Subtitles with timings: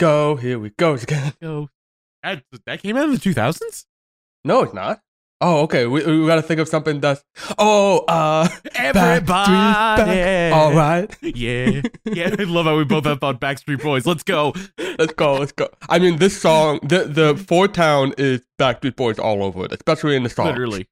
[0.00, 1.32] go, here we go again.
[1.42, 1.68] Go.
[2.22, 3.86] That, that came out in the 2000s?
[4.44, 5.00] No, it's not.
[5.42, 5.86] Oh, okay.
[5.86, 7.24] We, we gotta think of something that's.
[7.58, 8.46] Oh, uh.
[8.74, 9.22] Everybody.
[9.52, 10.52] Back.
[10.52, 11.16] All right.
[11.22, 11.80] Yeah.
[12.04, 12.34] Yeah.
[12.38, 14.04] I love how we both have thought Backstreet Boys.
[14.06, 14.52] Let's go.
[14.98, 15.34] Let's go.
[15.38, 15.68] Let's go.
[15.88, 20.14] I mean, this song, the the Four Town is Backstreet Boys all over it, especially
[20.14, 20.46] in the song.
[20.46, 20.86] Literally.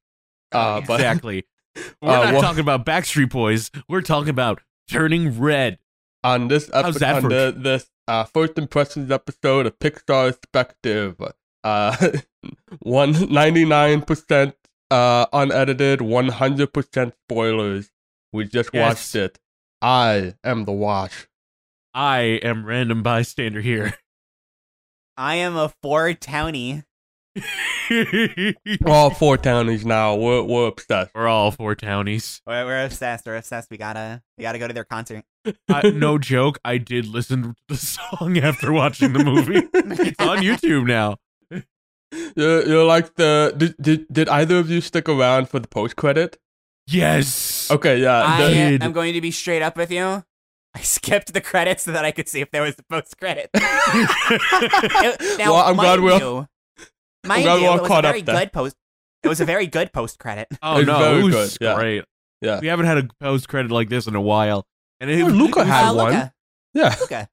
[0.51, 1.45] Uh, but Exactly.
[2.01, 3.69] We're Uh, not well- talking about Backstreet Boys.
[3.87, 5.77] We're talking about turning red.
[6.23, 11.31] On this episode, on the, this uh, first impressions episode of Pixar Spective,
[11.63, 12.17] uh,
[12.79, 14.55] one ninety nine percent
[14.91, 17.91] uh unedited, one hundred percent spoilers.
[18.33, 18.87] We just Yes.
[18.87, 19.39] watched it.
[19.81, 21.27] I am the watch.
[21.93, 23.93] I am random bystander here.
[25.17, 26.83] I am a four townie.
[27.89, 28.53] we're
[28.85, 30.15] All four townies now.
[30.15, 31.11] We're we're obsessed.
[31.15, 32.41] We're all four townies.
[32.45, 33.25] We're, we're obsessed.
[33.25, 33.69] We're obsessed.
[33.71, 35.23] We gotta we gotta go to their concert.
[35.67, 36.59] Uh, no joke.
[36.65, 39.67] I did listen to the song after watching the movie.
[39.73, 41.17] It's on YouTube now.
[42.35, 45.95] You're, you're like the did, did did either of you stick around for the post
[45.95, 46.37] credit?
[46.87, 47.69] Yes.
[47.69, 48.23] Okay, yeah.
[48.25, 48.83] I the- did.
[48.83, 50.23] am going to be straight up with you.
[50.75, 53.49] I skipped the credits so that I could see if there was the post credit.
[53.53, 56.47] now, Well, I'm glad we're- you,
[57.25, 58.35] mind glad you, we're all it was a caught up very then.
[58.35, 58.75] good post.
[59.23, 60.47] It was a very good post credit.
[60.61, 61.75] Oh It's no, very it was good, yeah.
[61.75, 62.05] great.
[62.41, 62.59] Yeah.
[62.59, 64.65] We haven't had a post credit like this in a while.
[64.99, 66.13] And it, Oh, Luca had Uh, one.
[66.13, 66.33] Luca,
[66.73, 66.95] yeah.
[66.99, 67.29] Luca.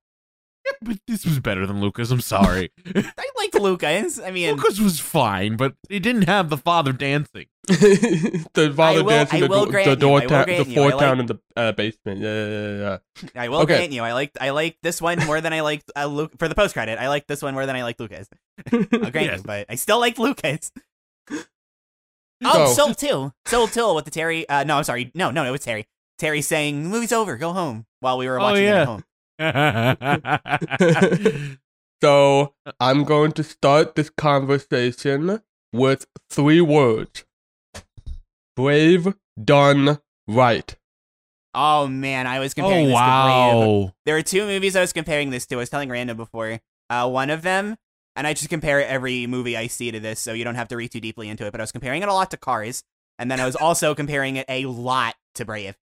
[0.82, 2.10] but this was better than Lucas.
[2.10, 2.72] I'm sorry.
[2.94, 4.18] I liked Lucas.
[4.18, 7.46] I mean, Lucas was fine, but he didn't have the father dancing.
[7.68, 11.26] the father will- dancing the, do- the door ta- the you, four I town in
[11.26, 12.20] the uh, basement.
[12.20, 12.96] Yeah, yeah, yeah,
[13.34, 13.42] yeah.
[13.42, 13.76] I will Okay.
[13.76, 14.02] grant you.
[14.02, 16.74] I liked I liked this one more than I liked uh, Luke for the post
[16.74, 16.98] credit.
[16.98, 18.28] I liked this one more than I liked Lucas.
[18.72, 19.38] I'll grant Yes.
[19.38, 20.72] you, but I still like Lucas.
[22.44, 23.32] Oh, So- Soul too.
[23.46, 24.48] Soul too with the Terry.
[24.48, 25.10] Uh, no, I'm sorry.
[25.14, 25.86] No, no, no, it was Terry.
[26.18, 29.04] Terry saying the movie's over, go home while we were Oh, watching it at home.
[32.02, 35.40] so I'm going to start this conversation
[35.72, 37.24] with three words:
[38.56, 40.76] brave, done, right.
[41.54, 43.06] Oh man, I was oh comparing this to Brave.
[43.06, 43.92] wow.
[44.04, 45.56] There are two movies I was comparing this to.
[45.56, 46.60] I was telling Random before.
[46.88, 47.76] Uh, one of them,
[48.14, 50.76] and I just compare every movie I see to this, so you don't have to
[50.76, 51.50] read too deeply into it.
[51.50, 52.84] But I was comparing it a lot to Cars,
[53.18, 55.76] and then I was also comparing it a lot to Brave.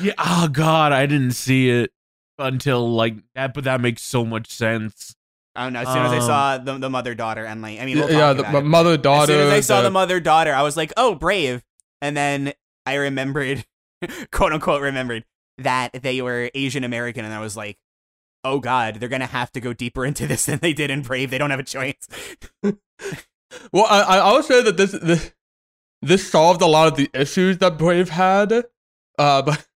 [0.00, 0.12] Yeah.
[0.18, 1.90] Oh god, I didn't see it
[2.38, 5.16] until like that, but that makes so much sense.
[5.56, 5.80] I don't know.
[5.80, 8.10] As soon as I Um, saw the, the mother daughter, and like, I mean, we'll
[8.10, 8.66] yeah, talk the about it.
[8.66, 9.32] mother As daughter.
[9.32, 11.64] soon as I saw the, the- mother daughter, I was like, "Oh, brave!"
[12.00, 12.52] And then
[12.86, 13.64] I remembered,
[14.30, 15.24] quote unquote, remembered
[15.58, 17.78] that they were Asian American, and I was like,
[18.44, 21.30] "Oh God, they're gonna have to go deeper into this than they did in Brave.
[21.30, 22.06] They don't have a choice."
[23.72, 25.32] Well, I I I would say that this this
[26.02, 28.52] this solved a lot of the issues that Brave had.
[29.18, 29.66] Uh, but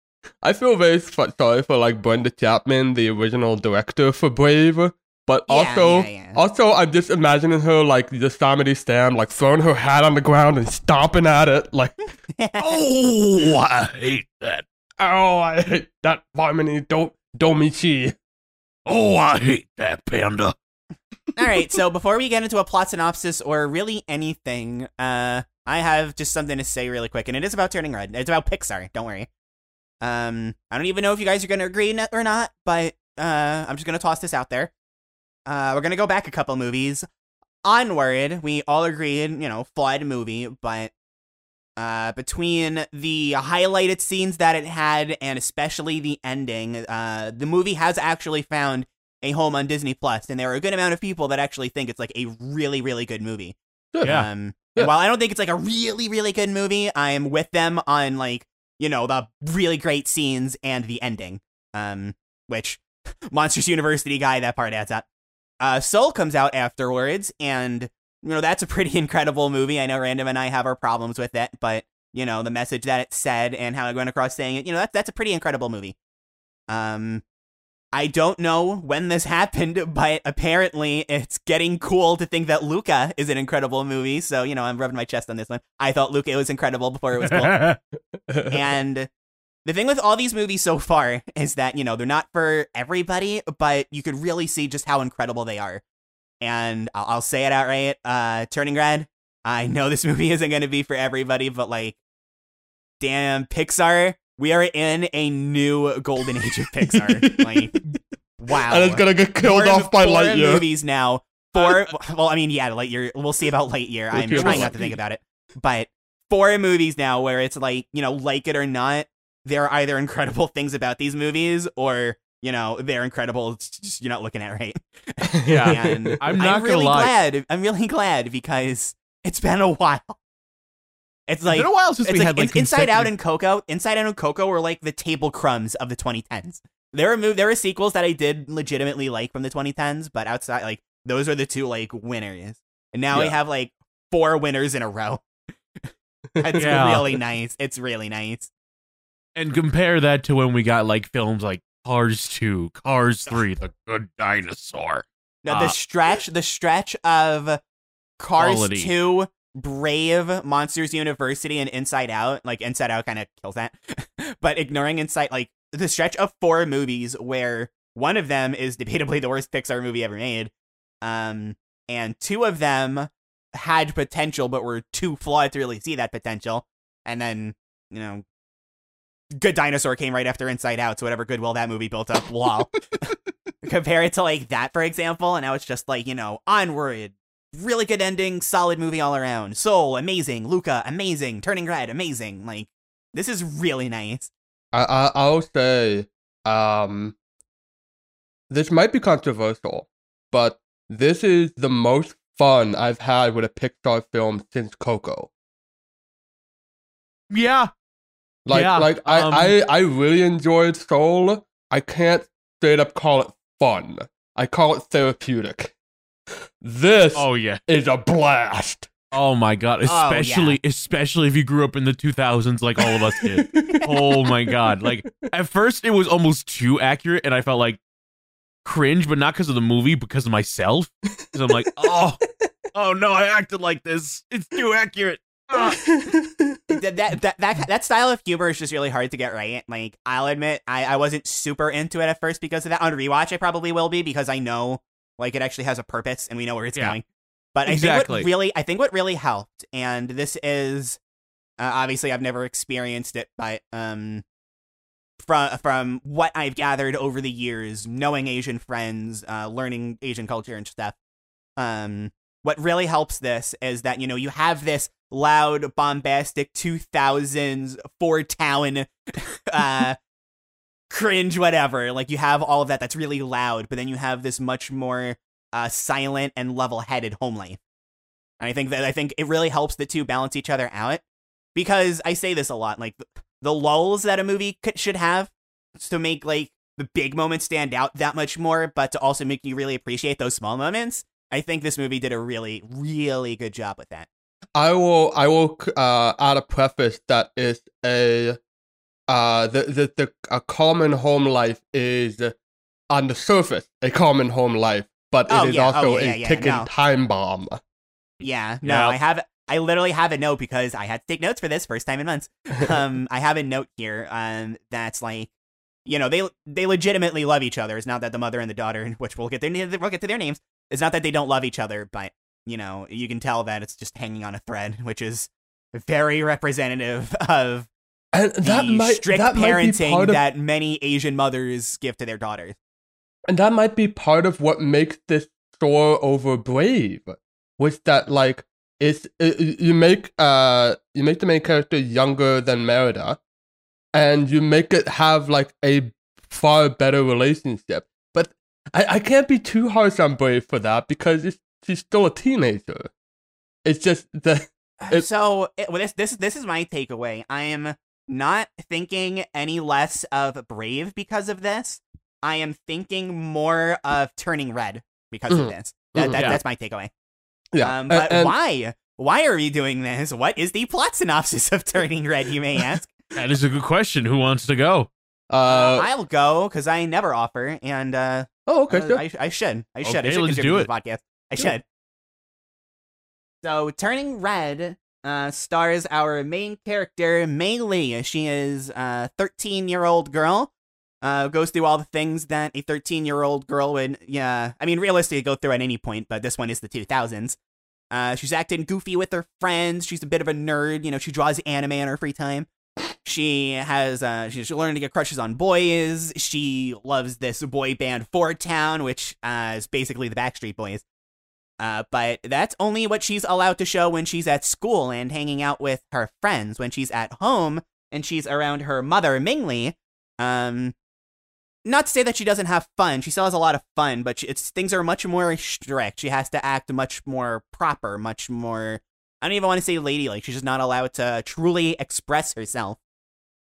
[0.43, 4.77] I feel very sorry for like Brenda Chapman, the original director for Brave.
[5.27, 6.33] But Yeah, also, yeah, yeah.
[6.37, 10.21] also, I'm just imagining her like the Yosemite Sam, like throwing her hat on the
[10.21, 11.95] ground and stomping at it, like,
[12.39, 14.65] Oh, I hate that.
[14.99, 18.15] "Oh, I hate that harmony, don't, domichi."
[18.87, 20.55] Oh, I hate that panda.
[21.39, 25.79] All right, so before we get into a plot synopsis or really anything, uh, I
[25.79, 28.15] have just something to say really quick, and it is about Turning Red.
[28.15, 28.93] It's about Pixar.
[28.93, 29.29] Don't worry.
[30.01, 33.65] Um, I don't even know if you guys are gonna agree or not, but uh,
[33.69, 34.73] I'm just gonna toss this out there.
[35.47, 37.05] Uh, we're gonna go back a couple movies.
[37.65, 40.93] Onward, we all agreed, you know, flawed movie, but
[41.77, 47.75] uh, between the highlighted scenes that it had and especially the ending, uh, the movie
[47.75, 48.87] has actually found
[49.23, 51.71] a home on Disney Plus, and there are a good amount of people that actually
[51.71, 53.57] think it's like a really, really good movie.
[53.95, 54.07] Good.
[54.09, 54.31] Yeah.
[54.31, 54.87] Um, Yeah.
[54.87, 57.81] while I don't think it's like a really, really good movie, I am with them
[57.87, 58.45] on like
[58.85, 61.41] you know the really great scenes and the ending.
[61.73, 62.15] Um,
[62.47, 62.79] which
[63.33, 65.07] Monsters University guy that part adds up.
[65.59, 67.89] Uh, Soul comes out afterwards, and
[68.23, 69.81] you know that's a pretty incredible movie.
[69.81, 72.83] I know Random and I have our problems with it, but you know the message
[72.83, 74.67] that it said and how it went across saying it.
[74.67, 75.97] You know that's that's a pretty incredible movie.
[76.69, 77.23] Um,
[77.95, 83.13] I don't know when this happened, but apparently it's getting cool to think that Luca
[83.17, 84.21] is an incredible movie.
[84.21, 85.61] So, you know, I'm rubbing my chest on this one.
[85.79, 88.43] I thought Luca was incredible before it was cool.
[88.53, 89.09] and
[89.65, 92.67] the thing with all these movies so far is that, you know, they're not for
[92.75, 95.81] everybody, but you could really see just how incredible they are.
[96.41, 97.97] And I'll, I'll say it outright.
[98.05, 99.07] Uh, Turning Red,
[99.45, 101.95] I know this movie isn't going to be for everybody, but like,
[102.99, 107.45] damn, Pixar, we are in a new golden age of Pixar.
[107.45, 107.73] like,
[108.39, 108.75] wow.
[108.75, 110.53] and it's gonna get killed Four- off by four Lightyear.
[110.53, 111.23] movies now.
[111.53, 111.83] Four.
[111.83, 113.11] Uh, well, I mean, yeah, Lightyear.
[113.15, 114.13] We'll see about Lightyear.
[114.13, 115.21] I'm trying well, not to think about it,
[115.61, 115.89] but
[116.31, 119.07] four movies now where it's like you know, like it or not,
[119.45, 123.53] there are either incredible things about these movies or you know, they're incredible.
[123.53, 124.77] It's just you're not looking at right.
[125.47, 125.71] Yeah.
[125.71, 127.03] And I'm not gonna really lie.
[127.31, 127.47] glad.
[127.51, 128.95] I'm really glad because
[129.25, 130.01] it's been a while.
[131.27, 133.07] It's It's like been a while since it's we like, had like In- Inside Out
[133.07, 133.63] and Coco.
[133.67, 136.61] Inside Out and Coco were like the table crumbs of the 2010s.
[136.93, 140.27] There were mov- there were sequels that I did legitimately like from the 2010s, but
[140.27, 142.57] outside like those are the two like winners.
[142.93, 143.73] And now we have like
[144.13, 145.21] four winners in a row.
[146.35, 146.91] That's Yeah.
[146.91, 147.57] really nice.
[147.59, 148.51] It's really nice.
[149.37, 153.73] and compare that to when we got like films like Cars 2, Cars 3, The
[153.87, 155.05] Good Dinosaur.
[155.43, 155.61] Now Ah.
[155.61, 157.61] the stretch, the stretch of
[158.19, 158.83] Cars Quality.
[158.85, 162.45] 2, Brave, Monsters University, and Inside Out.
[162.45, 163.75] Like Inside Out kind of kills that,
[164.41, 169.21] but ignoring Inside, like the stretch of four movies where one of them is debatably
[169.21, 170.51] the worst Pixar movie ever made,
[171.03, 171.57] um,
[171.89, 173.09] and two of them
[173.55, 176.67] had potential but were too flawed to really see that potential,
[177.05, 177.55] and then
[177.91, 178.23] you know.
[179.37, 182.71] Good Dinosaur came right after Inside Out, so whatever goodwill that movie built up, lol.
[183.69, 187.15] Compare it to like that, for example, and now it's just like, you know, onward,
[187.61, 189.57] really good ending, solid movie all around.
[189.57, 190.47] Soul, amazing.
[190.49, 191.41] Luca, amazing.
[191.41, 192.47] Turning Red, amazing.
[192.47, 192.69] Like,
[193.13, 194.31] this is really nice.
[194.73, 196.09] I, I I'll say,
[196.45, 197.17] um,
[198.51, 199.89] this might be controversial,
[200.33, 205.31] but this is the most fun I've had with a Pixar film since Coco.
[207.31, 207.69] Yeah.
[208.47, 211.47] Like, Yeah, like I, um, I, I really enjoyed Soul.
[211.71, 212.27] I can't
[212.59, 213.29] straight up call it
[213.59, 213.99] fun.
[214.37, 215.74] I call it therapeutic.
[216.65, 217.59] This Oh yeah.
[217.69, 218.89] is a blast.
[219.13, 220.19] Oh my god, Oh, yeah.
[220.19, 223.49] especially especially if you grew up in the 2000s like all of us did.
[223.87, 224.83] oh my god.
[224.83, 227.79] Like at first it was almost too accurate and I felt like
[228.65, 230.91] cringe but not because of the movie because of myself
[231.33, 232.17] cuz I'm like, "Oh,
[232.75, 234.25] oh no, I acted like this.
[234.31, 235.21] It's too accurate."
[235.51, 235.71] Ah.
[236.69, 239.63] that, that, that, that, that style of humor is just really hard to get right.
[239.69, 242.81] Like, I'll admit, I, I wasn't super into it at first because of that.
[242.81, 244.81] On rewatch, I probably will be because I know,
[245.19, 246.89] like, it actually has a purpose and we know where it's Yeah.
[246.89, 247.05] going.
[247.55, 250.99] But I think what really, I think what really helped, and this is,
[251.59, 254.25] uh, obviously, I've never experienced it, but um,
[255.25, 260.57] from from what I've gathered over the years, knowing Asian friends, uh, learning Asian culture
[260.57, 260.95] and stuff,
[261.57, 262.11] um,
[262.43, 268.25] what really helps this is that you know you have this loud, bombastic 2000s four
[268.25, 268.87] town,
[269.53, 269.95] uh,
[270.91, 271.93] cringe, whatever.
[271.93, 274.71] Like you have all of that that's really loud, but then you have this much
[274.71, 275.17] more
[275.53, 277.59] uh, silent and level-headed home life.
[278.41, 281.01] And I think that I think it really helps the two balance each other out
[281.55, 282.97] because I say this a lot, like
[283.43, 285.31] the lulls that a movie could, should have
[285.91, 289.41] to make like the big moments stand out that much more, but to also make
[289.45, 291.05] you really appreciate those small moments.
[291.31, 294.09] I think this movie did a really, really good job with that.
[294.55, 298.37] I will I will uh, add a preface that is a
[299.09, 302.23] uh the the, the a common home life is
[302.91, 305.63] on the surface a common home life, but Oh, it is yeah.
[305.63, 306.65] Oh, also yeah, a yeah, ticking no.
[306.67, 307.49] time bomb.
[308.19, 308.93] Yeah, no, Yep.
[308.93, 309.25] I have.
[309.47, 312.01] I literally have a note because I had to take notes for this first time
[312.01, 312.29] in months.
[312.71, 314.07] Um, I have a note here.
[314.11, 315.29] Um, that's like,
[315.85, 317.77] you know, they they legitimately love each other.
[317.77, 320.07] It's not that the mother and the daughter, which we'll get their we'll get to
[320.07, 320.41] their names.
[320.71, 322.13] It's not that they don't love each other, but
[322.47, 325.29] you know, you can tell that it's just hanging on a thread, which is
[325.75, 327.69] very representative of
[328.15, 332.07] And that the might strict that parenting part of that many Asian mothers give to
[332.07, 332.55] their daughters.
[333.29, 335.29] and that might be part of what makes this
[335.61, 337.03] soar over Brave,
[337.59, 338.45] was that like
[338.81, 343.19] it's it, you make uh you make the main character younger than Merida,
[343.93, 345.93] and you make it have like a
[346.29, 347.87] far better relationship.
[348.13, 348.33] But
[348.75, 352.15] I, I can't be too harsh on Brave for that because it's, she's still a
[352.15, 352.91] teenager.
[353.65, 354.47] It's just the
[354.93, 357.25] It- so it, well, this this this is my takeaway.
[357.31, 357.75] I am
[358.09, 361.81] not thinking any less of Brave because of this.
[362.23, 365.51] I am thinking more of Turning Red because of Mhm.
[365.51, 365.75] this.
[365.95, 366.29] That, that Yeah.
[366.31, 366.91] that's my takeaway.
[367.53, 367.79] yeah.
[367.81, 368.75] Um, but and- why?
[368.97, 370.13] Why are we doing this?
[370.13, 372.27] What is the plot synopsis of Turning Red?
[372.29, 372.89] You may ask.
[373.11, 374.05] That is a good question.
[374.07, 374.91] Who wants to go?
[375.31, 378.97] uh, I'll go because I never offer, and uh, oh okay, uh.
[378.97, 379.65] I, I should.
[379.75, 379.97] I should.
[379.97, 380.67] I Okay, should let's do it.
[380.69, 380.99] podcast.
[381.31, 381.65] I should.
[383.45, 388.03] So, Turning Red uh, stars our main character, Mei Lee.
[388.03, 390.53] She is a 13 year old girl.
[391.03, 394.65] Uh, goes through all the things that a 13 year old girl would, yeah, I
[394.65, 397.37] mean, realistically go through at any point, but this one is the 2000s.
[397.91, 399.87] Uh, she's acting goofy with her friends.
[399.87, 400.83] She's a bit of a nerd.
[400.83, 402.47] You know, she draws anime in her free time.
[403.07, 406.11] She has, uh, she's learning to get crushes on boys.
[406.17, 410.83] She loves this boy band Four Town, which uh, is basically the Backstreet Boys.
[411.65, 415.41] Uh, but that's only what she's allowed to show when she's at school and hanging
[415.41, 416.59] out with her friends.
[416.59, 419.75] When she's at home and she's around her mother, Ming Lee,
[420.19, 420.75] um,
[421.65, 423.01] not to say that she doesn't have fun.
[423.01, 426.01] She still has a lot of fun, but it's things are much more strict.
[426.01, 428.83] She has to act much more proper, much more.
[429.23, 430.25] I don't even want to say ladylike.
[430.25, 432.79] She's just not allowed to truly express herself.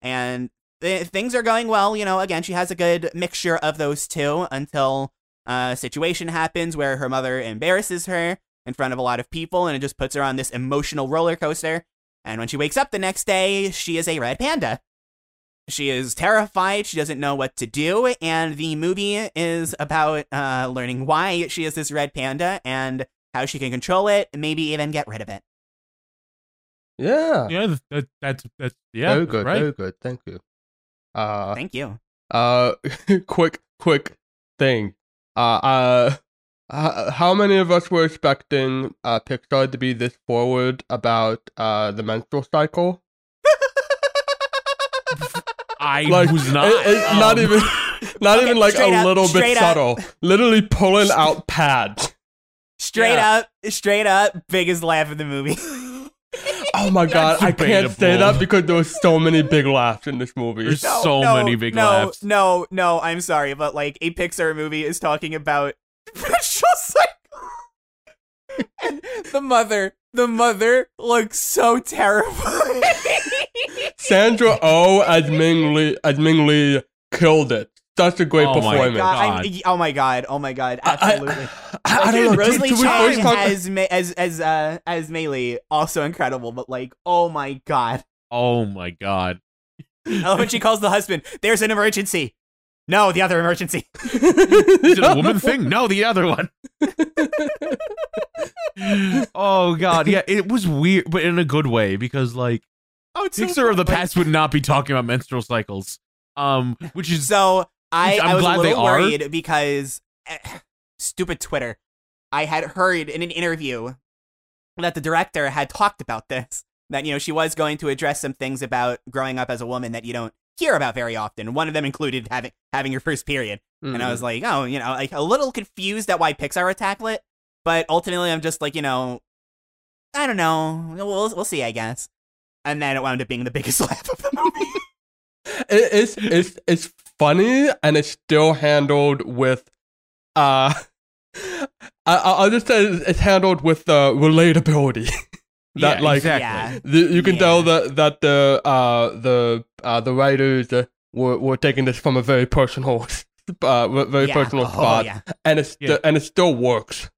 [0.01, 0.50] And
[0.82, 1.96] th- things are going well.
[1.96, 5.13] You know, again, she has a good mixture of those two until
[5.46, 9.68] a situation happens where her mother embarrasses her in front of a lot of people,
[9.68, 11.86] and it just puts her on this emotional roller coaster.
[12.24, 14.80] And when she wakes up the next day, she is a red panda.
[15.68, 16.86] She is terrified.
[16.86, 18.14] She doesn't know what to do.
[18.22, 23.46] And the movie is about uh, learning why she is this red panda and how
[23.46, 25.42] she can control it, maybe even get rid of it.
[26.98, 27.48] Yeah.
[27.50, 29.46] Yeah, that, that's that's yeah, very good.
[29.46, 29.60] right.
[29.60, 29.94] Very good.
[30.02, 30.40] Thank you.
[31.16, 32.00] Uh, Thank you.
[32.30, 32.74] uh,
[33.28, 34.18] quick, quick
[34.60, 34.94] thing.
[35.36, 36.12] Uh,
[36.70, 41.92] uh, how many of us were expecting uh, Pixar to be this forward about uh,
[41.92, 43.02] the menstrual cycle?
[45.80, 46.68] I Like, was not.
[46.68, 47.60] it- it's not um, even,
[48.22, 49.64] not Okay, even like a up, little bit straight up.
[49.64, 50.00] subtle.
[50.22, 52.14] Literally pulling out pads.
[52.80, 53.38] Straight Yeah.
[53.64, 55.56] up, straight up, biggest laugh of the movie.
[56.82, 58.34] Oh my god, I can't say debatable.
[58.34, 60.64] that because there was so many big laughs in this movie.
[60.64, 62.24] There's so many big no, laughs.
[62.24, 65.76] No, no, I'm sorry, but like a Pixar movie is talking about
[66.16, 67.50] menstrual cycle.
[68.84, 72.84] and the mother, the mother looks so terrified.
[73.98, 77.70] Sandra Oh as Ming Lee as Ming Lee killed it.
[78.10, 78.98] Such a great Oh my performance.
[78.98, 79.46] God, God.
[79.46, 81.48] I'm- oh my god, oh my god, I- I- absolutely.
[81.86, 82.36] I, I don't know.
[82.36, 86.51] Rosalie should- should Chiang talk- as Ma- as as uh as Mei Lee, also incredible,
[86.51, 88.03] but like, oh my god.
[88.31, 89.39] Oh my god.
[90.08, 92.36] I love when she calls the husband, there's an emergency.
[92.88, 93.88] No, the other emergency.
[94.03, 95.70] Is it a woman thing?
[95.70, 96.50] No, the other one.
[99.36, 102.63] oh god, yeah, it was weird, but in a good way because like
[103.13, 106.00] Oh, it's so Pixar of the past would not be talking about menstrual cycles.
[106.38, 109.00] Um, which is So I, I'm I was a glad they little are.
[109.00, 110.38] worried because eh,
[111.00, 111.78] stupid Twitter.
[112.32, 113.96] I had heard in an interview
[114.78, 116.64] that the director had talked about this.
[116.90, 119.66] That you know she was going to address some things about growing up as a
[119.66, 121.54] woman that you don't hear about very often.
[121.54, 124.02] One of them included having having your first period, and Mm-hmm.
[124.02, 127.08] I was like, oh, you know, like a little confused at why Pixar would tackle
[127.08, 127.22] it.
[127.64, 129.22] But ultimately, I'm just like, you know,
[130.14, 130.94] I don't know.
[130.96, 132.10] We'll we'll see, I guess.
[132.66, 134.72] And then it wound up being the biggest laugh of the movie.
[135.70, 139.70] it, it's it's it's funny and it's still handled with
[140.36, 140.74] uh
[142.06, 145.06] I, I'll just say it's handled with uh, relatability.
[145.75, 146.92] that Yeah, like exactly.
[146.92, 151.58] The, you can tell that that the uh the uh the writers uh, were were
[151.58, 153.08] taking this from a very personal
[153.62, 154.34] uh very yeah.
[154.34, 155.22] personal Oh, spot yeah.
[155.46, 155.98] and it's Yeah.
[156.04, 157.10] and it still works.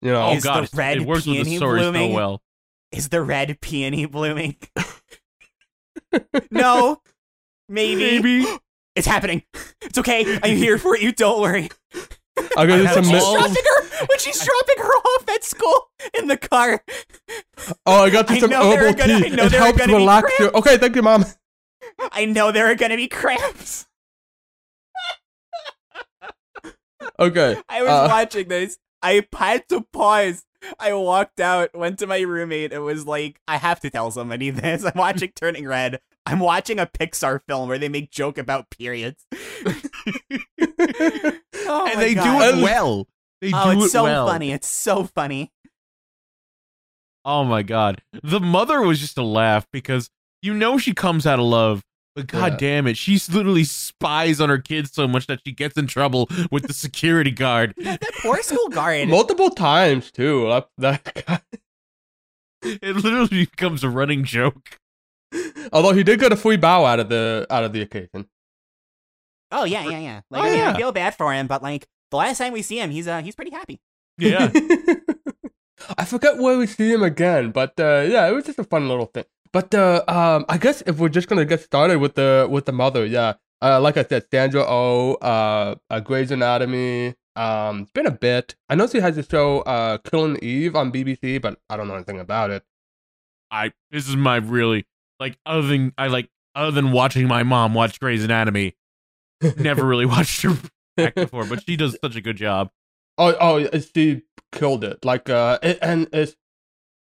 [0.00, 0.28] You know.
[0.30, 2.12] oh god, the red it works with the story blooming?
[2.12, 2.42] so well.
[2.92, 4.56] Is the red peony blooming?
[6.50, 7.02] no.
[7.68, 8.20] Maybe.
[8.20, 8.46] Maybe.
[9.00, 9.42] It's happening.
[9.80, 10.38] It's okay.
[10.42, 11.10] I'm here for you.
[11.10, 11.70] Don't worry.
[12.54, 15.28] I got I this have When she's, all- dropping her, when she's dropping her off
[15.30, 15.88] at school
[16.18, 16.84] in the car.
[17.86, 19.26] Oh, I got I this some know there are herbal gonna- tea.
[19.32, 20.50] I know it helps gonna relax you.
[20.50, 21.24] Okay, thank you, mom.
[22.12, 23.86] I know there are going to be cramps.
[27.18, 27.56] Okay.
[27.70, 28.76] I was Uh, watching this.
[29.02, 30.44] I had to pause.
[30.78, 34.50] I walked out, went to my roommate, and was like, I have to tell somebody
[34.50, 34.84] this.
[34.84, 36.00] I'm watching Turning Red.
[36.30, 39.24] I'm watching a Pixar film where they make joke about periods.
[41.72, 42.24] Oh and they God.
[42.24, 42.64] do it oh.
[42.64, 43.08] well.
[43.40, 44.26] They Oh, do it's it so well.
[44.26, 44.50] funny.
[44.50, 45.52] It's so funny.
[47.24, 48.02] Oh my god.
[48.24, 50.10] The mother was just a laugh because
[50.42, 51.82] you know she comes out of love,
[52.16, 52.56] but god Yeah.
[52.58, 56.28] damn it, she literally spies on her kids so much that she gets in trouble
[56.50, 57.74] with the security guard.
[57.78, 59.08] That, that poor school guard.
[59.08, 60.48] Multiple times too.
[60.48, 61.40] That, that guy.
[62.62, 64.76] It literally becomes a running joke.
[65.72, 68.26] Although he did get a free bow out of the out of the occasion.
[69.52, 70.20] Oh yeah, yeah, yeah.
[70.30, 70.72] Like Oh, I, mean, yeah.
[70.72, 73.22] I feel bad for him, but like the last time we see him, he's uh
[73.22, 73.80] he's pretty happy.
[74.18, 74.50] Yeah.
[75.98, 78.88] I forget where we see him again, but uh, yeah, it was just a fun
[78.88, 79.24] little thing.
[79.52, 82.72] But uh, um, I guess if we're just gonna get started with the with the
[82.72, 87.14] mother, yeah, uh, like I said, Sandra Oh, uh, uh, Grey's Anatomy.
[87.36, 88.54] Um, it's been a bit.
[88.68, 91.94] I know she has a show, uh, Killing Eve on BBC, but I don't know
[91.94, 92.62] anything about it.
[93.50, 94.86] I this is my really
[95.20, 98.74] like other than I like other than watching my mom watch Grey's Anatomy,
[99.56, 100.56] never really watched her
[100.98, 102.70] act before, but she does such a good job.
[103.18, 105.04] Oh, oh, she killed it.
[105.04, 106.36] Like, uh, it, and it's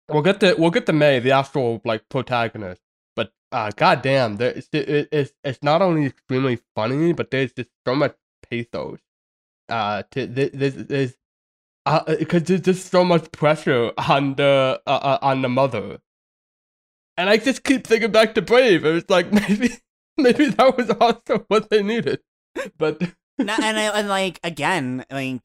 [0.09, 2.83] we'll get the we'll get the Mei, the actual like protagonist.
[3.15, 7.71] But uh, goddamn, there, it's, it, it's it's not only extremely funny, but there's just
[7.87, 8.17] so much
[8.49, 8.99] pathos.
[9.69, 11.17] Uh, to this this is
[11.87, 16.01] uh, because there's just so much pressure on the uh, uh, on the mother,
[17.21, 18.85] and I just keep thinking back to Brave.
[18.85, 19.71] It was like maybe
[20.17, 22.21] maybe that was also what they needed,
[22.79, 23.01] but
[23.39, 25.43] No, and, I, and like again, like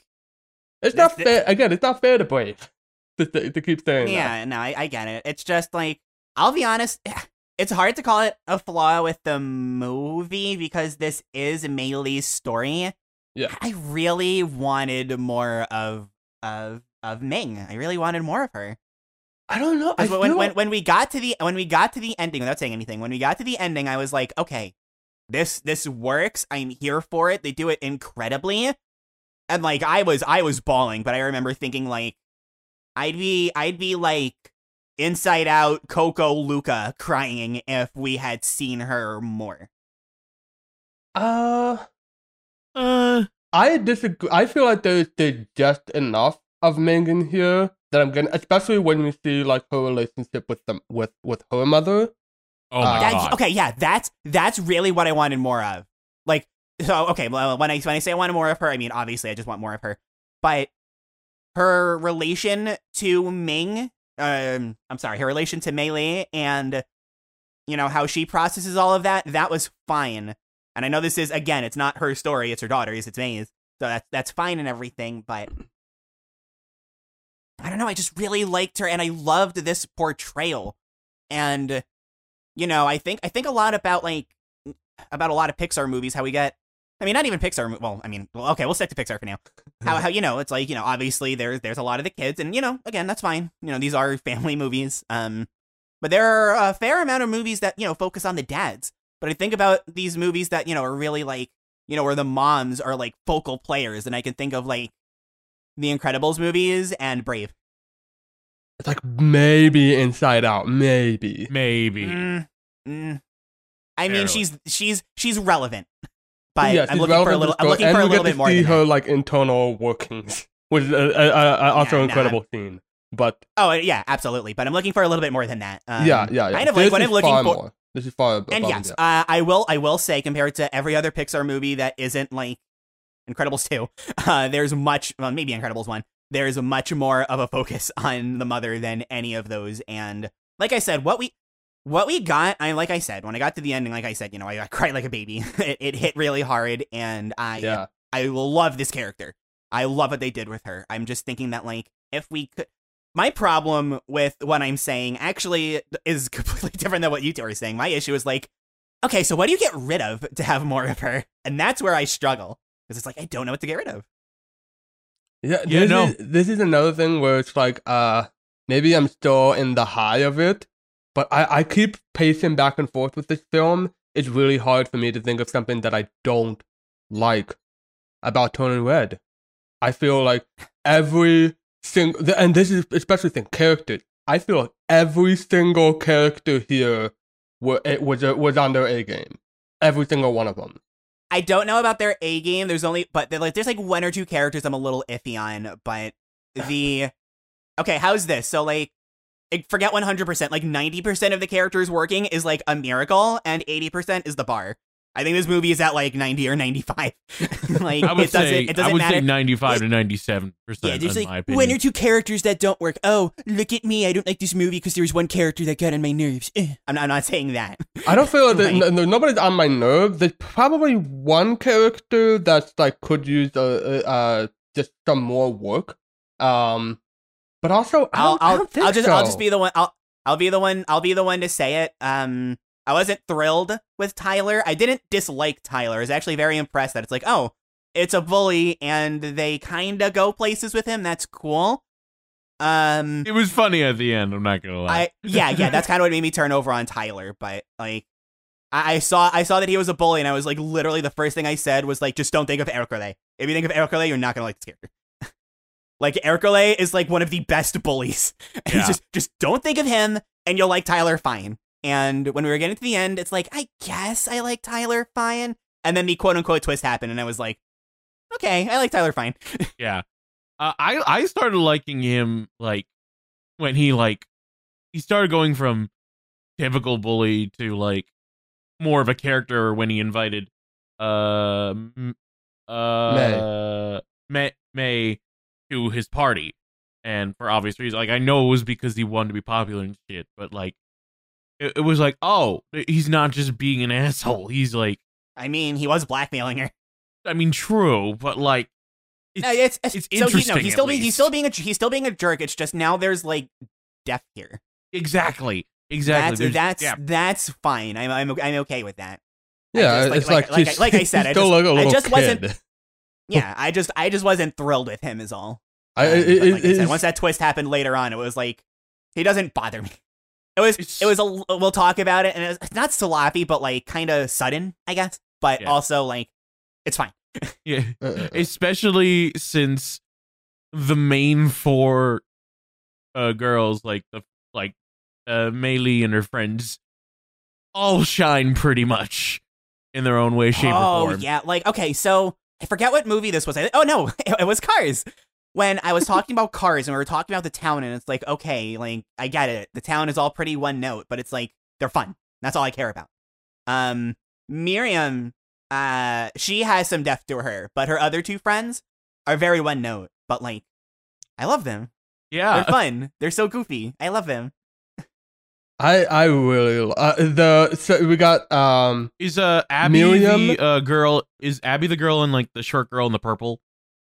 [0.82, 1.44] It's not fair.
[1.48, 2.70] Again, it's not fair to Brave
[3.18, 4.12] to, to, to keep saying that.
[4.12, 5.24] yeah, no, I, I get it.
[5.26, 6.00] It's just like
[6.38, 7.02] I'll be honest,
[7.58, 12.26] it's hard to call it a flaw with the movie because this is Mei Lee's
[12.26, 12.94] story.
[13.36, 13.54] Yeah.
[13.62, 16.10] I really wanted more of
[16.42, 17.66] of of Ming.
[17.70, 18.78] I really wanted more of her.
[19.48, 19.94] I don't know.
[19.98, 22.60] I when, when when we got to the when we got to the ending without
[22.60, 24.74] saying anything, when we got to the ending, I was like, okay,
[25.30, 26.48] this this works.
[26.50, 27.44] I'm here for it.
[27.44, 28.72] They do it incredibly,
[29.50, 32.16] and like I was I was bawling, but I remember thinking like,
[32.96, 34.36] I'd be I'd be like
[34.98, 39.70] inside out Coco Luca crying if we had seen her more.
[41.14, 41.78] uh,
[42.74, 44.30] Uh, I disagree.
[44.32, 49.04] I feel like there's, there's just enough of Megan here that I'm gonna, especially when
[49.04, 52.10] we see like her relationship with them with with her mother.
[52.72, 53.34] oh my Uh, That- god.
[53.34, 55.86] okay, yeah, that's that's really what I wanted more of.
[56.26, 56.48] Like,
[56.82, 58.92] so okay, well, when I when I say I wanted more of her, I mean
[58.92, 59.98] obviously I just want more of her,
[60.42, 60.70] but
[61.56, 66.84] her relation to Ming, um, I'm sorry, her relation to Mei Lee, and
[67.68, 70.36] you know how she processes all of that, that was fine.
[70.76, 73.48] And I know this is again, it's not her story, it's her daughter's, it's Mei's,
[73.80, 75.50] so that's that's fine and everything, but.
[77.60, 77.88] I don't know.
[77.88, 80.76] I just really liked her, and I loved this portrayal.
[81.30, 81.84] And
[82.56, 84.28] you know, I think I think a lot about like
[85.12, 86.14] about a lot of Pixar movies.
[86.14, 86.56] How we get,
[87.00, 87.80] I mean, not even Pixar.
[87.80, 89.38] Well, I mean, well, okay, we'll stick to Pixar for now.
[89.84, 92.10] How how you know it's like you know, obviously there's there's a lot of the
[92.10, 93.52] kids, and you know, again, that's fine.
[93.62, 95.04] You know, these are family movies.
[95.10, 95.48] Um,
[96.02, 98.92] but there are a fair amount of movies that you know focus on the dads.
[99.22, 101.50] But I think about these movies that you know are really like
[101.88, 104.92] you know where the moms are like focal players, and I can think of like
[105.78, 107.54] the Incredibles movies and Brave.
[108.80, 111.48] It's like maybe Inside Out, maybe.
[111.50, 112.06] Maybe.
[112.08, 112.48] Mm,
[112.88, 113.22] mm.
[113.98, 114.28] I mean, Barely.
[114.28, 115.88] she's she's she's relevant,
[116.54, 117.56] but yeah, I'm she's looking for a little.
[117.58, 118.48] I'm looking for a little bit more.
[118.50, 118.86] see her that.
[118.86, 122.14] like internal workings, which is uh, uh, uh, also Yeah, an nah.
[122.14, 122.82] incredible scene.
[123.14, 124.54] But Oh yeah, absolutely.
[124.54, 125.82] But I'm looking for a little bit more than that.
[125.88, 126.58] Um, yeah, yeah, yeah.
[126.58, 127.44] Kind of this like what is I'm looking for.
[127.44, 127.74] More.
[127.94, 128.54] This is far above.
[128.54, 129.66] And yes, uh, I will.
[129.70, 132.60] I will say, compared to every other Pixar movie that isn't like
[133.30, 133.90] Incredibles two,
[134.30, 135.14] uh, there's much.
[135.20, 136.04] Well, maybe Incredibles one.
[136.32, 139.82] There's much more of a focus on the mother than any of those.
[139.88, 141.34] And like I said, what we
[141.84, 144.14] what we got, I like I said when I got to the ending, like I
[144.14, 145.44] said, you know, I, I cried like a baby.
[145.58, 147.86] it, it hit really hard, and I yeah.
[148.12, 149.34] I will love this character.
[149.72, 150.86] I love what they did with her.
[150.90, 152.68] I'm just thinking that like if we could
[153.16, 157.56] my problem with what I'm saying actually is completely different than what you two are
[157.56, 157.78] saying.
[157.78, 158.50] My issue is like,
[159.04, 161.24] okay, so what do you get rid of to have more of her?
[161.46, 162.60] And that's where I struggle.
[162.88, 164.04] Because it's like I don't know what to get rid of.
[165.44, 166.04] Yeah, Yeah, this, no.
[166.06, 168.26] is, this is another thing where it's like, uh,
[168.68, 170.66] maybe I'm still in the high of it,
[171.14, 173.94] but I, I keep pacing back and forth with this film.
[174.16, 176.64] It's really hard for me to think of something that I don't
[177.10, 177.56] like
[178.24, 179.20] about Turning Red.
[179.82, 180.46] I feel like
[180.84, 184.02] every single, and this is especially thing characters.
[184.28, 187.12] I feel like every single character here
[187.62, 189.38] were, it was a, was on their A game.
[189.82, 190.80] Every single one of them.
[191.32, 192.68] I don't know about their A game.
[192.68, 195.40] There's only but they're like there's like one or two characters I'm a little iffy
[195.40, 196.14] on, but
[196.68, 197.10] the
[197.80, 198.48] Okay, how's this?
[198.48, 198.92] So like
[199.54, 204.28] I- forget 100%, like 90% of the characters working is like a miracle and 80%
[204.28, 204.78] is the bar.
[205.16, 206.98] I think this movie is at like 90 or 95.
[207.82, 209.16] like I would it doesn't say it doesn't would matter.
[209.16, 211.76] say 95 to 97 yeah, percent there's in like my one opinion.
[211.76, 212.98] or two characters that don't work.
[213.04, 214.06] Oh, look at me.
[214.06, 216.52] I don't like this movie because there's one character that got on my nerves.
[216.56, 216.76] Eh.
[216.88, 217.80] I'm, not, I'm not saying that.
[218.08, 218.80] I don't feel like Right.
[218.82, 220.20] that- no, nobody's on my nerve.
[220.20, 225.98] There's probably one character that's like could use uh, uh, uh just some more work.
[226.40, 227.00] Um,
[227.62, 229.58] but also I I'll don't, I I'll, don't think I'll just I'll just be the
[229.58, 231.94] one I'll I'll be the one I'll be the one to say it.
[232.02, 234.62] Um I wasn't thrilled with Tyler.
[234.66, 235.98] I didn't dislike Tyler.
[235.98, 237.54] I was actually very impressed that it's like, oh,
[237.94, 241.02] it's a bully and they kinda go places with him.
[241.04, 241.84] That's cool.
[242.60, 244.34] Um It was funny at the end.
[244.34, 245.00] I'm not gonna lie.
[245.02, 248.06] I yeah, yeah, that's kind of what made me turn over on Tyler, but like
[248.72, 251.02] I, I saw I saw that he was a bully and I was like literally
[251.02, 253.16] the first thing I said was like just don't think of Ercole.
[253.40, 254.90] If you think of Ercole, you're not gonna like this character.
[256.00, 258.34] like Ercole is like one of the best bullies.
[258.68, 258.88] Yeah.
[258.88, 261.58] just just don't think of him and you'll like Tyler fine.
[261.86, 265.08] And when we were getting to the end, it's like, I guess I like Tyler
[265.14, 265.56] fine.
[265.84, 267.60] And then the quote unquote twist happened and I was like,
[268.34, 269.36] Okay, I like Tyler fine.
[269.78, 270.02] yeah.
[270.60, 272.88] Uh, I I started liking him like
[273.58, 274.26] when he like
[274.94, 275.92] he started going from
[276.58, 278.08] typical bully to like
[278.80, 280.50] more of a character when he invited
[281.00, 282.16] uh m-
[282.68, 285.20] uh Mei Mei
[285.70, 286.56] to his party.
[287.04, 289.84] And for obvious reasons, like I know it was because he wanted to be popular
[289.84, 290.74] and shit, but like
[291.60, 294.48] it, it was like, oh, he's not just being an asshole.
[294.48, 295.00] He's like
[295.38, 296.72] I mean, he was blackmailing her.
[297.26, 298.70] I mean, true, but like,
[299.34, 301.76] it's, No, it's, it's so he, no, he's still being he's still being a he's
[301.76, 302.42] still being a jerk.
[302.42, 303.50] It's just now there's like
[304.06, 304.62] death here.
[304.94, 306.48] exactly, exactly.
[306.48, 306.96] That's that's yeah.
[306.98, 307.98] that's fine.
[307.98, 309.20] I'm I'm I'm okay with that.
[309.74, 311.92] Yeah, just, it's like like, she's- like I said, I still just, like a I
[311.92, 312.62] just wasn't
[313.28, 315.62] yeah, I just I just wasn't thrilled with him is all.
[315.98, 318.38] I, Um, it, but it, I said, once that twist happened later on, it was
[318.38, 318.64] like
[319.16, 319.90] he doesn't bother me.
[320.58, 321.26] It was It's- it was a
[321.58, 324.94] we'll talk about it, and it was not sloppy, but like kind of sudden, I
[324.94, 325.20] guess.
[325.42, 325.70] But Yeah.
[325.70, 326.30] also like
[326.86, 327.12] it's fine.
[327.66, 327.84] yeah.
[328.02, 330.00] uh, uh, especially since
[330.72, 332.22] the main four
[333.14, 334.22] uh girls like the
[334.54, 334.74] like
[335.28, 336.80] uh Mei Lee and her friends
[337.74, 339.42] all shine pretty much
[339.94, 343.06] in their own way shape oh or form yeah, like okay, so I forget what
[343.06, 343.58] movie this was.
[343.58, 345.04] I, oh no, it, was Cars.
[345.56, 348.10] When I was talking about Cars and we were talking about the town, and it's
[348.10, 349.70] like okay, like I get it.
[349.74, 352.18] The town is all pretty one note, but it's like they're fun.
[352.42, 353.08] That's all I care about.
[353.66, 354.18] Um,
[354.50, 355.34] Miriam,
[355.72, 358.84] uh, she has some depth to her, but her other two friends
[359.26, 360.10] are very one note.
[360.28, 360.64] But like,
[361.38, 361.90] I love them.
[362.32, 363.12] Yeah, they're fun.
[363.22, 363.94] They're so goofy.
[363.98, 364.52] I love them.
[365.80, 370.48] I I really uh, the so we got um is uh Abby Miriam?
[370.48, 373.62] the uh girl is Abby the girl and like the short girl in the purple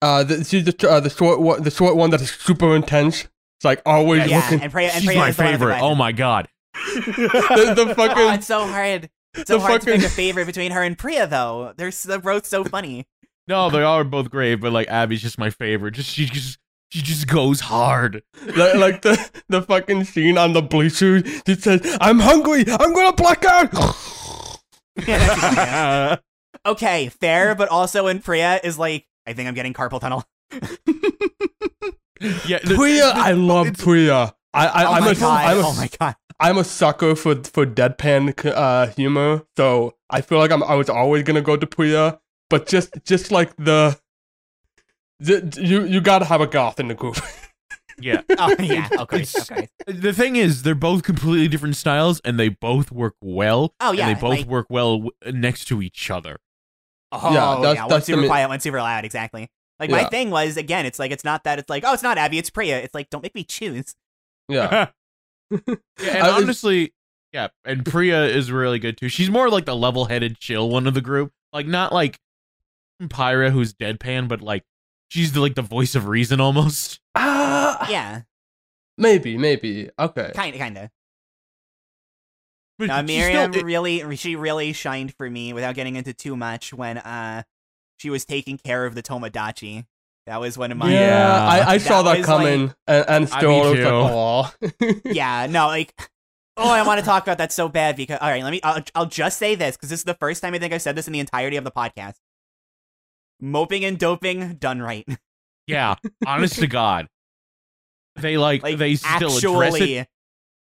[0.06, 3.22] uh the, she's the uh, the short one the short one that is super intense.
[3.58, 4.60] It's like always Yeah, yeah, looking.
[4.62, 6.48] and Priya, and she's Priya my is the one with the favorite oh my god
[6.94, 9.08] the, the fucking Oh, it's so hard.
[9.34, 11.72] It's so The hard to pick a favorite between her and Priya, though.
[11.76, 13.06] They're they're both so funny.
[13.48, 16.58] no they are both great but like Abby's just my favorite just she just
[16.90, 18.22] she just goes hard
[18.56, 21.22] like, like the the fucking scene on the bleachers.
[21.46, 22.64] She says, "I'm hungry.
[22.68, 23.70] I'm gonna black out."
[26.64, 30.24] Okay, fair, but also in Priya is like, I think I'm getting carpal tunnel.
[32.46, 34.34] yeah the- Priya, I love it's- Priya.
[34.54, 35.50] I, I oh I'm my a god!
[35.50, 36.14] am a oh my god!
[36.40, 40.88] I'm a sucker for for deadpan uh, humor, so I feel like I'm I was
[40.88, 43.98] always gonna go to Priya, but just just like the,
[45.20, 47.18] the you you gotta have a goth in the group.
[48.00, 49.68] yeah Oh yeah, okay, okay.
[49.86, 53.74] The thing is, they're both completely different styles, and they both work well.
[53.80, 56.38] Oh yeah, and they both like, work well w- next to each other.
[57.12, 59.04] Oh Yeah, yeah, that's- one that's the super mi- quiet, one super loud.
[59.04, 59.48] Exactly.
[59.78, 62.16] Like my thing was again, it's like it's not that it's like oh it's not
[62.18, 62.78] Abby, it's Priya.
[62.78, 63.94] It's like don't make me choose.
[64.48, 64.88] yeah,
[65.50, 65.58] Yeah,
[66.00, 66.94] and I was- honestly,
[67.32, 69.08] yeah, and Priya is really good too.
[69.08, 71.32] She's more like the level-headed, chill one of the group.
[71.52, 72.18] Like not like
[73.10, 74.64] Priya, who's deadpan, but like
[75.10, 76.98] she's the, like the voice of reason almost.
[77.14, 78.22] ah, Yeah,
[78.96, 80.32] maybe maybe okay.
[80.34, 80.90] kind of, kind of.
[82.78, 86.12] But No, she's Miriam still- it- really, she really shined for me without getting into
[86.12, 87.42] too much when uh
[87.98, 89.86] she was taking care of the Tamagotchi.
[90.26, 93.28] That was one of my yeah, I, I That saw that was, coming, and, and
[93.28, 95.94] still I was like, "Aw." yeah, no, like,
[96.56, 98.82] oh, I want to talk about that so bad because, all right, let me, I'll,
[98.96, 101.06] I'll just say this because this is the first time I think I've said this
[101.06, 102.16] in the entirety of the podcast.
[103.40, 105.06] Moping and doping done right.
[105.66, 105.94] yeah,
[106.26, 107.06] honest to God,
[108.16, 110.08] they like, Like, they still address it.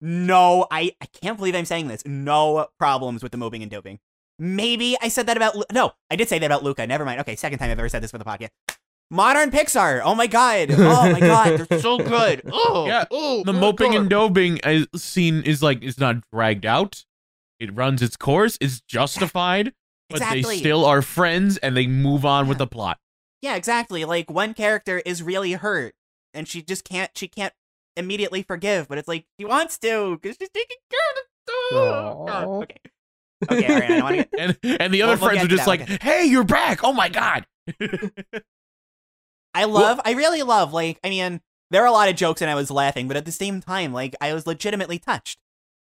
[0.02, 2.04] No, I, I can't believe I'm saying this.
[2.06, 4.00] No problems with the moping and doping.
[4.40, 6.86] Maybe I said that about, Lu- no, I did say that about Luca.
[6.88, 7.20] Never mind.
[7.22, 8.50] Okay, second time I've ever said this for the podcast.
[9.12, 10.02] Modern Pixar.
[10.04, 10.70] Oh my god.
[10.78, 11.60] Oh my god.
[11.70, 12.42] They're so good.
[12.52, 14.00] Oh, Yeah, oh, oh the oh moping God.
[14.02, 14.60] and doping
[14.96, 17.06] scene is like it's not dragged out.
[17.60, 18.58] It runs its course.
[18.62, 19.74] It's justified,
[20.10, 20.42] but Exactly.
[20.42, 22.98] they still are friends and they move on with the plot.
[23.42, 24.06] Yeah, exactly.
[24.06, 25.94] Like one character is really hurt,
[26.34, 27.12] and she just can't.
[27.16, 27.54] She can't
[27.98, 31.16] immediately forgive, but it's like she wants to because she's taking care of
[31.72, 31.78] the.
[31.78, 32.46] Aw.
[32.62, 32.78] Okay.
[33.52, 33.74] Okay.
[33.80, 33.92] Right.
[33.92, 34.58] I want to get.
[34.64, 36.84] And and the other We'll- we'll friends are just like, we'll "Hey, you're back!
[36.84, 37.46] Oh my god!"
[39.54, 40.00] I love.
[40.06, 40.74] I really love.
[40.74, 43.26] Like, I mean, there are a lot of jokes, and I was laughing, but at
[43.26, 45.40] the same time, like, I was legitimately touched.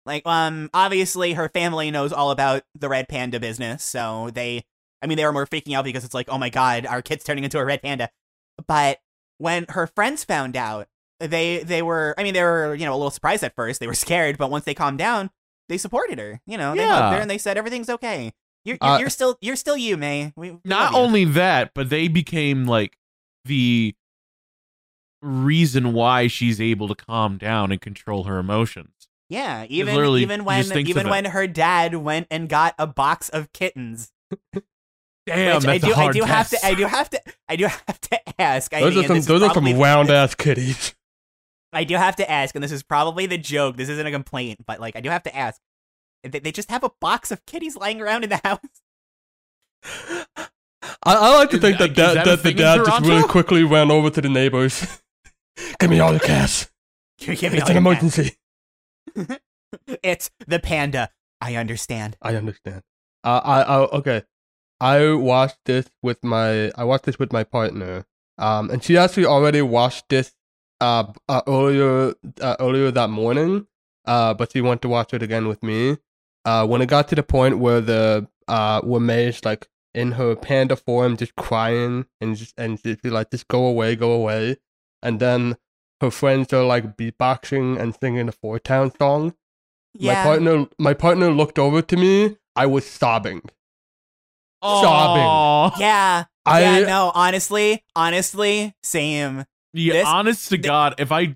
[0.06, 4.66] Like, um, obviously, her family knows all about the red panda business, so they.
[5.02, 7.24] I mean, they were more freaking out because it's like, oh my god, our kid's
[7.24, 8.10] turning into a red panda.
[8.68, 8.98] But
[9.38, 10.88] when her friends found out,
[11.20, 12.14] they they were.
[12.18, 13.80] I mean, they were you know a little surprised at first.
[13.80, 15.30] They were scared, but once they calmed down,
[15.70, 16.42] they supported her.
[16.46, 17.00] You know, they Yeah.
[17.02, 18.34] hugged her and they said everything's okay.
[18.66, 20.34] You're you're, Uh, you're still you're still you, Mei.
[20.36, 22.98] We, we Not only that, but they became like
[23.46, 23.96] the
[25.22, 28.92] reason why she's able to calm down and control her emotions.
[29.30, 31.10] Yeah, even even when even of it.
[31.10, 34.12] when her dad went and got a box of kittens.
[35.26, 37.56] Damn, that's I do a hard I do have to I do have to I
[37.58, 38.74] do have to ask.
[38.74, 40.96] I those mean, are some this those are some probably- round ass kitties.
[41.74, 43.78] I do have to ask, and this is probably the joke.
[43.78, 45.60] This isn't a complaint, but like I do have to ask.
[46.24, 48.60] They, they just have a box of kitties lying around in the house.
[49.84, 50.48] I,
[51.04, 53.24] I like to Is- think like, that, is that, that that the dad just really
[53.28, 55.02] quickly ran over to the neighbors.
[55.80, 56.68] Give me all the cash.
[57.20, 58.38] Give me It's all an your emergency.
[60.02, 61.10] It's the panda.
[61.42, 62.16] I understand.
[62.22, 62.84] I understand.
[63.24, 64.24] Uh, I, I okay.
[64.80, 68.06] I watched this with my I watched this with my partner.
[68.38, 70.34] Um, and she actually already watched this
[70.82, 73.68] uh, uh earlier uh, earlier that morning.
[74.06, 75.98] Uh, but she went to watch it again with me.
[76.46, 80.36] Uh, when it got to the point where the uh where Mei's like in her
[80.36, 84.58] panda form, just crying and just and she's like, just go away, go away,
[85.02, 85.58] and then
[86.02, 89.34] her friends are like beatboxing and singing the Four Town song.
[89.94, 90.14] Yeah.
[90.14, 92.38] My partner, my partner looked over to me.
[92.56, 93.42] I was sobbing.
[94.64, 95.80] Sobbing.
[95.80, 96.26] Yeah.
[96.46, 99.46] I yeah, no, honestly, honestly, same.
[99.74, 101.36] Yeah, This- honest to th- God, if I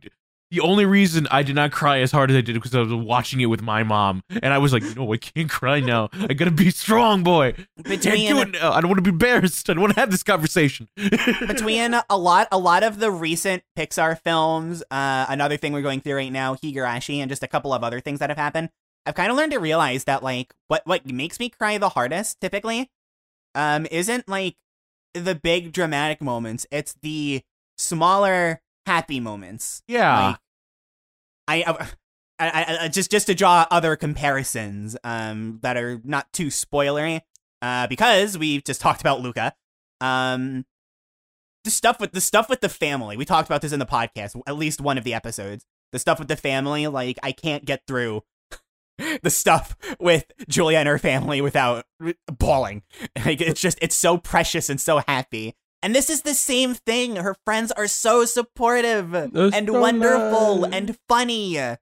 [0.52, 2.94] the only reason I did not cry as hard as I did because I was
[2.94, 6.10] watching it with my mom, and I was like, no, I can't cry now.
[6.14, 7.54] I gotta be strong, boy.
[7.86, 8.62] I can't do Between it.
[8.62, 9.70] I don't want to be embarrassed.
[9.70, 10.90] I don't want to have this conversation.
[10.98, 16.02] between a lot a lot of the recent Pixar films, uh, another thing we're going
[16.02, 18.70] through right now, Higurashi, and just a couple of other things that have happened,
[19.06, 22.42] I've kind of learned to realize that like what what makes me cry the hardest
[22.42, 22.92] typically,
[23.56, 24.58] um, isn't like
[25.14, 26.66] the big dramatic moments.
[26.72, 27.42] It's the
[27.82, 29.84] smaller happy moments.
[29.88, 30.28] yeah.
[30.28, 30.38] Like,
[31.48, 31.88] I,
[32.40, 37.22] I, I, just just to draw other comparisons, um, that are not too spoilery,
[37.62, 39.54] uh, because we've just talked about Luca,
[40.00, 40.66] um,
[41.64, 43.18] the stuff with the stuff with the family.
[43.18, 45.66] We talked about this in the podcast, at least one of the episodes.
[45.92, 48.24] The stuff with the family, like I can't get through
[49.24, 51.86] the stuff with Julia and her family without
[52.28, 52.84] bawling.
[53.26, 55.56] Like it's just it's so precious and so happy.
[55.84, 57.16] And this is the same thing.
[57.16, 59.34] Her friends are so supportive and
[59.68, 60.74] so wonderful nice.
[60.74, 61.56] and funny.
[61.58, 61.80] It's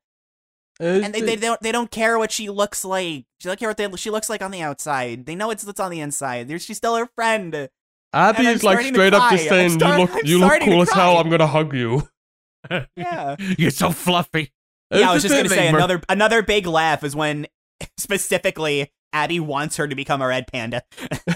[0.79, 3.25] And they, they the- don't they don't care what she looks like.
[3.39, 5.25] She don't care what they, she looks like on the outside.
[5.25, 6.47] They know it's what's on the inside.
[6.47, 7.67] They're, she's still her friend.
[8.13, 9.49] Abby's like straight up just.
[9.49, 11.17] Saying, start- "You look, I'm you look cool as hell.
[11.17, 12.07] I'm gonna hug you."
[12.95, 13.35] Yeah.
[13.57, 14.51] You're so fluffy.
[14.91, 17.47] yeah, I was just gonna say another another big laugh is when
[17.97, 20.83] specifically Abby wants her to become a red panda.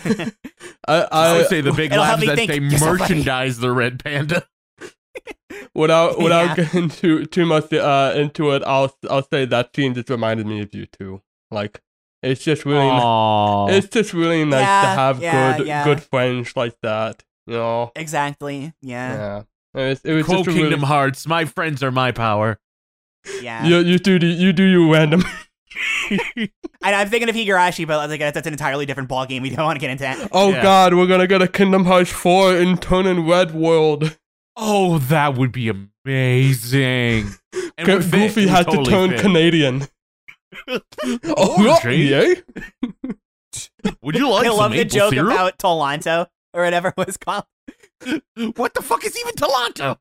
[0.88, 3.58] I, I would say the big It'll laugh is that think they you're so merchandise
[3.60, 4.46] the red panda.
[5.76, 6.66] without without Yeah.
[6.66, 10.62] getting too too much uh, into it, I'll I'll say that scene just reminded me
[10.62, 11.22] of you too.
[11.52, 11.82] Like
[12.22, 13.72] it's just really ni- Aww.
[13.72, 15.84] it's just really nice to have yeah, good yeah.
[15.84, 17.24] good friends like that.
[17.48, 17.92] You know.
[17.96, 18.74] exactly.
[18.82, 19.14] Yeah.
[19.14, 19.82] Yeah.
[19.82, 21.28] It was, it was Quote just Kingdom really, Hearts.
[21.28, 22.60] My friends are my power.
[23.42, 23.66] Yeah.
[23.66, 25.24] you you do the, you do you random.
[26.12, 26.50] I,
[26.84, 29.42] I'm thinking of Higurashi, but like that's an entirely different ball game.
[29.44, 30.30] We don't want to get into that.
[30.32, 30.62] Oh Yeah.
[30.64, 34.18] God, we're gonna get a Kingdom Hearts four in Turning Red world.
[34.56, 37.30] Oh, that would be amazing.
[37.76, 38.12] And Go- would fit.
[38.12, 39.20] Goofy had totally to turn fit.
[39.22, 39.88] Canadian.
[41.36, 41.96] Oh, yeah, Jay.
[41.98, 42.36] yay?
[44.04, 45.32] Would you like I love the maple joke syrup?
[45.34, 47.46] about Tolanto or whatever it was called.
[48.56, 49.98] What the fuck is even Toronto?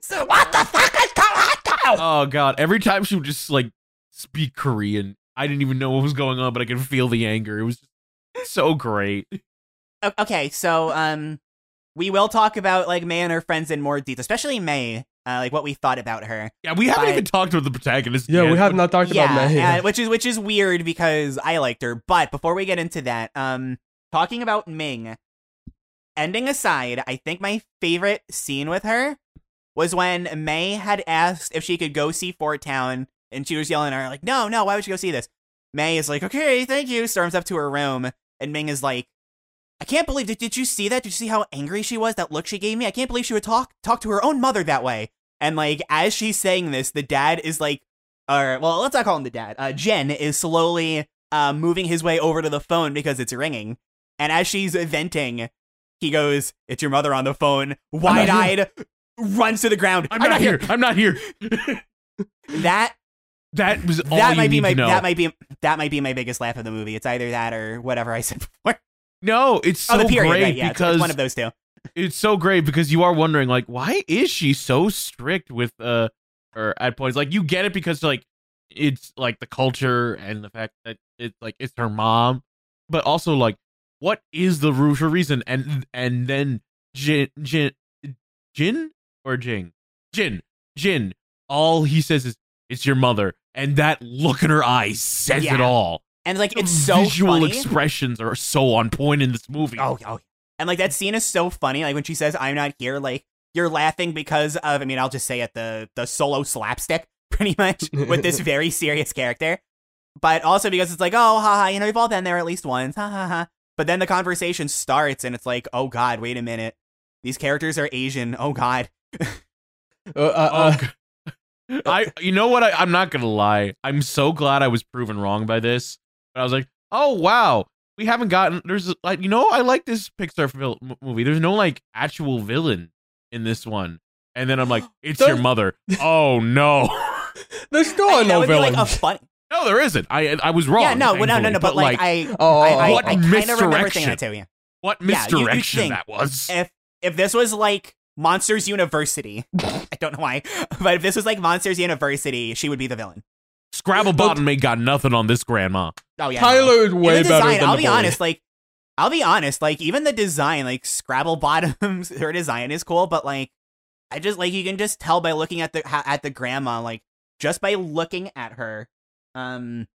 [0.00, 1.96] so what the fuck is Tolanto?
[2.00, 2.56] Oh god!
[2.58, 3.70] Every time she would just like
[4.12, 7.26] speak Korean, I didn't even know what was going on, but I could feel the
[7.26, 7.58] anger.
[7.58, 7.82] It was
[8.36, 9.26] just so great.
[10.18, 11.38] Okay, so um,
[11.94, 15.04] we will talk about like Mei and her friends in more detail, especially Mei.
[15.24, 16.50] Uh, like what we thought about her.
[16.64, 18.28] Yeah, we haven't But- even talked about the protagonist.
[18.28, 19.78] Yeah, yet, we have but- not talked about yeah, Mei.
[19.78, 22.02] uh, which is which is weird because I liked her.
[22.08, 23.78] But before we get into that, um,
[24.10, 25.16] talking about Ming,
[26.16, 29.16] ending aside, I think my favorite scene with her
[29.76, 33.70] was when Mei had asked if she could go see Four Town, and she was
[33.70, 35.28] yelling at her like, "No, no, why would you go see this?"
[35.74, 39.08] Mei is like, "Okay, thank you." Storms up to her room, and Ming is like,
[39.80, 41.02] "I can't believe did, did you see that?
[41.02, 42.14] Did you see how angry she was?
[42.16, 42.86] That look she gave me?
[42.86, 45.82] I can't believe she would talk talk to her own mother that way." And like
[45.88, 47.82] as she's saying this, the dad is like
[48.28, 49.56] or well, let's not call him the dad.
[49.58, 53.78] Uh, Jin is slowly uh, moving his way over to the phone because it's ringing,
[54.18, 55.48] and as she's venting,
[56.00, 58.70] he goes, "It's your mother on the phone." Wide-eyed,
[59.18, 60.08] runs to the ground.
[60.10, 60.60] I'm, not here.
[60.68, 61.18] I'm not here.
[62.48, 62.94] That
[63.54, 66.12] that was all that you might be my that might be that might be my
[66.12, 66.96] biggest laugh of the movie.
[66.96, 68.80] It's either that or whatever I said before.
[69.20, 70.30] no, it's so oh, the period.
[70.30, 71.50] great right, yeah, because it's one of those two.
[71.94, 76.08] it's so great because you are wondering like why is she so strict with uh
[76.54, 78.24] or at points like you get it because like
[78.70, 82.42] it's like the culture and the fact that it's like it's her mom
[82.88, 83.56] but also like
[83.98, 86.60] what is the root for reason and and then
[86.94, 87.72] jin jin
[88.54, 88.90] jin
[89.24, 89.72] or jing
[90.12, 90.42] jin
[90.76, 91.12] jin
[91.48, 92.36] all he says is
[92.68, 96.60] it's your mother and that look in her eyes says it all And like The
[96.60, 97.48] it's so visual funny.
[97.48, 100.20] expressions are so on point in this movie Oh, oh.
[100.58, 101.82] And like that scene is so funny.
[101.82, 104.80] Like when she says, "I'm not here," like you're laughing because of.
[104.80, 108.70] I mean, I'll just say it the the solo slapstick, pretty much, with this very
[108.70, 109.58] serious character.
[110.20, 112.64] But also because it's like, oh, haha, you know, we've all been there at least
[112.64, 113.48] once, ha ha ha.
[113.76, 116.76] But then the conversation starts, and it's like, oh god, wait a minute,
[117.24, 118.36] these characters are Asian.
[118.38, 118.88] Oh god,
[119.20, 119.24] Uh,
[120.14, 120.86] uh, uh, Oh, g-
[121.86, 123.74] I you know what I, I'm not gonna lie.
[123.84, 125.98] I'm so glad I was proven wrong by this.
[126.34, 127.66] But I was like, oh wow,
[127.98, 128.62] we haven't gotten.
[128.64, 131.24] There's like you know I like this Pixar fil- movie.
[131.24, 132.90] There's no like actual villain
[133.30, 134.00] in this one,
[134.34, 135.76] and then I'm like, it's your mother.
[136.00, 136.88] Oh no,
[137.70, 138.76] There's still I- no villains.
[138.76, 139.18] like fun.
[139.50, 140.06] no, there isn't.
[140.10, 140.82] I I was wrong.
[140.82, 141.58] yeah, no, no, no, no.
[141.58, 143.90] But, like, like I, oh, I, I, What I kind of remember misdirection.
[143.90, 144.32] thinking that too.
[144.32, 144.44] Yeah.
[144.80, 146.48] what yeah, you- misdirection that was.
[146.50, 146.70] If
[147.02, 150.42] if this was like Monsters University, I don't know why,
[150.80, 153.22] but if this was like Monsters University, she would be the villain.
[153.72, 155.92] Scrabble Bottom ain't got nothing on this grandma.
[156.18, 156.46] Oh yeah, no.
[156.46, 157.92] Tyler is way even better design, than I'll the be boy.
[157.92, 158.42] honest, like
[158.98, 163.24] I'll be honest, like even the design, like Scrabble Bottoms, her design is cool, but
[163.24, 163.50] like
[164.10, 167.02] I just like you can just tell by looking at the at the grandma, like
[167.40, 168.88] just by looking at her,
[169.34, 169.88] um,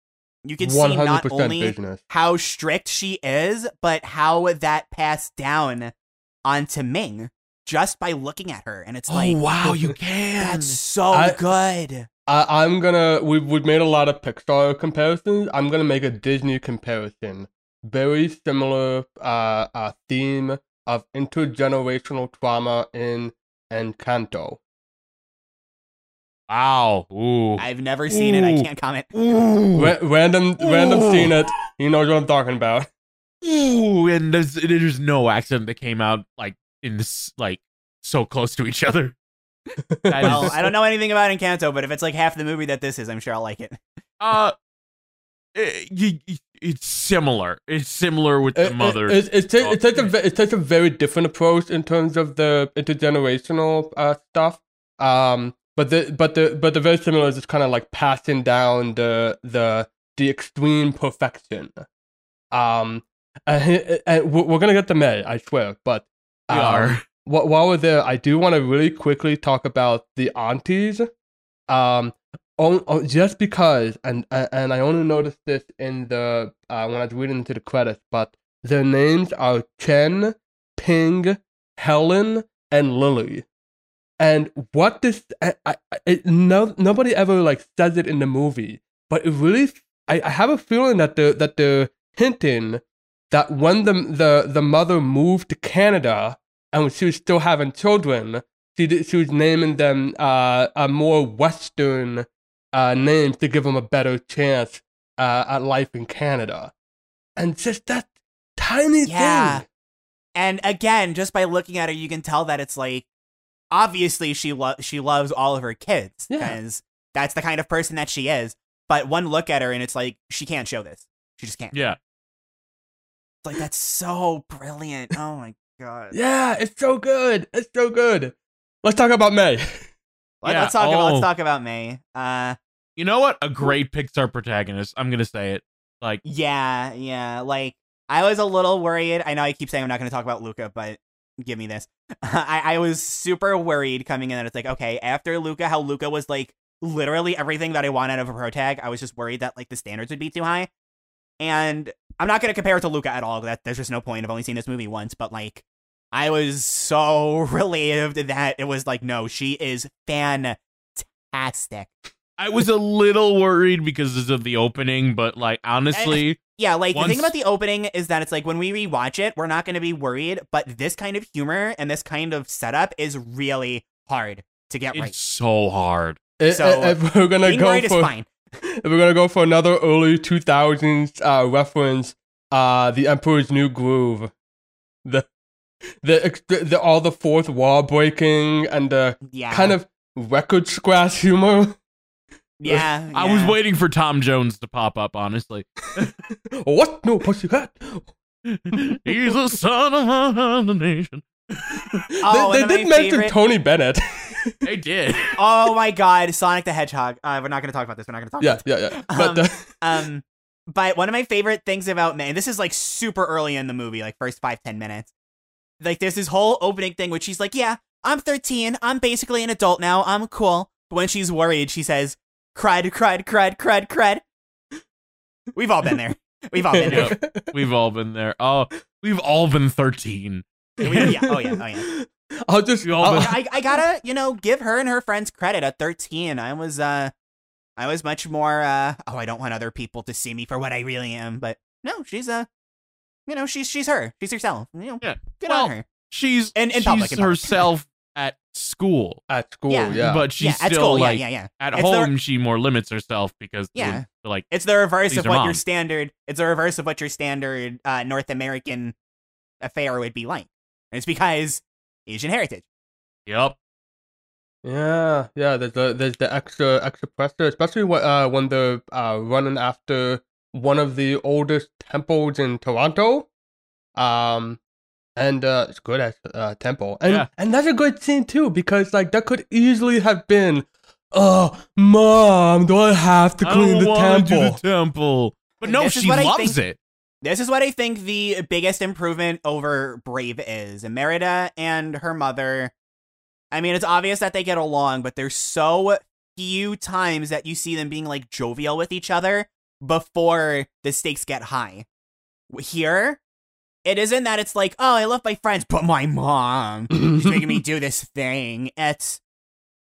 [0.43, 2.01] you can see not only business.
[2.09, 5.93] how strict she is, but how that passed down
[6.43, 7.29] onto Ming
[7.67, 10.47] just by looking at her, and it's like oh wow, you can.
[10.53, 12.07] that's so I- good.
[12.29, 13.19] I, I'm gonna.
[13.21, 15.49] We've we've made a lot of Pixar comparisons.
[15.53, 17.47] I'm gonna make a Disney comparison.
[17.83, 23.31] Very similar uh, uh theme of intergenerational trauma in
[23.71, 24.57] Encanto.
[26.49, 27.05] wow.
[27.11, 27.55] Ooh.
[27.57, 28.43] I've never seen it.
[28.43, 29.05] I can't comment.
[29.15, 29.83] Ooh.
[29.85, 31.45] Ra- random random seen it.
[31.77, 32.87] He knows what I'm talking about.
[33.45, 37.59] Ooh, and there's there's no accident that came out like in this like
[38.03, 39.15] so close to each other.
[40.03, 42.65] Well, is- I don't know anything about Encanto, but if it's like half the movie
[42.67, 43.73] that this is, I'm sure I'll like it.
[44.19, 44.51] Uh,
[45.55, 45.89] it,
[46.27, 47.59] y- it's similar.
[47.67, 49.07] It's similar with the mother.
[49.07, 52.15] It, it, it, ta- it takes a it takes a very different approach in terms
[52.17, 54.61] of the intergenerational uh, stuff.
[54.99, 58.43] Um, but the but the but the very similar is just kind of like passing
[58.43, 61.71] down the the the extreme perfection.
[62.51, 63.03] Um,
[63.45, 65.75] and, and we're we're gonna get to Mei, I swear.
[65.83, 66.05] But
[66.49, 67.01] we um, are.
[67.25, 71.01] while we're there, I do want to really quickly talk about the aunties.
[71.69, 72.13] Um,
[72.57, 77.05] on, on- just because, and and I only noticed this in the uh, when I
[77.05, 80.35] was reading into the credits, but their names are Chen,
[80.75, 81.37] Ping,
[81.77, 83.43] Helen, and Lily.
[84.19, 85.75] And what this, I, I,
[86.07, 88.81] it, no, nobody ever like says it in the movie,
[89.11, 89.69] but it really,
[90.07, 92.81] I, I have a feeling that the that they're hinting
[93.31, 96.37] that when the the the mother moved to Canada
[96.73, 98.41] and she was still having children,
[98.77, 102.25] she she was naming them uh, a more Western
[102.73, 104.81] uh, names to give them a better chance
[105.17, 106.73] uh, at life in Canada,
[107.35, 108.07] and just that
[108.55, 109.59] tiny Yeah.
[109.59, 109.67] thing.
[110.35, 113.05] And again, just by looking at her, you can tell that it's like
[113.71, 116.37] obviously she lo- she loves all of her kids Yeah.
[116.37, 118.55] because that's the kind of person that she is.
[118.87, 121.07] But one look at her and it's like she can't show this.
[121.39, 121.73] She just can't.
[121.73, 121.95] Yeah.
[123.47, 125.17] It's like that's so brilliant.
[125.17, 126.11] Oh my god.
[126.13, 127.47] Yeah, it's so good.
[127.53, 128.33] It's so good.
[128.83, 129.57] Let's talk about Mei.
[130.41, 131.13] Let, Yeah, us talk about oh.
[131.13, 131.99] let's talk about Mei.
[132.13, 132.55] Uh
[132.95, 133.37] You know what?
[133.41, 134.93] A great Pixar protagonist.
[134.97, 135.63] I'm gonna say it.
[136.01, 137.41] Like, yeah, yeah.
[137.41, 137.75] Like
[138.09, 139.23] I was a little worried.
[139.25, 140.97] I know I keep saying I'm not going to talk about Luca, but
[141.43, 141.87] give me this.
[142.21, 146.09] I, I was super worried coming in that it's like, okay, after Luca, how Luca
[146.09, 148.79] was like literally everything that I want out of a pro tag.
[148.81, 150.69] I was just worried that like the standards would be too high.
[151.39, 153.41] And I'm not going to compare it to Luca at all.
[153.41, 154.25] That there's just no point.
[154.25, 155.63] I've only seen this movie once, but like
[156.11, 161.87] I was so relieved that it was like, no, she is fantastic.
[162.39, 167.03] I was a little worried because of the opening, but like honestly, Yeah, like the
[167.05, 169.73] thing about the opening is that it's like when we rewatch it, we're not going
[169.75, 173.85] to be worried, but this kind of humor and this kind of setup is really
[174.07, 175.15] hard to get it's right.
[175.15, 176.19] so hard.
[176.39, 178.25] I- So, I- if we're gonna Being go worried is for fine.
[178.63, 182.15] if we're gonna go for another early two thousands uh, reference,
[182.51, 184.31] uh, the Emperor's New Groove,
[185.05, 185.25] the
[186.01, 191.19] the, the, the all the fourth wall breaking and the Yeah, kind of record scratch
[191.19, 191.75] humor.
[192.59, 195.63] Yeah, I was waiting for Tom Jones to pop up, honestly.
[196.63, 197.05] what?
[197.05, 197.71] No, pussycat.
[198.43, 201.21] He's the son of the nation.
[201.51, 203.99] Oh, they and they did mention favorite- Tony Bennett.
[204.59, 205.15] They did.
[205.39, 207.17] Oh my god, Sonic the Hedgehog.
[207.23, 208.07] Uh, we're not going to talk about this.
[208.07, 209.03] We're not going to talk yeah, about yeah, yeah.
[209.07, 209.47] But Um, uh,
[209.81, 210.23] Um,
[210.65, 213.67] but one of my favorite things about Mei, and this is like super early in
[213.67, 215.13] the movie, like first five ten minutes.
[215.81, 218.77] Like there's this whole opening thing which she's like, "Yeah, I'm 13.
[218.81, 220.03] I'm basically an adult now.
[220.05, 222.17] I'm cool." But when she's worried, she says,
[222.57, 224.19] "Crud, crud, crud, crud, crud."
[225.55, 226.15] We've all been there.
[226.51, 227.17] We've all been there.
[227.53, 228.35] We've all been there.
[228.39, 228.67] Oh,
[229.01, 230.43] we've all been 13.
[230.77, 231.19] We- yeah.
[231.23, 231.55] Oh yeah.
[231.59, 232.03] Oh yeah.
[232.47, 235.01] I'll just We all I'll- been- I, I gotta, you know, give her and her
[235.01, 235.63] friends credit.
[235.63, 237.09] At 13, I was, uh,
[237.77, 240.57] I was much more, uh, oh, I don't want other people to see me for
[240.59, 241.39] what I really am.
[241.39, 242.45] But no, she's, uh,
[243.27, 244.13] you know, she's she's her.
[244.21, 244.67] She's herself.
[244.73, 245.15] You know, Yeah.
[245.39, 245.85] good Well, on her.
[246.09, 247.29] She's In- in she's public, in public.
[247.39, 249.71] herself at school, at school.
[249.71, 249.93] Yeah.
[249.93, 250.99] Yeah, but she's yeah, still at school.
[250.99, 251.47] like yeah, yeah, yeah.
[251.59, 252.17] at It's the- home.
[252.17, 254.05] she more limits herself because it Yeah.
[254.23, 256.11] would, like It's the reverse of her what your standard.
[256.27, 258.95] It's the reverse of what your standard uh, North American
[259.61, 260.47] affair would be like.
[260.91, 261.61] And it's because
[262.07, 262.63] Asian heritage.
[263.25, 263.57] yep.
[264.63, 265.55] Yeah, yeah.
[265.57, 270.21] There's the there's the extra extra pressure, especially when uh, when they're uh, running after
[270.51, 273.29] one of the oldest temples in Toronto.
[273.95, 274.59] Um,
[275.15, 277.27] and uh, it's good as uh, temple, and Yeah.
[277.37, 280.65] and that's a good scene too because like that could easily have been,
[281.11, 284.51] oh, mom, do I have to I clean don't the wanna do temple?
[284.61, 286.79] the temple, but no, she loves think- it.
[287.21, 290.83] This is what I think the biggest improvement over Brave is.
[290.83, 292.71] Merida and her mother.
[293.51, 295.97] I mean, it's obvious that they get along, but there's so
[296.35, 299.49] few times that you see them being like jovial with each other
[299.85, 301.85] before the stakes get high.
[302.59, 303.19] Here,
[303.83, 307.47] it isn't that it's like, oh, I love my friends, but my mom, she's making
[307.47, 308.69] me do this thing.
[308.77, 309.21] It's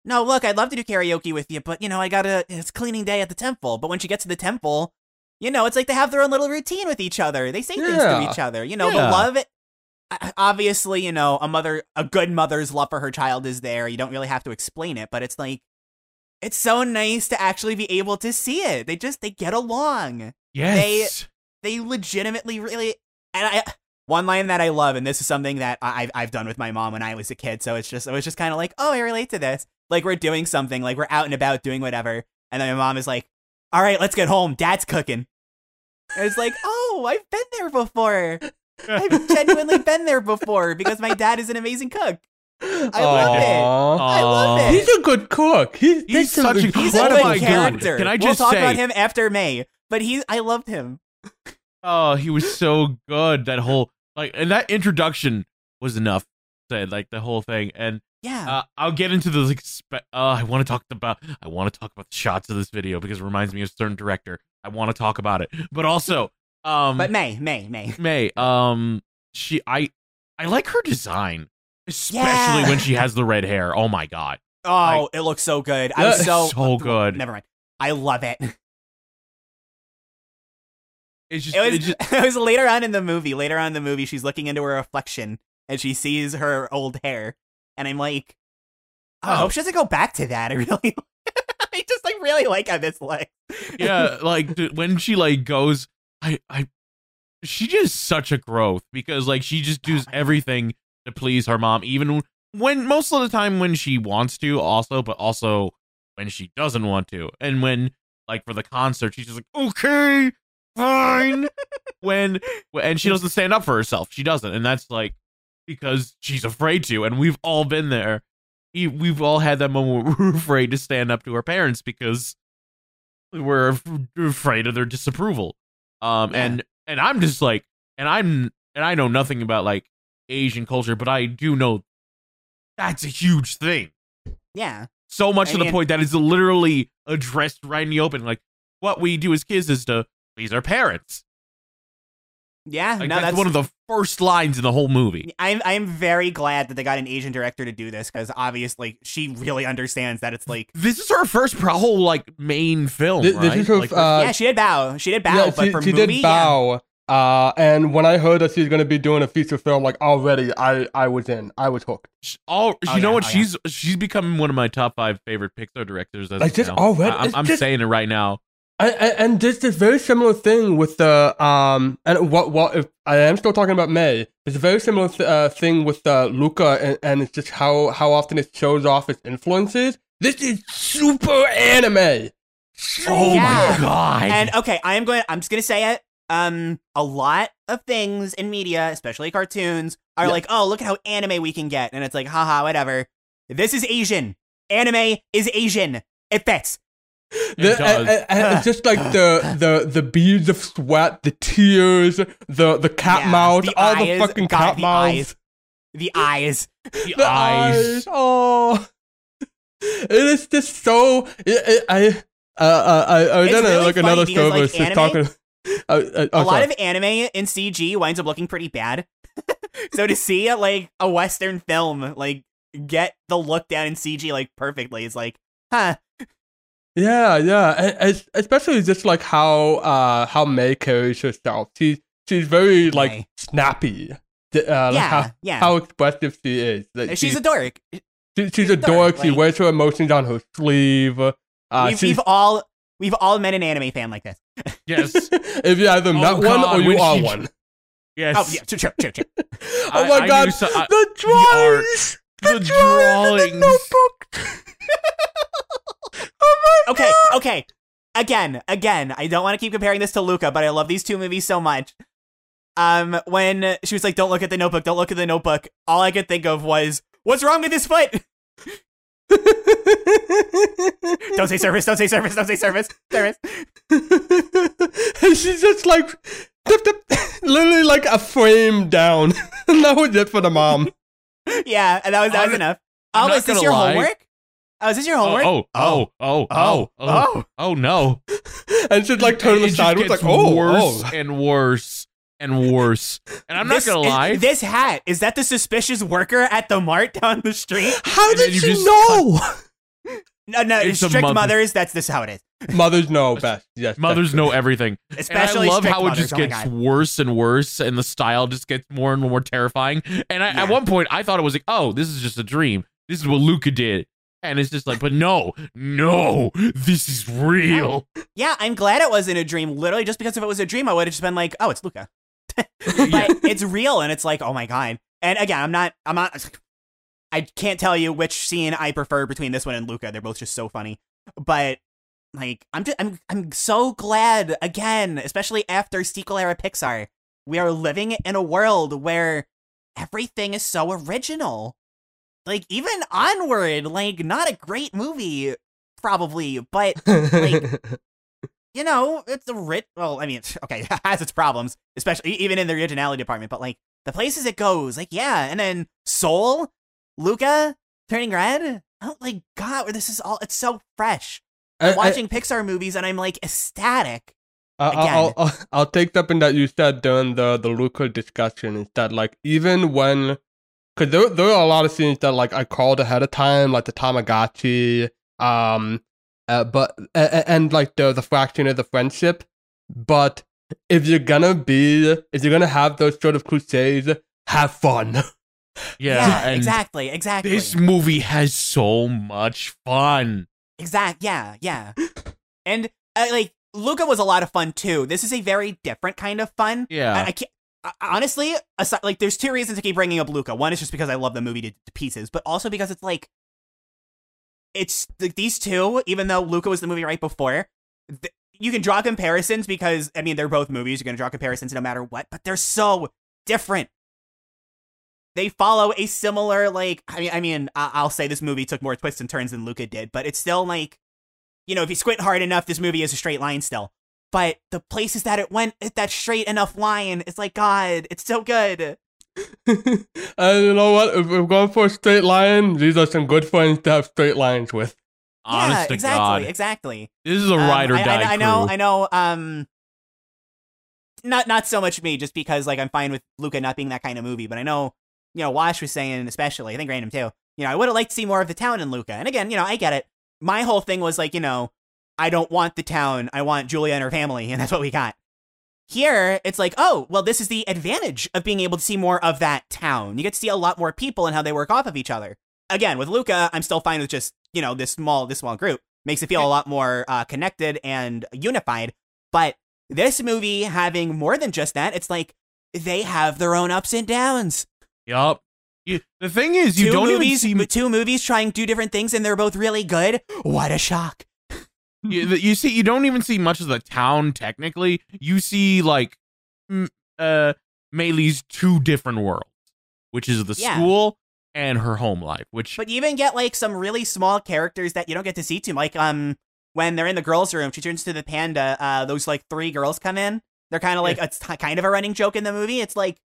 [0.06, 2.46] no, look, I'd love to do karaoke with you, but you know, I gotta.
[2.48, 3.78] It's cleaning day at the temple.
[3.78, 4.94] But when she gets to the temple,
[5.40, 7.52] you know, it's like they have their own little routine with each other.
[7.52, 8.64] They say things to each other.
[8.64, 9.38] You know, the love.
[10.38, 13.88] Obviously, you know, a mother, a good mother's love for her child is there.
[13.90, 15.62] You don't really have to explain it, but it's like,
[16.42, 18.88] it's so nice to actually be able to see it.
[18.88, 21.28] They just they get along Yes.
[21.64, 22.96] they they legitimately really
[23.34, 23.64] and I
[24.06, 26.58] one line that I love, and this is something that I, I've I've done with
[26.58, 27.62] my mom when I was a kid.
[27.62, 29.68] So it's just it was just kind of like, oh, I relate to this.
[29.90, 32.98] Like we're doing something, like we're out and about doing whatever, and then my mom
[32.98, 33.28] is like,
[33.74, 34.54] all right, let's get home.
[34.56, 35.28] Dad's cooking.
[36.16, 38.40] And it's like, oh, I've been there before.
[38.88, 42.20] I've genuinely been there before because my dad is an amazing cook.
[42.62, 43.62] I love it.
[43.62, 43.98] Aw.
[43.98, 44.74] I love it.
[44.80, 45.76] He's a good cook.
[45.76, 47.98] He's, He's there's some such a- He's a good am character.
[47.98, 51.00] Can I we'll just talk say- about him after Mei, but he, I loved him.
[51.84, 53.46] Oh, he was so good.
[53.46, 55.46] That whole like, and that introduction
[55.82, 56.26] was enough.
[56.72, 58.50] Said like the whole thing, and Yeah.
[58.50, 59.62] uh, I'll get into the like.
[59.62, 61.18] Spe- uh, I want to talk about.
[61.42, 63.70] I want to talk about the shots of this video because it reminds me of
[63.70, 64.40] a certain director.
[64.64, 66.32] I want to talk about it, but also,
[66.66, 67.94] um, but Mei, Mei, Mei.
[67.98, 69.02] Mei, um,
[69.34, 69.90] she, I,
[70.40, 71.48] I like her design,
[71.88, 72.70] especially Yeah.
[72.70, 73.74] when she has the red hair.
[73.76, 75.94] Oh my god, Oh, it looks so good.
[75.96, 77.16] I'm so so good.
[77.16, 77.44] Never mind.
[77.80, 78.38] I love it.
[81.30, 83.34] it's just, It was it just it was later on in the movie.
[83.34, 85.40] Later on in the movie, she's looking into her reflection
[85.70, 87.36] and she sees her old hair,
[87.78, 88.36] and I'm like,
[89.24, 89.38] oh, I Oh.
[89.38, 90.52] hope she doesn't go back to that.
[90.52, 90.96] I really,
[91.74, 93.26] I just like really like how this looks.
[93.80, 95.88] yeah, like when she like goes,
[96.22, 96.68] I, I,
[97.44, 100.74] she just such a growth because like she just does everything
[101.06, 102.22] to please her mom, even
[102.54, 105.72] when most of the time when she wants to, also, but also
[106.16, 107.92] when she doesn't want to, and when
[108.28, 110.32] like for the concert, she's just like, okay,
[110.76, 111.48] fine.
[112.02, 112.40] when
[112.82, 115.14] and she doesn't stand up for herself, she doesn't, and that's like
[115.68, 118.24] because she's afraid to, and we've all been there.
[118.74, 122.36] We've all had that moment where we're afraid to stand up to our parents because
[123.34, 123.78] we're
[124.18, 125.56] afraid of their disapproval.
[126.02, 126.46] Um, Yeah.
[126.46, 127.66] and and I'm just like,
[127.98, 129.86] and I'm and I know nothing about like
[130.30, 131.84] Asian culture, but I do know
[132.78, 133.92] that's a huge thing.
[134.54, 138.24] Yeah, So much I to the point that it's literally addressed right in the open.
[138.26, 138.40] Like
[138.80, 140.06] what we do as kids is to
[140.36, 141.24] please our parents.
[142.70, 142.98] Yeah.
[143.00, 145.34] Like no, that's, that's one of the first lines in the whole movie.
[145.40, 149.00] I'm I'm very glad that they got an Asian director to do this because obviously
[149.04, 153.24] she really understands that it's like This is her first pro- whole like main film,
[153.24, 153.58] Thi- this right?
[153.60, 155.82] is her, Like, uh, yeah she did Bao she did Bao yeah, but she, for
[155.82, 156.46] she movie did yeah.
[156.46, 156.80] Bao.
[157.10, 160.52] Uh, and when I heard that she's gonna be doing a feature film, like already,
[160.58, 161.54] I I was in.
[161.58, 162.10] I was hooked.
[162.22, 163.24] sh- all Oh, you know yeah, what?
[163.24, 163.32] oh, yeah.
[163.34, 166.30] she's she's becoming one of my top five favorite Pixar directors.
[166.34, 166.76] As Like, just now.
[166.76, 168.40] already- I, am I'm just- saying it right now.
[168.80, 172.88] I, I, and there's this very similar thing with the um and what what if
[173.08, 174.28] I am still talking about Mei.
[174.46, 177.90] There's a very similar th- uh, thing with uh, Luca and, and it's just how
[177.90, 179.98] how often it shows off its influences.
[180.20, 182.30] This is super anime.
[183.08, 183.42] Oh Yeah.
[183.44, 184.24] my god!
[184.24, 185.24] And okay, I am going.
[185.28, 186.02] I'm just gonna say it.
[186.30, 190.32] Um, a lot of things in media, especially cartoons, are Yeah.
[190.32, 193.08] like, "Oh, look at how anime we can get," and it's like, haha, whatever.
[193.50, 194.36] This is Asian.
[194.70, 196.02] Anime is Asian.
[196.30, 196.78] It fits.
[197.30, 197.80] The, It does.
[197.80, 202.78] and- and- and it's just like the the the beads of sweat, the tears, the
[202.78, 205.08] the cat Yeah, mouth, the all eyes, the fucking God, cat the mouths.
[205.08, 205.36] eyes.
[205.94, 206.68] The eyes.
[206.84, 207.76] the, the eyes.
[207.76, 208.08] eyes.
[208.10, 208.88] Oh,
[209.82, 211.28] it is just so.
[211.40, 212.08] It, it, I
[212.60, 215.28] uh, uh, I I was It's in really like another because, like, just anime- talking.
[215.90, 216.64] Uh, uh, oh, a lot sorry.
[216.64, 217.04] of anime
[217.34, 219.06] in CG winds up looking pretty bad.
[219.94, 222.46] so to see like a Western film like
[222.86, 225.36] get the look down in CG like perfectly is like,
[225.74, 225.96] huh?
[226.98, 231.70] Yeah, yeah, and, and especially just like how uh how Mei carries herself.
[231.78, 233.28] She she's very like Mei.
[233.38, 234.12] snappy.
[234.52, 235.60] d- uh, like yeah, how, yeah.
[235.60, 236.88] how expressive she is.
[236.96, 237.80] That she's she- a dork.
[237.94, 238.02] she-
[238.36, 239.24] she's, she's a a dork, dork.
[239.24, 241.20] She like- wears her emotions on her sleeve.
[241.20, 241.34] Uh,
[241.88, 242.64] we've, we've all
[243.00, 244.40] we've all met an anime fan like this.
[244.88, 245.14] Yes.
[245.32, 247.48] if you either Oh, met one God, or you are she- one.
[248.16, 248.36] Yes.
[248.40, 249.24] Oh yeah, true, true, true, true.
[249.94, 252.18] Oh I- my I god, knew so- I- the drawings!
[252.42, 254.50] the drawings in the notebook!
[256.88, 257.66] Okay, okay.
[258.16, 261.04] Again, again, I don't want to keep comparing this to Luca, but I love these
[261.04, 261.94] two movies so much.
[262.76, 265.68] Um, when she was like, "Don't look at the notebook, don't look at the notebook,"
[265.88, 268.10] all I could think of was, "What's wrong with his foot?"
[271.36, 273.38] Don't say service, don't say service, don't say service, service.
[273.92, 274.02] and
[275.38, 276.10] she's just like,
[276.66, 277.04] dip, dip,
[277.44, 279.34] literally like a frame down.
[279.68, 280.90] and that was it for the mom.
[281.66, 282.80] Yeah, and that was that was enough.
[283.14, 283.94] I'm Oh, is this your lie.
[283.94, 284.27] homework?
[284.80, 285.46] Oh, is this your Oh, homework?
[285.46, 286.90] oh, oh, oh, oh, oh, oh.
[287.00, 287.74] oh, oh, oh, oh.
[287.74, 288.22] no.
[288.90, 289.98] And she's like turning it the side.
[289.98, 291.10] just like, oh, worse oh.
[291.14, 292.08] and worse
[292.40, 293.20] and worse.
[293.50, 294.36] And I'm not gonna lie.
[294.38, 297.94] This hat is that the suspicious worker at the mart down the street?
[298.06, 299.40] How And did you she just know?
[300.50, 301.74] No, no, It's strict mother- mothers.
[301.74, 302.74] That's just how it is.
[302.74, 303.68] Mothers know best.
[303.76, 303.98] Yes.
[303.98, 304.98] Mothers know everything.
[305.18, 308.04] Especially and I love strict how it just oh gets worse and worse, and the
[308.04, 310.02] style just gets more and more terrifying.
[310.30, 310.64] And I, Yeah.
[310.64, 312.86] at one point, I thought it was like, oh, this is just a dream.
[313.10, 314.08] This is what Luca did.
[314.48, 318.08] And it's just like, but no, no, this is real.
[318.36, 319.76] Yeah, I'm glad it wasn't a dream.
[319.76, 321.70] Literally, just because if it was a dream, I would have just been like, "Oh,
[321.70, 322.08] it's Luca,"
[322.56, 326.50] but it's real, and it's like, "Oh my god!" And again, I'm not, I'm not,
[327.32, 330.12] I can't tell you which scene I prefer between this one and Luca.
[330.12, 331.00] They're both just so funny,
[331.36, 331.80] but
[332.34, 337.08] like, I'm just, I'm, I'm so glad again, especially after sequel era Pixar,
[337.46, 339.48] we are living in a world where
[339.98, 341.76] everything is so original.
[342.48, 345.54] Like even Onward, like not a great movie,
[346.02, 347.84] probably, but like
[348.74, 349.88] you know, it's a writ.
[349.98, 353.50] Well, I mean, okay, it has its problems, especially even in the originality department.
[353.50, 356.70] But like the places it goes, like yeah, and then Soul,
[357.18, 357.76] Luca
[358.08, 358.82] turning red.
[359.02, 360.40] Oh like God, this is all.
[360.42, 361.42] It's so fresh.
[361.80, 364.34] I, I'm watching Pixar movies and I'm like ecstatic.
[364.80, 365.08] I, again.
[365.10, 369.12] I'll, I'll, I'll take something that you said during the the Luca discussion is that
[369.12, 370.38] like even when
[370.98, 373.72] because there there are a lot of scenes that like I called ahead of time
[373.72, 376.02] like the Tamagotchi um
[376.48, 379.44] uh, but and, and like the the fraction of the friendship
[379.94, 380.44] but
[380.90, 384.10] if you're gonna be if you're gonna have those sort of crusades
[384.48, 385.18] have fun
[386.00, 387.52] Yeah, and exactly, exactly.
[387.52, 390.48] this movie has so much fun.
[390.80, 391.24] Exact.
[391.24, 391.94] Yeah, yeah.
[392.66, 395.06] and uh, like Luca was a lot of fun too.
[395.06, 396.88] This is a very different kind of fun.
[396.90, 397.14] Yeah.
[397.14, 397.52] I, I can't.
[398.02, 400.56] Honestly, aside, like, there's two reasons to keep bringing up Luca.
[400.56, 403.04] One is just because I love the movie to, to pieces, but also because it's
[403.04, 403.30] like,
[404.74, 406.02] it's like these two.
[406.06, 407.68] Even though Luca was the movie right before,
[408.10, 411.00] th- you can draw comparisons because I mean they're both movies.
[411.00, 413.10] You're gonna draw comparisons no matter what, but they're so
[413.46, 413.90] different.
[415.36, 417.04] They follow a similar like.
[417.08, 419.66] I mean, I mean, I- I'll say this movie took more twists and turns than
[419.66, 421.00] Luca did, but it's still like,
[421.68, 423.92] you know, if you squint hard enough, this movie is a straight line still.
[424.32, 428.26] But the places that it went, it- that straight enough line, it's like God, it's
[428.26, 428.98] so good.
[429.68, 433.46] and you know what if we're going for a straight line these are some good
[433.46, 434.96] friends to have straight lines with
[435.46, 437.12] Honest yeah, to exactly, God, exactly.
[437.24, 438.74] this is a Um, ride or I- die I, I, know, crew.
[438.74, 439.08] I know.
[439.12, 439.68] Um,
[441.24, 444.04] not not so much me, just because like I'm fine with Luca not being that
[444.04, 444.48] kind of movie.
[444.48, 444.94] But I know,
[445.34, 447.32] you know, Wash was saying, especially, I think Random too.
[447.58, 449.14] You know, I would have liked to see more of the town in Luca.
[449.14, 450.06] And again, you know, I get it.
[450.42, 451.72] My whole thing was like, you know,
[452.18, 453.30] I don't want the town.
[453.34, 455.16] I want Giulia and her family, and that's what we got.
[455.88, 459.24] Here, it's like, oh, well, this is the advantage of being able to see more
[459.24, 460.18] of that town.
[460.18, 462.12] You get to see a lot more people and how they work off of each
[462.12, 462.36] other.
[462.70, 465.80] Again, with Luca, I'm still fine with just, you know, this small this small group.
[466.06, 468.94] Makes it feel a lot more uh, connected and unified.
[469.32, 469.56] But
[469.90, 472.34] this movie having more than just that, it's like
[472.74, 474.68] they have their own ups and downs.
[475.06, 475.42] Yup.
[475.86, 478.92] You, the thing is, you two don't movies, even see two movies trying two different
[478.92, 480.22] things, and they're both really good.
[480.42, 481.26] What a shock!
[482.04, 486.16] You, you see you don't even see much of the town technically you see like
[486.70, 487.54] m- uh
[487.92, 489.50] Mei Lee's two different worlds
[490.12, 490.76] which is the Yeah.
[490.76, 491.18] school
[491.56, 495.10] and her home life which But you even get like some really small characters that
[495.10, 495.74] you don't get to see too.
[495.74, 496.38] Like um,
[496.74, 498.78] when they're in the girls' room, she turns to the panda.
[498.80, 500.42] Uh, those like three girls come in.
[500.70, 502.80] They're kind of like it's t- kind of a running joke in the movie.
[502.82, 503.18] It's like,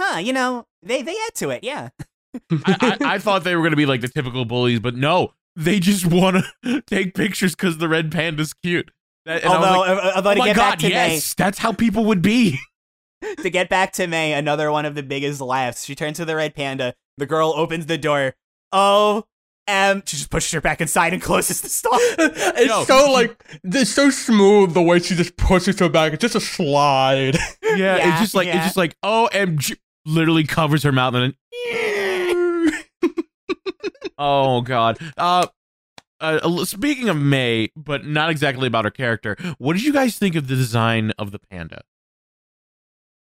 [0.00, 1.62] huh, you know, they they add to it.
[1.62, 1.90] Yeah.
[2.50, 5.78] I, I, I thought they were gonna be like the typical bullies but no they
[5.80, 8.90] just want to take pictures because the red panda's cute
[9.26, 10.88] That- and I was although, like, uh, although oh to my get god back to
[10.88, 12.58] yes that's how people would be
[13.42, 15.84] to get back to Mei, another one of the biggest laughs.
[15.84, 16.94] She turns to the red panda.
[17.18, 18.34] The girl opens the door.
[18.72, 19.22] Oh,
[19.68, 21.92] um, she just pushes her back inside and closes the stall.
[22.18, 22.82] it's No.
[22.82, 26.12] so like it's so smooth the way she just pushes her back.
[26.14, 27.36] It's just a slide.
[27.62, 28.56] yeah, Yeah, it's just like yeah.
[28.56, 31.34] it's just like omg literally covers her mouth and then.
[34.24, 34.98] Oh god.
[35.16, 35.46] Uh,
[36.20, 39.36] uh, speaking of Mei, but not exactly about her character.
[39.58, 41.82] What did you guys think of the design of the panda?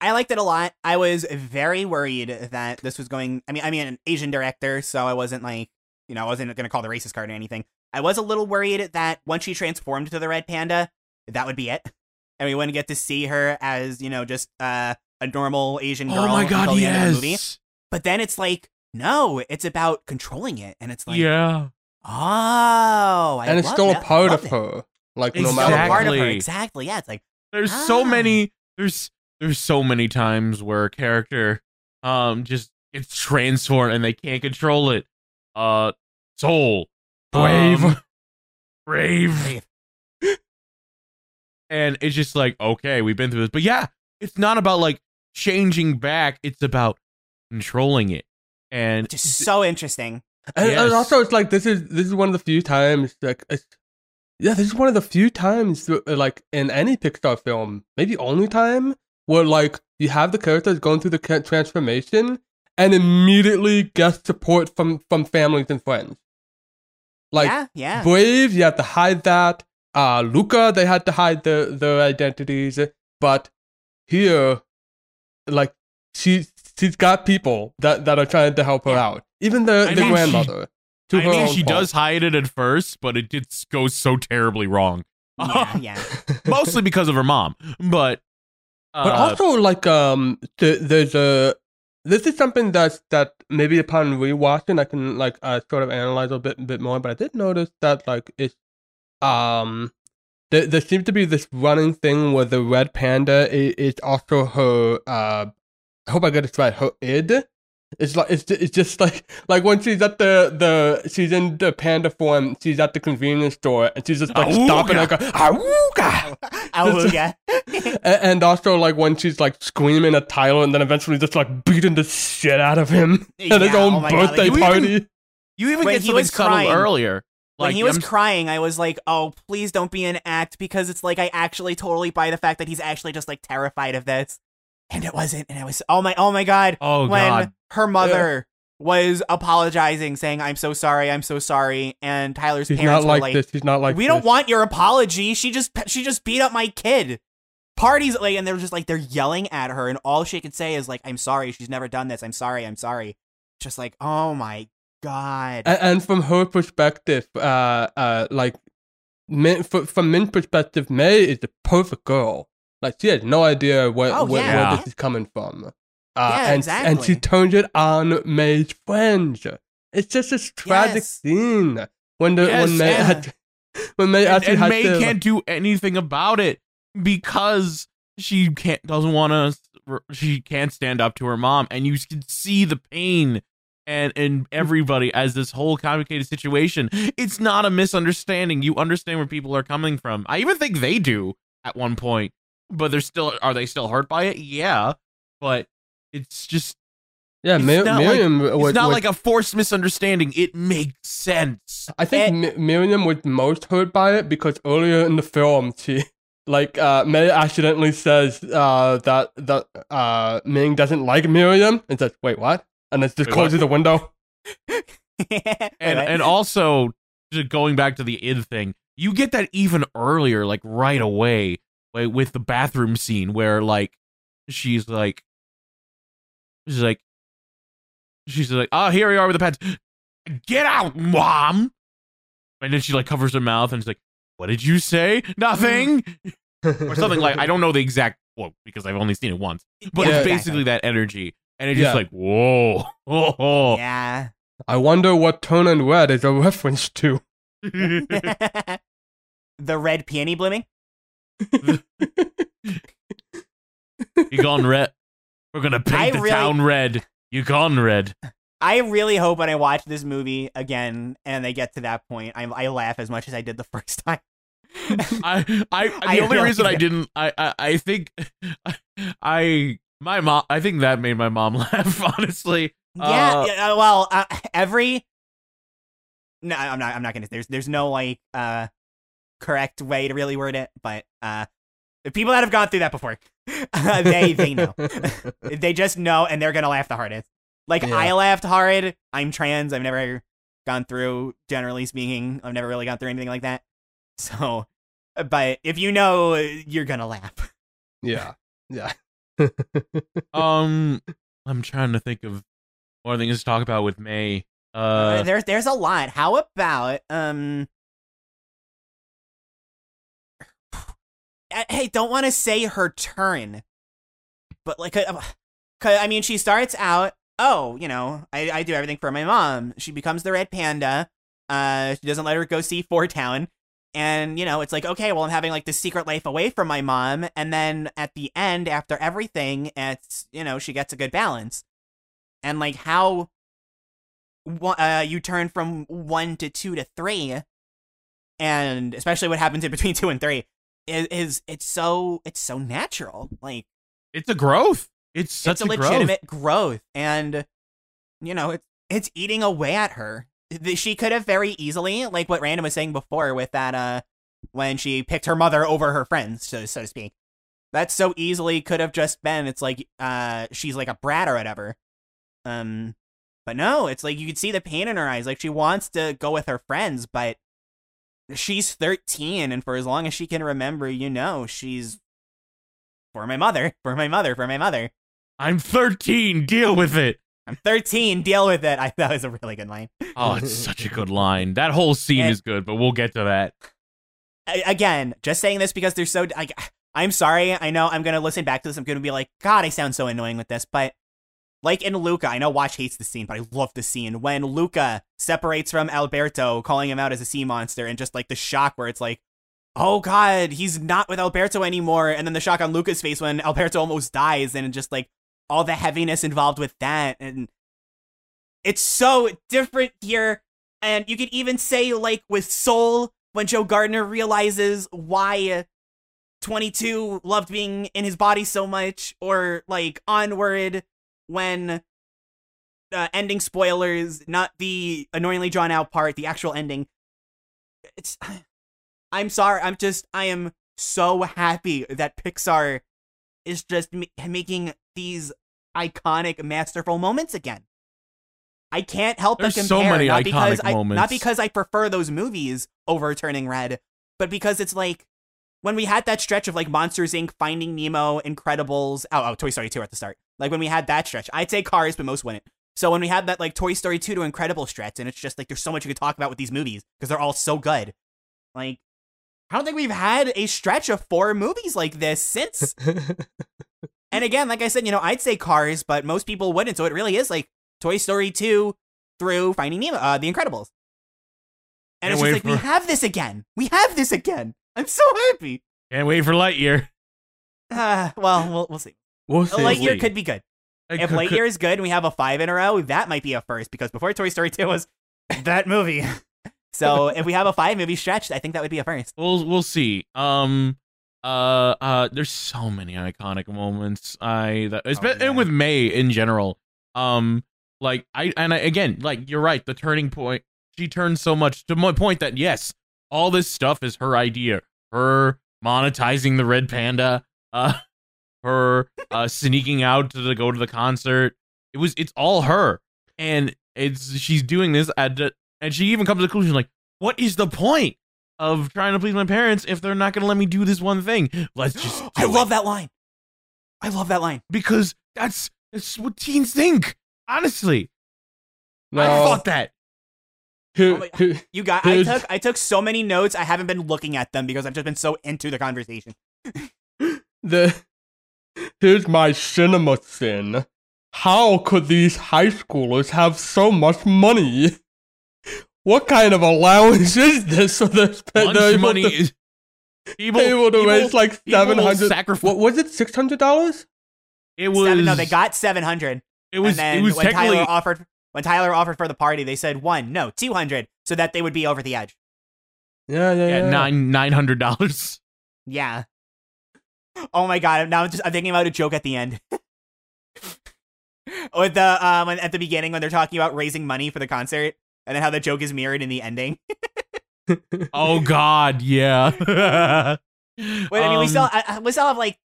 [0.01, 0.72] I liked it a lot.
[0.82, 3.43] I was very worried that this was going.
[3.47, 5.68] I mean, I mean, an Asian director, so I wasn't like,
[6.09, 7.64] you know, I wasn't going to call the racist card or anything.
[7.93, 10.91] I was a little worried that once she transformed to the red panda,
[11.28, 11.82] that would be it,
[12.41, 16.09] and we wouldn't get to see her as you know just uh, a normal Asian
[16.09, 16.24] girl.
[16.24, 17.28] Oh my god, the end of the movie.
[17.28, 17.61] yes.
[17.93, 21.68] But then it's like, no, it's about controlling it, and it's like, yeah.
[22.05, 22.09] oh,
[23.38, 24.51] I and it's love still a part of it.
[24.51, 24.84] her.
[25.16, 26.26] Like It's no still matter a part of her.
[26.26, 26.36] Exactly.
[26.36, 26.86] Exactly.
[26.86, 27.22] Yeah, it's like
[27.53, 28.05] There's so Ah.
[28.05, 28.53] many.
[28.78, 29.11] There's
[29.41, 31.62] there's so many times where a character
[32.03, 35.07] um just gets transformed and they can't control it.
[35.55, 35.93] Uh,
[36.38, 36.88] soul,
[37.32, 37.84] Brave.
[37.84, 37.97] um,
[38.86, 39.62] brave,
[40.20, 40.38] Brave.
[41.68, 43.86] and it's just like okay, we've been through this, but yeah,
[44.20, 45.01] it's not about like
[45.34, 46.38] changing back.
[46.43, 46.99] It's about
[47.51, 48.24] controlling it,
[48.71, 50.23] and which is so interesting.
[50.57, 53.45] And, and also, it's like this is this is one of the few times like
[53.51, 53.64] it's,
[54.39, 58.16] yeah, this is one of the few times uh, like in any Pixar film, maybe
[58.16, 58.95] only time
[59.27, 62.41] where like you have the characters going through the transformation
[62.79, 66.16] and immediately get support from from families and friends.
[67.33, 68.03] Like yeah, yeah.
[68.03, 69.62] Brave, you have to hide that.
[69.95, 72.79] Uh, Luca, they had to hide their their identities,
[73.21, 73.51] but
[74.07, 74.62] here,
[75.47, 75.75] like
[76.14, 76.47] she
[76.81, 79.07] she's got people that that are trying to help her Yeah.
[79.07, 79.24] out.
[79.41, 80.68] Even the I the mean, she- grandmother.
[81.11, 81.68] to I her mean she fault.
[81.68, 85.05] does hide it at first, but it just goes so terribly wrong.
[85.39, 86.03] yeah, yeah.
[86.47, 88.20] Mostly because of her mom, but
[88.93, 91.55] uh, But also, like, um, th- there's a
[92.05, 96.31] this is something that's that maybe upon rewatching I can like uh, sort of analyze
[96.33, 96.99] a bit bit more.
[97.01, 98.57] But I did notice that like it's
[99.22, 99.93] um
[100.51, 104.47] there there seems to be this running thing where the red panda is, is also
[104.47, 105.47] her uh
[106.11, 107.44] I hope I get this right her id.
[108.00, 111.72] It's like it's it's just like like when she's at the the she's in the
[111.72, 114.64] panda form she's at the convenience store and she's just like Awooga.
[114.66, 116.36] stopping and go awooga
[116.72, 117.34] Awooga.
[118.04, 121.64] a- and also like when she's like screaming at Tyler and then eventually just like
[121.64, 124.52] beating the shit out of him at his Yeah, own oh my God, birthday like,
[124.58, 124.88] you party.
[124.88, 125.08] even-
[125.58, 127.22] you even When get he was crying- earlier.
[127.56, 130.58] when Like he was I'm- crying, I was like, "Oh, please don't be an act,"
[130.58, 133.94] because it's like I actually totally buy the fact that he's actually just like terrified
[133.94, 134.38] of this,
[134.91, 135.47] and it wasn't.
[135.49, 138.47] And I was, oh my, oh my god, oh when god, her mother
[138.78, 143.09] was apologizing, saying, "I'm so sorry, I'm so sorry," and Tyler's She's parents not were
[143.09, 143.51] like, like, this.
[143.51, 144.14] She's not like "We this.
[144.14, 145.34] don't want your apology.
[145.34, 147.20] She just, she just beat up my kid."
[147.76, 150.74] Parties like, and they're just like they're yelling at her, and all she could say
[150.74, 151.53] is like, "I'm sorry.
[151.53, 152.22] She's never done this.
[152.22, 152.66] I'm sorry.
[152.66, 153.16] I'm sorry."
[153.61, 154.68] Just like, oh my
[155.03, 155.62] god.
[155.66, 158.57] A- and from her perspective, uh, uh, like,
[159.28, 162.49] Ming, f- from Ming's perspective, Mei is the perfect girl.
[162.83, 164.68] Like, she has no idea where, Oh, where, yeah.
[164.70, 165.64] where this is coming from.
[166.16, 166.91] Uh, Yeah, and, exactly.
[166.91, 169.47] and she turns it on Mei's friends.
[169.93, 171.20] It's just this tragic Yes.
[171.20, 171.87] scene
[172.18, 173.03] when the Yes, when Mei yeah.
[173.05, 173.35] had,
[173.97, 176.61] when Mei and, actually and had Mei to, can't do anything about it
[177.01, 180.01] because she can't doesn't want to.
[180.12, 183.43] She can't stand up to her mom, and you can see the pain
[183.87, 186.89] and and everybody as this whole complicated situation.
[187.16, 188.62] It's not a misunderstanding.
[188.62, 190.24] You understand where people are coming from.
[190.28, 192.33] I even think they do at one point,
[192.71, 194.39] but they're still are they still hurt by it?
[194.39, 194.95] Yeah,
[195.41, 195.66] but
[196.12, 196.77] it's just
[197.43, 198.41] yeah, it's Mir- not like- Miriam.
[198.43, 200.33] it's not was- like a forced misunderstanding.
[200.37, 201.89] It makes sense.
[201.99, 206.05] I think Mi- Miriam was most hurt by it because earlier in the film, she
[206.47, 212.12] like uh, Mei accidentally says uh, that that uh, Ming doesn't like Miriam and says,
[212.23, 213.61] "Wait, what?" And then just Wait, closes what?
[213.61, 214.12] the window.
[214.68, 216.93] and and also
[217.33, 221.51] just going back to the id thing you get that even earlier like right away
[221.51, 221.61] like
[221.95, 223.97] with the bathroom scene where like
[224.49, 225.22] she's like
[226.68, 227.01] she's like
[228.28, 229.59] she's like oh here we are with the pets
[230.47, 231.72] get out mom
[232.61, 234.01] and then she like covers her mouth and she's like
[234.36, 236.05] what did you say nothing
[236.64, 239.64] or something like i don't know the exact quote because i've only seen it once
[239.93, 240.18] but Yeah.
[240.18, 244.28] it's basically that energy and it's just like whoa oh, yeah.
[244.68, 247.20] I wonder what tone and red is a reference to.
[247.62, 248.78] the
[249.59, 250.64] red peony blooming.
[254.30, 254.93] You gone red.
[255.55, 257.07] We're gonna paint I the really- town red.
[257.30, 258.14] You gone red.
[258.61, 262.32] I really hope when I watch this movie again and they get to that point,
[262.36, 264.20] I, I laugh as much as I did the first time.
[265.24, 268.12] I, I, the I only really reason I didn't, I, I, I think,
[269.22, 272.03] I, my mom, I think that made my mom laugh.
[272.18, 275.07] Honestly, yeah, yeah, uh, well, uh, every
[276.43, 276.95] no, I'm not.
[276.95, 277.28] I'm not gonna.
[277.30, 278.68] There's there's no like uh
[279.41, 281.47] correct way to really word it, but uh
[282.05, 284.74] If people that have gone through that before, they they know.
[285.43, 287.28] they just know, and they're gonna laugh the hardest.
[287.68, 287.97] Like Yeah.
[287.97, 288.97] I laughed hard.
[289.12, 289.72] I'm trans.
[289.72, 290.22] I've never
[290.66, 291.34] gone through.
[291.49, 293.62] Generally speaking, I've never really gone through anything like that.
[294.18, 294.66] So,
[295.28, 297.55] but if you know, you're gonna laugh.
[298.03, 298.34] yeah.
[298.68, 298.93] Yeah.
[300.34, 301.01] Um,
[301.47, 302.45] I'm trying to think of
[303.05, 304.45] more things to talk about with Mei.
[304.74, 306.11] Uh, Uh, there's there's a lot.
[306.11, 307.68] How about um?
[311.68, 313.62] Hey, don't want to say her turn,
[314.64, 315.20] but like, uh,
[315.80, 317.14] 'cause, I mean, she starts out.
[317.38, 319.74] Oh, you know, I I do everything for my mom.
[319.78, 321.09] She becomes the red panda.
[321.48, 323.48] Uh, she doesn't let her go see Four Town.
[323.92, 326.68] And, you know, it's like, okay, well, I'm having like this secret life away from
[326.68, 327.26] my mom.
[327.34, 331.64] And then at the end, after everything, it's, you know, she gets a good balance.
[332.44, 333.30] And like how
[334.46, 337.36] uh, you turn from one to two to three,
[338.38, 340.46] and especially what happens in between two and three
[340.91, 343.28] is, is it's so it's so natural.
[343.41, 343.66] Like
[344.12, 344.88] it's a growth.
[345.14, 345.80] It's such it's a, growth.
[345.80, 346.80] legitimate growth.
[346.95, 347.47] and
[348.20, 350.26] you know it's it's eating away at her.
[350.74, 354.01] She could have very easily, like what Random was saying before, with that uh
[354.53, 357.12] when she picked her mother over her friends, so so to speak.
[357.72, 359.47] That so easily could have just been.
[359.47, 361.76] It's like uh she's like a brat or whatever.
[362.45, 362.95] Um,
[363.47, 365.26] but no, it's like you could see the pain in her eyes.
[365.26, 367.36] Like she wants to go with her friends, but
[368.39, 371.99] she's 13, and for as long as she can remember, you know, she's
[373.12, 374.91] for my mother, for my mother, for my mother.
[375.39, 376.47] I'm 13.
[376.47, 377.18] Deal with it.
[377.47, 378.22] I'm 13.
[378.22, 378.78] Deal with it.
[378.81, 379.89] I that was a really good line.
[380.16, 381.55] Oh, it's such a good line.
[381.55, 383.55] That whole scene And- is good, but we'll get to that.
[384.66, 386.26] Again, just saying this because they're so.
[386.37, 386.53] Like,
[386.95, 387.53] I'm sorry.
[387.61, 388.76] I know I'm gonna listen back to this.
[388.76, 390.66] I'm gonna be like, God, I sound so annoying with this.
[390.70, 390.93] But
[391.62, 394.44] like in Luca, I know Watch hates the scene, but I love the scene when
[394.44, 398.34] Luca separates from Alberto, calling him out as a sea monster, and just like the
[398.34, 399.20] shock where it's like,
[399.76, 403.40] oh God, he's not with Alberto anymore, and then the shock on Luca's face when
[403.40, 405.08] Alberto almost dies, and just like
[405.48, 407.48] all the heaviness involved with that, and
[408.64, 410.42] it's so different here.
[410.82, 415.66] And you could even say like with Soul when Joe Gardner realizes why
[416.40, 420.84] 22 loved being in his body so much, or like Onward
[421.31, 421.83] when
[422.93, 426.87] uh, ending spoilers, not the annoyingly drawn out part, the actual ending.
[427.97, 428.18] It's.
[429.12, 429.61] I'm sorry.
[429.61, 430.07] I'm just.
[430.14, 432.81] I am so happy that Pixar
[433.45, 435.33] is just ma- making these
[435.76, 437.64] iconic, masterful moments again.
[438.72, 441.01] I can't help There's but so compare, many not because iconic I, moments.
[441.01, 443.81] not because I prefer those movies over Turning Red,
[444.18, 445.07] but because it's like
[445.62, 449.07] when we had that stretch of like Monsters Inc., Finding Nemo, Incredibles.
[449.11, 450.18] Oh, oh, Toy Story 2 at the start.
[450.41, 452.45] Like when we had that stretch, I'd say Cars, but most wouldn't.
[452.74, 455.36] So when we had that like Toy Story 2 to Incredible stretch, and it's just
[455.36, 457.59] like there's so much you could talk about with these movies because they're all so
[457.59, 457.93] good.
[458.55, 458.78] Like,
[459.51, 462.74] I don't think we've had a stretch of four movies like this since.
[464.12, 466.76] and again, like I said, you know, I'd say Cars, but most people wouldn't.
[466.78, 467.49] So it really is like
[467.80, 468.74] Toy Story 2
[469.18, 470.68] through Finding Nemo, uh, The Incredibles.
[472.01, 473.45] And Can't it's just wait like, we have this again.
[473.57, 474.55] We have this again.
[474.74, 475.62] I'm so happy.
[475.93, 476.88] Can't wait for Lightyear.
[477.70, 478.95] Uh, well, we'll, we'll see.
[479.31, 479.62] We'll see.
[479.62, 479.99] Lightyear see.
[479.99, 480.43] could be good.
[480.91, 483.09] I If could- Lightyear is good and we have a five in a row, that
[483.09, 484.89] might be a first because before Toy Story 2 was
[485.45, 486.05] that movie.
[486.72, 489.14] so if we have a five movie stretch, I think that would be a first.
[489.16, 490.05] We'll we'll see.
[490.14, 490.76] Um
[491.22, 494.16] uh uh there's so many iconic moments.
[494.20, 496.59] I that it's Oh, been and with Mei in general.
[496.97, 497.45] Um
[497.81, 500.43] like I and I again, like you're right, the turning point
[500.78, 502.74] she turns so much to my point that yes,
[503.11, 504.62] all this stuff is her idea.
[504.93, 507.74] Her monetizing the red panda, uh
[508.43, 511.36] her uh sneaking out to, the- go to the concert.
[511.72, 512.80] It was it's all her.
[513.18, 516.68] And it's she's doing this at the, and she even comes to the conclusion like,
[516.99, 517.97] what is the point?
[518.38, 520.80] of trying to please my parents if they're not going to let me do this
[520.80, 521.28] one thing.
[521.55, 522.03] Let's just.
[522.16, 522.88] I do love that line.
[523.82, 524.41] I love that line.
[524.51, 526.97] because that's that's what teens think.
[527.28, 527.91] Honestly,
[528.93, 529.72] No, I thought that.
[530.74, 531.84] who- Oh my- who- You got.
[531.84, 532.24] I took.
[532.30, 533.34] I took so many notes.
[533.34, 536.14] I haven't been looking at them because I've just been so into the conversation.
[537.43, 537.74] the
[538.80, 540.64] here's my cinema sin.
[541.12, 544.70] How could these high schoolers have so much money?
[545.82, 547.76] What kind of allowance is this?
[547.76, 549.32] So they're, spe- Lunch they're able money to, is
[550.18, 550.40] people.
[550.40, 552.08] able to people- raise like seven hundred.
[552.08, 552.90] sacrifice- What was it?
[552.90, 553.86] Six hundred dollars?
[554.56, 556.20] It was Seven, no, they got seven hundred.
[556.52, 559.14] it was and then it was when technically Tyler offered when Tyler offered for the
[559.14, 562.16] party, they said one, no, two hundred, so that they would be over the edge.
[563.08, 563.70] Yeah, yeah, yeah, yeah.
[563.70, 565.18] nine nine hundred dollars.
[565.66, 566.04] Yeah.
[567.33, 567.89] Oh my god!
[567.91, 569.41] Now I'm just I'm thinking about a joke at the end.
[571.55, 574.75] With the um at the beginning when they're talking about raising money for the concert,
[575.07, 576.59] and then how the joke is mirrored in the ending.
[577.93, 579.31] Oh God, yeah.
[580.59, 582.39] Wait, I mean, we Um, still I, we still have like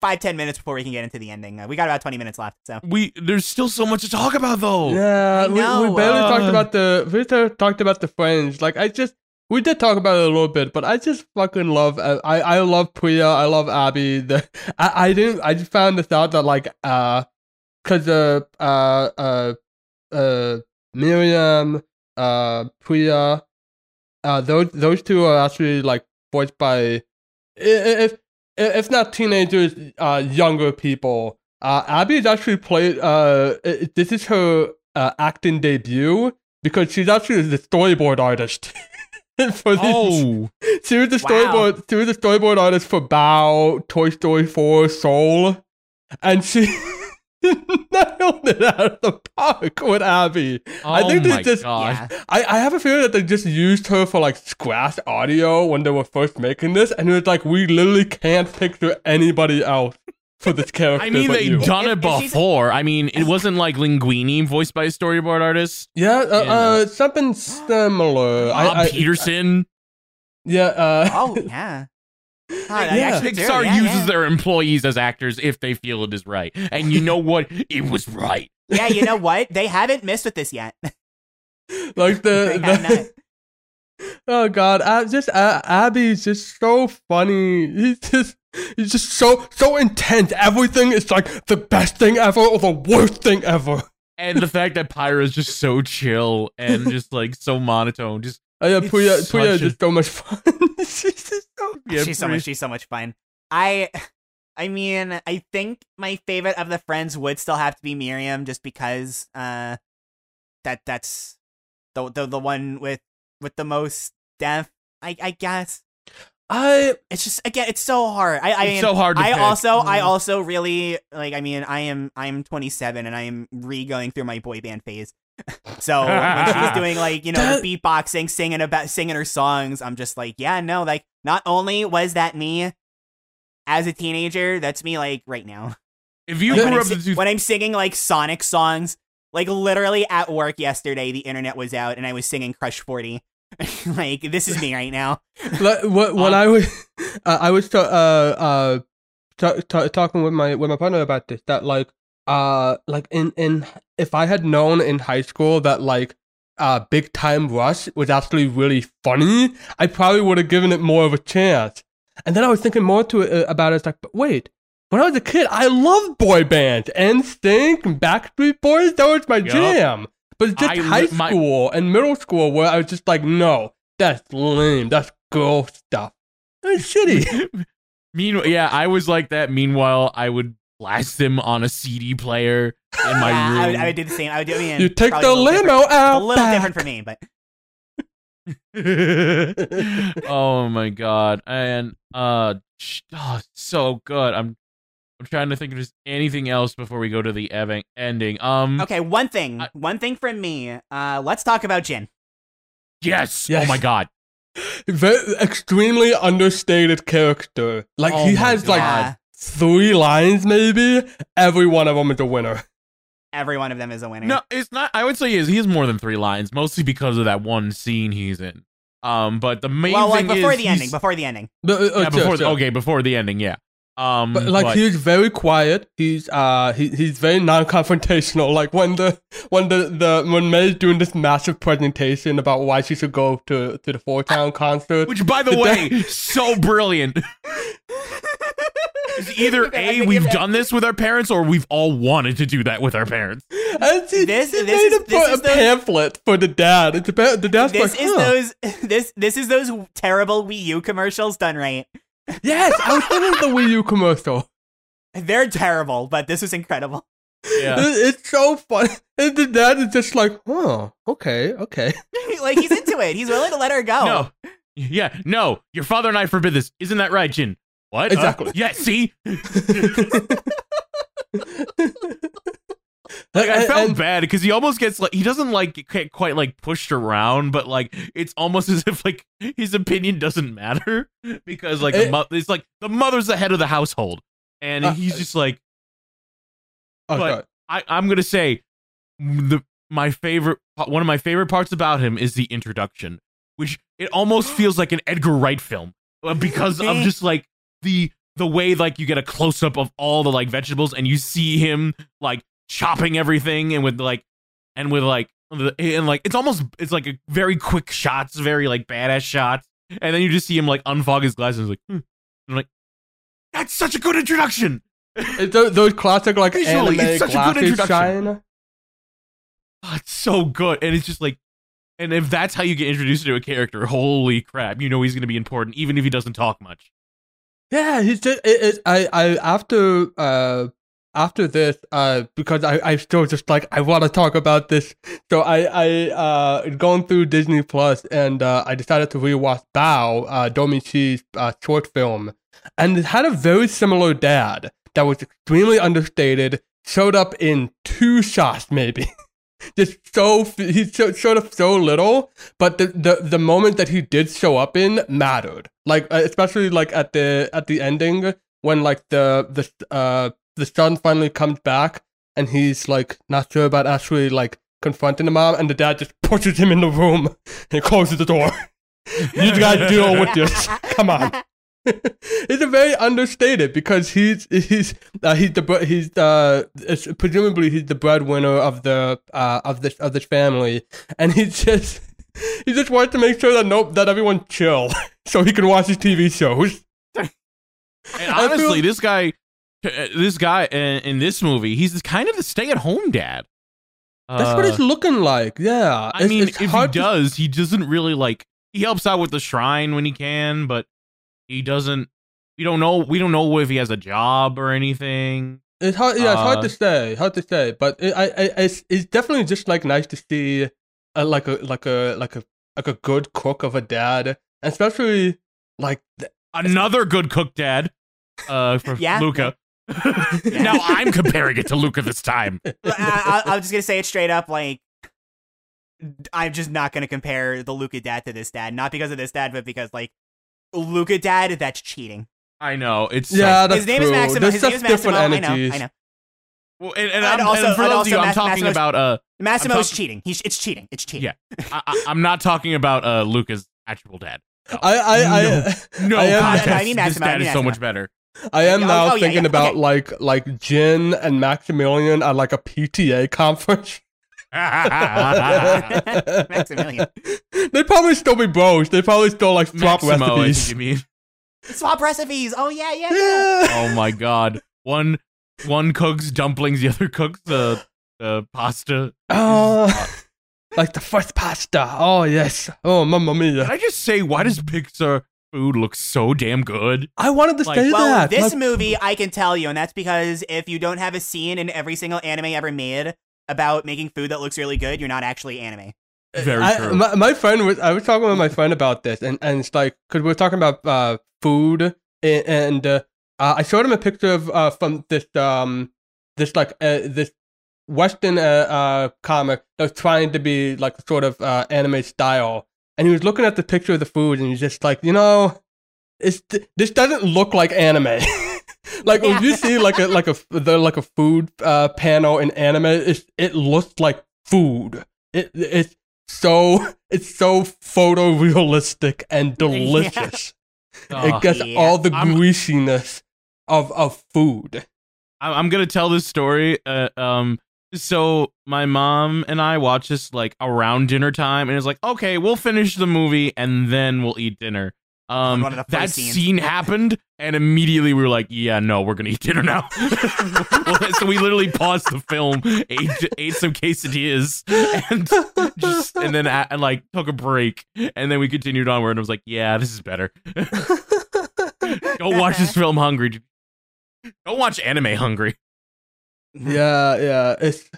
[0.00, 1.58] five ten minutes before we can get into the ending.
[1.58, 4.34] Uh, we got about twenty minutes left, so we there's still so much to talk
[4.34, 4.90] about though.
[4.92, 6.48] Yeah, I we, we know, barely talked uh.
[6.50, 8.62] about the we talked about the friends.
[8.62, 9.14] Like I just
[9.48, 12.40] we did talk about it a little bit, but I just fucking love uh, I
[12.40, 13.26] I love Priya.
[13.26, 14.20] I love Abby.
[14.20, 14.46] The
[14.78, 17.24] I I didn't I just found this out that like uh
[17.82, 19.54] because uh uh uh
[20.12, 20.58] uh
[20.94, 21.82] Miriam
[22.16, 23.44] uh Priya
[24.24, 27.02] uh those those two are actually like voiced by
[27.56, 28.18] if
[28.56, 33.54] if not teenagers uh younger people uh Abby is actually played uh
[33.94, 38.72] this is her uh, acting debut because she's actually the storyboard artist
[39.52, 40.50] for these Oh,
[40.84, 41.30] she was the Wow.
[41.72, 41.84] storyboard.
[41.90, 45.56] She was the storyboard artist for Bao, Toy Story 4, Soul,
[46.22, 46.60] and she
[47.42, 50.60] nailed it out of the park with Abby.
[50.84, 51.62] oh I think oh they just.
[51.62, 52.08] Yeah.
[52.28, 55.82] I I have a feeling that they just used her for like scratch audio when
[55.82, 59.96] they were first making this, and it was like we literally can't picture anybody else
[60.40, 61.04] for this character.
[61.06, 62.70] I mean, they've done it before.
[62.72, 65.88] I mean, it wasn't like Linguini voiced by a storyboard artist.
[65.94, 66.52] yeah, uh, Yeah.
[66.52, 68.48] uh, something similar.
[68.50, 69.66] Bob I, I, Peterson.
[70.44, 71.86] yeah, uh, Oh yeah.
[72.50, 72.78] Oh, Yeah.
[73.14, 74.06] actually do, Pixar yeah, uses yeah.
[74.06, 76.52] their employees as actors if they feel it is right.
[76.70, 77.46] And you know what?
[77.68, 78.50] It was right.
[78.68, 79.48] yeah, you know what?
[79.50, 80.74] They haven't missed with this yet.
[81.96, 83.10] like the, the.
[84.28, 87.66] Oh God, Ab- just uh, Abby's just so funny.
[87.66, 88.36] He's just
[88.76, 90.32] he's just so so intense.
[90.36, 93.82] Everything is like the best thing ever or the worst thing ever.
[94.18, 98.22] And the fact that Priya is just so chill and just like so monotone.
[98.22, 100.40] Just Oh yeah, It's Priya Priya is a- just so much fun.
[100.78, 102.42] She's just so yeah, she's so much.
[102.42, 103.14] She's so much fun.
[103.50, 103.90] I,
[104.56, 108.46] I mean, I think my favorite of the friends would still have to be Miriam,
[108.46, 109.76] just because uh,
[110.64, 111.36] that that's
[111.94, 113.00] the the the one with
[113.42, 114.70] with the most death.
[115.02, 115.82] I I guess
[116.48, 118.40] I it's just again, it's so hard.
[118.42, 119.40] I I It's mean, so hard to I pick.
[119.40, 120.04] also I Mm.
[120.04, 121.34] also really like.
[121.34, 124.60] I mean, I am I am 27 and I am re going through my boy
[124.60, 125.12] band phase.
[125.80, 129.96] So when she's doing like you know the beatboxing, singing about singing her songs, I'm
[129.96, 132.72] just like, yeah, no, like not only was that me
[133.66, 135.74] as a teenager, that's me like right now.
[136.28, 138.96] If you Like, when, grew I'm si- when I'm singing like Sonic songs,
[139.32, 143.20] like literally at work yesterday, the internet was out and I was singing Crush 40.
[143.86, 145.20] like this is me right now.
[145.60, 146.66] like when, when Um, I was
[147.26, 148.78] uh, I was ta- uh uh
[149.38, 151.88] ta- ta- talking with my with my partner about this that like
[152.26, 153.66] uh like in in
[153.98, 156.14] if I had known in high school that like
[156.58, 161.04] uh Big Time Rush was actually really funny, I probably would have given it more
[161.04, 161.82] of a chance.
[162.24, 163.76] And then I was thinking more to it uh, about it.
[163.76, 164.48] It's like, but wait,
[164.88, 168.94] when I was a kid, I loved boy bands, NSYNC, and Backstreet Boys.
[168.94, 169.48] That was my Yup.
[169.48, 170.06] jam.
[170.38, 173.06] But it's just I high li- my- school and middle school where I was just
[173.08, 174.88] like, no, that's lame.
[174.88, 176.12] That's girl stuff.
[176.62, 177.64] That's shitty.
[178.14, 179.50] Meanwhile, yeah, I was like that.
[179.50, 182.74] Meanwhile, I would blast them on a CD player
[183.10, 183.58] in my yeah, room.
[183.58, 184.30] I would, I would do the same.
[184.30, 184.54] I would do.
[184.54, 186.22] I mean, you take the a little different- limo out.
[186.22, 186.54] A little back.
[186.54, 187.18] different for me, but
[190.28, 191.40] oh my god!
[191.46, 192.54] And uh,
[193.12, 194.34] oh, so good.
[194.34, 194.56] I'm
[195.18, 198.40] I'm trying to think of just anything else before we go to the ev- ending.
[198.42, 199.00] Um, okay.
[199.00, 200.78] One thing, I- one thing from me.
[200.90, 202.08] Uh, let's talk about Jin.
[203.02, 203.48] yes.
[203.48, 203.64] Yes.
[203.64, 204.08] Oh my god.
[204.88, 207.86] Very extremely understated character.
[207.98, 211.02] Like Oh he my has like three lines, maybe.
[211.36, 212.62] Every one of them is a winner.
[213.34, 214.26] every one of them is a winner.
[214.26, 214.90] No, it's not.
[214.94, 217.42] I would say he has, he has more than three lines, mostly because of that
[217.42, 218.64] one scene he's in.
[219.02, 220.90] Um, but the main well, like before is the ending.
[220.90, 221.48] Before the ending.
[221.62, 222.52] But, uh, uh, yeah, sure, before the, sure.
[222.54, 223.56] okay, before the ending, yeah.
[223.98, 225.88] Um, But like but- he's very quiet.
[225.96, 228.52] He's uh he, he's very non-confrontational.
[228.60, 229.18] Like when the
[229.48, 233.78] when the, the when Mei's doing this massive presentation about why she should go to
[233.78, 235.08] to the Four Town concert.
[235.08, 235.60] which, by the Did
[235.92, 237.18] way, so brilliant.
[239.18, 241.96] It's either Okay, I a think we've done this with our parents, or we've all
[241.96, 243.46] wanted to do that with our parents.
[243.80, 246.48] And she, This- she this made is- a, this a is the- pamphlet for the
[246.48, 246.94] dad.
[246.96, 248.18] It's about the dad's This like, is huh.
[248.20, 248.54] those.
[248.88, 251.86] This this is those terrible Wii U commercials done right.
[252.42, 254.48] Yes, I was thinking of the Wii U commercial.
[255.14, 257.06] They're terrible, but this is incredible.
[257.44, 257.76] Yeah.
[257.78, 258.88] It's so fun.
[259.18, 261.94] And the dad is just like, huh, okay, okay.
[262.42, 263.16] like he's into it.
[263.16, 264.04] He's willing to let her go.
[264.04, 264.30] No.
[264.74, 265.62] Yeah, no.
[265.72, 266.70] Your father and I forbid this.
[266.80, 267.56] Isn't that right, Jin?
[267.90, 268.12] What?
[268.12, 268.18] Huh?
[268.18, 268.52] Exactly.
[268.54, 269.14] yeah, see?
[273.36, 276.34] Like I felt and- bad because he almost gets like he doesn't like get quite
[276.36, 279.24] like pushed around, but like it's almost as if like
[279.56, 281.08] his opinion doesn't matter
[281.46, 284.20] because like the It- mo- it's like the mother's the head of the household,
[284.60, 285.60] and Uh, he's just like
[287.08, 287.44] Oh, but- God.
[287.68, 288.62] I I'm gonna say
[289.18, 289.60] the
[289.90, 293.18] my favorite one of my favorite parts about him is the introduction,
[293.56, 297.44] which it almost feels like an Edgar Wright film uh, because of just like
[297.82, 301.08] the the way like you get a close up of all the like vegetables and
[301.08, 304.24] you see him like chopping everything and with like
[304.74, 308.86] and with like and like it's almost it's like a very quick shots, very like
[308.86, 311.94] badass shots, and then you just see him like unfog his glasses, and like, hmm.
[311.94, 312.04] And
[312.48, 312.68] I'm like,
[313.52, 314.82] that's such a good introduction.
[315.16, 318.24] It's those, those classic like Visually, anime it's such a good introduction.
[318.24, 318.42] shine.
[319.82, 321.38] Oh, it's so good, and it's just like,
[321.98, 325.14] and if that's how you get introduced to a character, holy crap, you know he's
[325.14, 326.92] gonna be important, even if he doesn't talk much.
[327.70, 330.68] Yeah, he's just it, it, I I after uh
[331.16, 334.94] after this uh because I I still just like I want to talk about this.
[335.30, 340.26] So I I uh going through Disney Plus and uh I decided to rewatch Bao
[340.28, 342.32] uh Domee Shi's uh short film.
[342.78, 348.22] And it had a very similar dad that was extremely understated showed up in two
[348.22, 349.06] shots maybe.
[349.76, 354.28] Just so he showed up so little but the, the the moment that he did
[354.30, 355.70] show up in mattered.
[355.86, 360.66] Like uh, especially like at the at the ending when like the the uh the
[360.66, 362.02] son finally comes back
[362.34, 366.12] and he's like not sure about actually like confronting the mom and the dad just
[366.22, 367.34] pushes him in the room
[367.70, 368.50] and closes the door.
[369.34, 370.66] You guys deal with this.
[370.82, 371.30] Come on.
[371.84, 377.86] It's a very understated because he's he's uh, he's the he's uh it's, presumably he's
[377.86, 380.82] the breadwinner of the uh of this of this family.
[381.20, 382.00] And he just
[382.64, 384.90] he just wants to make sure that nope that everyone chill
[385.24, 386.84] so he can watch his TV shows.
[387.14, 387.30] And
[388.20, 389.34] I feel- honestly, this guy,
[390.14, 393.46] this guy in, in this movie, he's kind of the stay-at-home dad.
[394.28, 395.58] That's what Uh, it's looking like.
[395.58, 398.46] Yeah, I It's- mean, it's if he hard to- does, he doesn't really like.
[398.72, 400.86] He helps out with the shrine when he can, but
[401.48, 402.08] he doesn't.
[402.58, 402.96] We don't know.
[402.98, 405.60] We don't know if he has a job or anything.
[405.80, 406.16] It's hard.
[406.16, 407.14] Yeah, it's hard Uh, to say.
[407.14, 407.76] Hard to say.
[407.78, 410.68] But it, I, I, it's, it's definitely just like nice to see,
[411.14, 412.42] a, like a, like a, like a,
[412.76, 415.38] like a good cook of a dad, especially
[415.78, 417.92] like th- Another good cook dad,
[418.48, 419.20] uh, for Yeah.
[419.20, 419.54] Luca.
[419.88, 420.38] Yeah.
[420.62, 422.60] now I'm comparing it to Luca this time.
[422.64, 424.48] I, I, I'm just gonna say it straight up.
[424.48, 424.80] Like,
[426.32, 428.74] I'm just not gonna compare the Luca dad to this dad.
[428.74, 430.10] Not because of this dad, but because like
[430.72, 432.26] Luca dad, that's cheating.
[432.60, 434.06] I know it's yeah, that's his name true.
[434.06, 434.40] is Maximo.
[434.40, 435.10] There's His name is Maximo.
[435.12, 435.74] different I know.
[435.74, 435.88] I know.
[436.78, 438.72] Well, and, and, And I'm, also- and for those of you, I'm Mas- talking Massimo's-
[438.72, 440.20] about uh, Massimo's talk- cheating.
[440.24, 440.88] He's it's cheating.
[440.90, 441.24] It's cheating.
[441.58, 441.66] Yeah.
[441.72, 444.40] I, I, I'm not talking about uh Luca's actual dad.
[444.72, 444.78] No.
[444.82, 445.74] I, I, I,
[446.08, 446.68] no I am, contest.
[446.68, 448.10] I mean this Massimo, I dad mean is so much better.
[448.52, 449.78] I am Oh, now oh, yeah, thinking yeah, about okay.
[449.78, 454.00] like like Jin and Maximilian at like a PTA conference.
[456.48, 457.06] Maximilian.
[457.72, 458.88] They'd probably still be bros.
[458.88, 460.70] They probably still like swap Maximo, recipes.
[460.70, 460.98] you mean.
[461.62, 462.54] Swap recipes.
[462.56, 463.08] Oh yeah, yeah.
[463.10, 463.64] yeah.
[463.64, 463.68] Yeah.
[463.72, 464.60] Oh my god.
[464.84, 465.18] One
[465.64, 467.84] one cooks dumplings, the other cooks the
[468.18, 469.12] the pasta.
[469.28, 470.08] Oh,
[470.76, 471.88] like the first pasta.
[471.98, 472.70] Oh yes.
[472.84, 473.64] Oh mamma mia.
[473.64, 473.72] Can.
[473.72, 475.22] I just say, why does Pixar
[475.56, 477.08] food looks so damn good?
[477.16, 478.30] I wanted to Like- say Well, that.
[478.30, 481.20] this My- movie I can tell you, and that's because if you don't have a
[481.20, 483.14] scene in every single anime ever made
[483.48, 485.92] about making food that looks really good, you're not actually anime.
[486.36, 486.94] Very I- true.
[486.94, 487.78] My, my friend was.
[487.78, 490.58] I was talking with my friend about this, and, and it's like because we're talking
[490.58, 493.00] about uh, food, and, and uh,
[493.38, 495.90] uh, I showed him a picture of uh, from this um
[496.36, 497.30] this like uh, this
[497.88, 502.66] Western uh, uh comic that was trying to be like sort of uh, anime style,
[502.98, 505.12] and he was looking at the picture of the food, and he's just like, you
[505.12, 505.60] know,
[506.20, 506.42] it's
[506.76, 508.04] this doesn't look like anime.
[509.04, 512.50] like when you see like a like a the like a food uh, panel in
[512.52, 515.04] anime, it's, it looks like food.
[515.32, 515.96] It it's
[516.28, 520.54] so it's so photorealistic and delicious.
[521.10, 521.78] Oh, it gets yeah.
[521.78, 523.22] all the I'm- greasiness
[523.68, 524.86] of of food.
[525.40, 526.78] I'm, I'm gonna tell this story.
[526.86, 527.58] Uh, um,
[527.94, 532.38] so my mom and I watched this like around dinner time, and it's like, okay,
[532.38, 534.92] we'll finish the movie and then we'll eat dinner.
[535.28, 536.34] Um, One of the first that scenes.
[536.34, 539.88] scene happened, and immediately we were like, yeah, no, we're gonna eat dinner now.
[541.18, 542.60] So we literally paused the film,
[542.90, 544.62] ate ate some quesadillas,
[545.10, 545.26] and
[545.78, 549.12] just and then a- and like took a break, and then we continued onward.
[549.12, 550.30] And I was like, yeah, this is better.
[552.18, 553.40] Go watch this film hungry.
[554.44, 555.56] Don't watch anime hungry.
[556.60, 557.56] yeah, yeah.
[557.60, 557.88] It's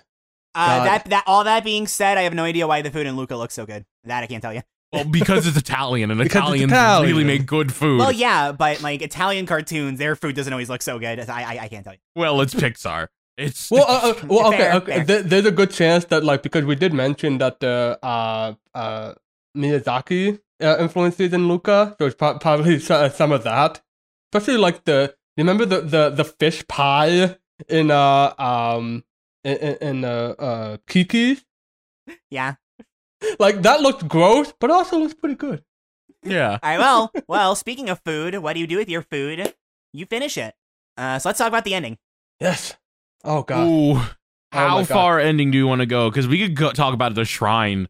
[0.54, 3.16] Uh, that that all that being said, I have no idea why the food in
[3.16, 3.84] Luca looks so good.
[4.04, 4.62] That I can't tell you.
[4.92, 7.10] Well, because it's Italian, and Because Italians Italian.
[7.12, 7.98] really make good food.
[7.98, 11.20] Well, yeah, but like Italian cartoons, their food doesn't always look so good.
[11.20, 12.00] I I, I can't tell you.
[12.16, 13.08] Well, it's Pixar.
[13.36, 15.04] It's well, uh, uh, well, okay, Fair, okay.
[15.04, 15.22] fair.
[15.22, 19.14] There's a good chance that like because we did mention that the uh uh
[19.56, 23.80] Miyazaki uh, influences in Luca, so it's pro- probably some of that.
[24.32, 27.36] Especially like the remember the the the fish pie
[27.68, 29.04] in uh um
[29.44, 31.38] in in, in uh, uh Kiki.
[32.30, 32.54] Yeah.
[33.38, 35.64] Like that looked gross, but also looks pretty good.
[36.22, 36.58] Yeah.
[36.62, 39.54] All right, well, well, speaking of food, what do you do with your food?
[39.92, 40.54] You finish it.
[40.96, 41.98] Uh, so let's talk about the ending.
[42.40, 42.76] Yes.
[43.24, 43.66] Oh god.
[43.66, 43.94] Ooh.
[43.94, 44.08] my
[44.52, 44.88] How God.
[44.88, 46.10] far ending do you want to go?
[46.10, 47.88] Because we could go talk about the shrine,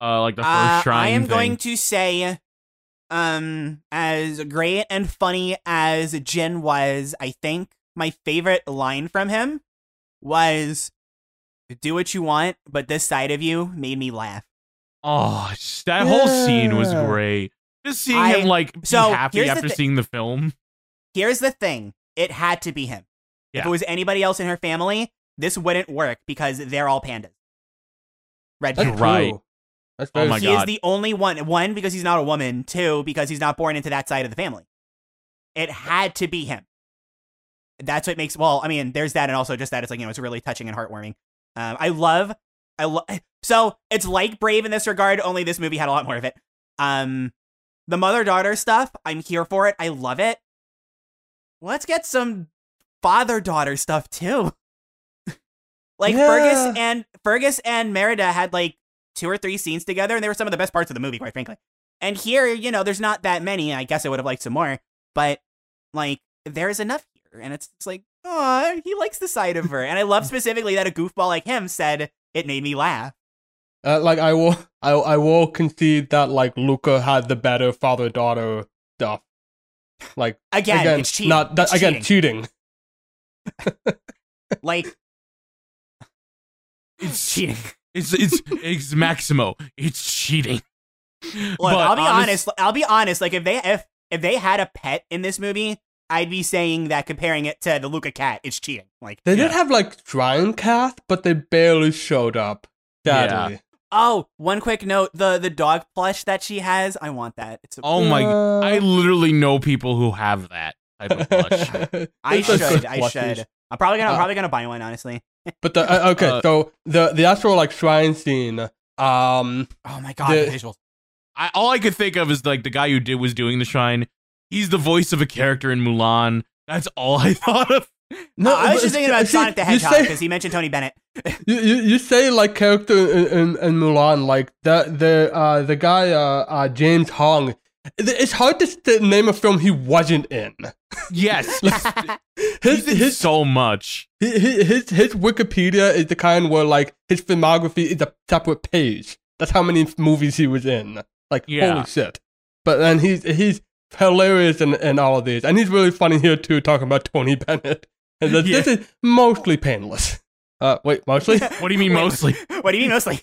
[0.00, 0.96] uh, like the first Uh, shrine.
[1.06, 1.28] I am thing.
[1.30, 2.38] going to say,
[3.10, 9.60] um, as great and funny as Jin was, I think my favorite line from him
[10.22, 10.90] was,
[11.82, 14.44] "Do what you want, but this side of you made me laugh."
[15.04, 17.52] Oh, sh- that whole scene was great.
[17.84, 20.52] Just seeing I- him like be so, happy here's the after thi- seeing the film.
[21.14, 23.04] Here's the thing: it had to be him.
[23.54, 27.30] If it was anybody else in her family, this wouldn't work because they're all pandas.
[28.60, 29.02] Red That's panda.
[29.02, 29.34] Right.
[29.98, 30.56] That's Oh very my he true.
[30.58, 31.38] is the only one.
[31.46, 32.62] One, because he's not a woman.
[32.62, 34.64] Two, because he's not born into that side of the family.
[35.56, 36.66] It had to be him.
[37.80, 38.36] That's what makes.
[38.36, 40.40] Well, I mean, there's that, and also just that it's like you know, it's really
[40.40, 41.14] touching and heartwarming.
[41.56, 42.32] Um, I love,
[42.78, 43.04] I love.
[43.44, 45.20] So it's like Brave in this regard.
[45.20, 46.34] Only this movie had a lot more of it.
[46.80, 47.32] Um,
[47.86, 48.90] the mother daughter stuff.
[49.04, 49.76] I'm here for it.
[49.78, 50.38] I love it.
[51.62, 52.48] Let's get some
[53.00, 54.52] father daughter stuff too.
[56.00, 56.26] like Yeah.
[56.26, 58.76] Fergus and Fergus and Merida had like
[59.14, 61.00] two or three scenes together, and they were some of the best parts of the
[61.00, 61.56] movie, quite frankly.
[62.00, 63.72] And here, you know, there's not that many.
[63.72, 64.80] I guess I would have liked some more,
[65.14, 65.40] but
[65.94, 67.06] like there's enough
[67.38, 70.26] here, and it's, it's like, oh, he likes the side of her, and I love
[70.26, 73.14] specifically that a goofball like him said it made me laugh.
[73.86, 78.08] Uh, like I will, I I will concede that like Luca had the better father
[78.08, 78.66] daughter
[78.98, 79.22] stuff.
[80.16, 81.28] Like Again, again, it's cheating.
[81.30, 82.46] not that, It's again cheating.
[83.56, 83.94] cheating.
[84.62, 84.96] like
[87.00, 87.56] It's cheating.
[87.94, 89.54] It's it's it's Maximo.
[89.76, 90.60] It's cheating.
[91.34, 92.48] Look, But I'll be honest- honest.
[92.58, 93.20] I'll be honest.
[93.20, 95.78] Like if they if if they had a pet in this movie,
[96.10, 98.86] I'd be saying that comparing it to the Luca cat, it's cheating.
[99.02, 102.66] Like They did have like shrine cast, but they barely showed up.
[103.06, 103.60] Sadly.
[103.92, 107.60] oh, one quick note: the the dog plush that she has, I want that.
[107.62, 108.24] It's a, Oh my!
[108.24, 112.08] Uh, I literally know people who have that type of plush.
[112.24, 112.84] I should.
[112.86, 113.36] I plushies.
[113.36, 113.46] should.
[113.70, 114.10] I'm probably gonna.
[114.10, 114.82] I'm Uh, probably gonna buy one.
[114.82, 115.22] Honestly.
[115.62, 118.60] But the uh, okay, Uh, so the the actual like shrine scene,
[118.98, 120.74] um, Oh my god, The- the visuals.
[121.36, 123.64] I, all I could think of is like the guy who did was doing the
[123.64, 124.08] shrine.
[124.50, 126.44] He's the voice of a character in Mulan.
[126.66, 127.90] That's all I thought of.
[128.38, 130.68] No, I was just thinking about see, Sonic the you Hedgehog because he mentioned Tony
[130.68, 130.94] Bennett.
[131.46, 135.74] You, you, you say like character in, in, in Mulan, like the the uh the
[135.76, 137.56] guy uh, uh James Hong.
[137.96, 140.54] It's hard to name a film he wasn't in.
[141.10, 141.60] Yes,
[142.62, 144.08] His he did his, so much.
[144.20, 149.18] his his his Wikipedia is the kind where like his filmography is a separate page.
[149.38, 151.02] That's how many movies he was in.
[151.30, 151.72] Like Yeah.
[151.72, 152.20] holy shit!
[152.64, 153.60] But then he's he's
[153.96, 157.36] hilarious in, in all of these, and he's really funny here too, talking about Tony
[157.36, 157.86] Bennett.
[158.20, 160.18] And that this is mostly painless.
[160.60, 161.38] Uh, wait, mostly?
[161.60, 162.34] What do you mean mostly?
[162.62, 163.20] What do you mean mostly?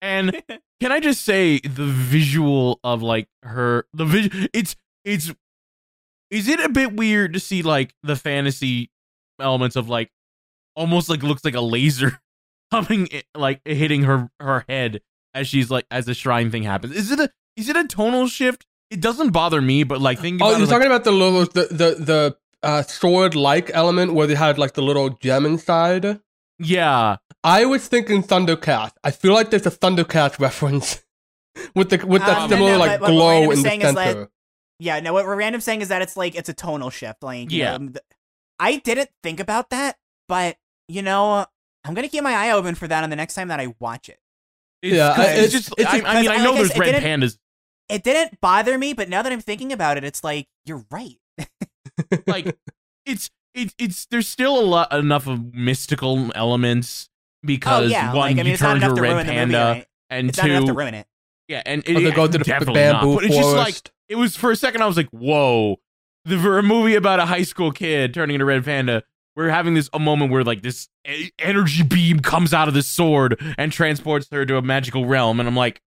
[0.00, 0.42] And
[0.80, 5.30] can I just say the visual of like her the vis- it's it's
[6.30, 8.90] is it a bit weird to see like the fantasy
[9.38, 10.10] elements of like
[10.74, 12.18] almost like looks like a laser
[12.70, 15.02] coming like hitting her her head
[15.34, 16.94] as she's like as the shrine thing happens.
[16.94, 18.64] Is it a is it a tonal shift?
[18.90, 21.40] It doesn't bother me, but like thinking Oh, you're it, like, talking about the little
[21.46, 26.20] the the the uh, sword like element where they had like the little gem inside.
[26.58, 28.92] yeah, I was thinking Thundercat.
[29.04, 31.02] I feel like there's a Thundercat reference
[31.74, 33.68] with the with that Um, similar no, like but- but what glow Random in the
[33.68, 34.28] saying is that- center.
[34.80, 35.12] yeah, no.
[35.12, 37.22] What we're random saying is that it's like it's a tonal shift.
[37.22, 37.76] Like, you Yeah.
[37.78, 37.92] know,
[38.58, 39.96] I didn't think about that,
[40.28, 40.56] but
[40.88, 41.46] you know,
[41.84, 44.08] I'm gonna keep my eye open for that on the next time that I watch
[44.08, 44.18] it.
[44.82, 46.68] it's, Yeah, it's, it's- just it's I, just- I mean I like know I there's
[46.72, 47.38] said, red pandas
[47.90, 51.16] It didn't bother me, but now that I'm thinking about it, it's like you're right.
[52.26, 52.56] like
[53.06, 58.16] it's it, it's there's still a lot enough of mystical elements Oh because yeah, one
[58.16, 59.38] like I mean, you it's not turn into to a red ruin the movie.
[59.38, 59.86] panda Right?
[60.10, 61.06] and It's two not enough to ruin it.
[61.48, 63.14] yeah and it, Or they go to the definitely bamboo not.
[63.16, 63.90] but it's just like forest.
[64.10, 65.76] it was for a second I was like whoa
[66.26, 69.02] the for a movie about a high school kid turning into a red panda
[69.36, 72.82] we're having this a moment where like this e- energy beam comes out of the
[72.82, 75.80] sword and transports her to a magical realm and I'm like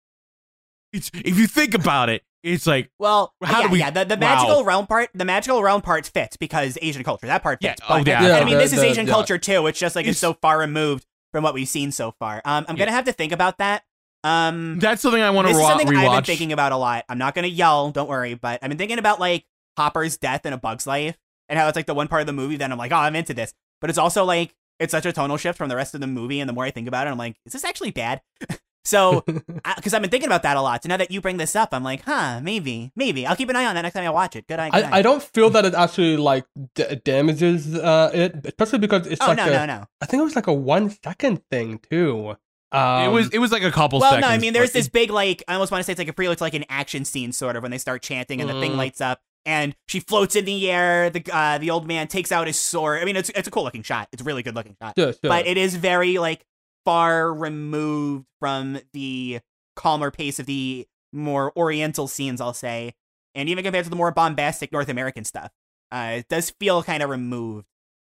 [0.93, 3.91] it's if you think about it it's like Well, How yeah, do we- yeah.
[3.91, 4.21] The, the wow.
[4.21, 7.27] magical realm part, the magical realm part fits because Asian culture.
[7.27, 7.83] That part Yeah, fits.
[7.85, 8.17] oh, but- yeah.
[8.17, 9.13] and- and I Yeah, mean, the- this is the- Asian yeah.
[9.13, 9.67] culture too.
[9.67, 12.41] It's just like it's, It's- so far removed from what we've seen so far.
[12.47, 13.83] Um, I'm gonna have to think about that.
[14.25, 16.77] Um, that's something I want to this is something rewatch I've been thinking about a
[16.79, 17.05] lot.
[17.11, 19.45] I'm not gonna yell, don't worry, but I've been thinking about like
[19.77, 21.19] Hopper's death in A Bug's Life
[21.51, 23.17] and how it's like the one part of the movie that I'm like, oh, I'm
[23.17, 23.53] into this.
[23.83, 26.41] But it's also like it's such a tonal shift from the rest of the movie,
[26.41, 28.23] and the more I think about it, I'm like, is this actually bad?
[28.85, 30.83] so, because I've been thinking about that a lot.
[30.83, 33.27] So now that you bring this up, I'm like, huh, maybe, maybe.
[33.27, 34.47] I'll keep an eye on that next time I watch it.
[34.47, 34.71] Good eye.
[34.71, 34.91] Good eye.
[34.91, 36.45] I, I don't feel that it actually like
[36.75, 39.85] d- damages uh, it, especially because it's oh like no, a, no, no.
[40.01, 42.37] I think it was like a one second thing too.
[42.73, 44.29] Um, it was it was like a couple well, seconds.
[44.29, 46.09] no, I mean, there's this it- big like I almost want to say it's like
[46.09, 48.61] a prelude to like an action scene, sort of when they start chanting and the
[48.61, 48.77] thing Mm.
[48.77, 51.11] lights up and she floats in the air.
[51.11, 53.03] The uh, the old man takes out his sword.
[53.03, 54.09] I mean, it's it's a cool looking shot.
[54.13, 55.19] It's a really good looking shot, sure, sure.
[55.25, 56.47] but it is very like
[56.85, 59.41] far removed from the
[59.77, 62.95] calmer pace of the more Oriental scenes, I'll say,
[63.35, 65.51] and even compared to the more bombastic North American stuff,
[65.93, 67.67] uh, it does feel kind of removed.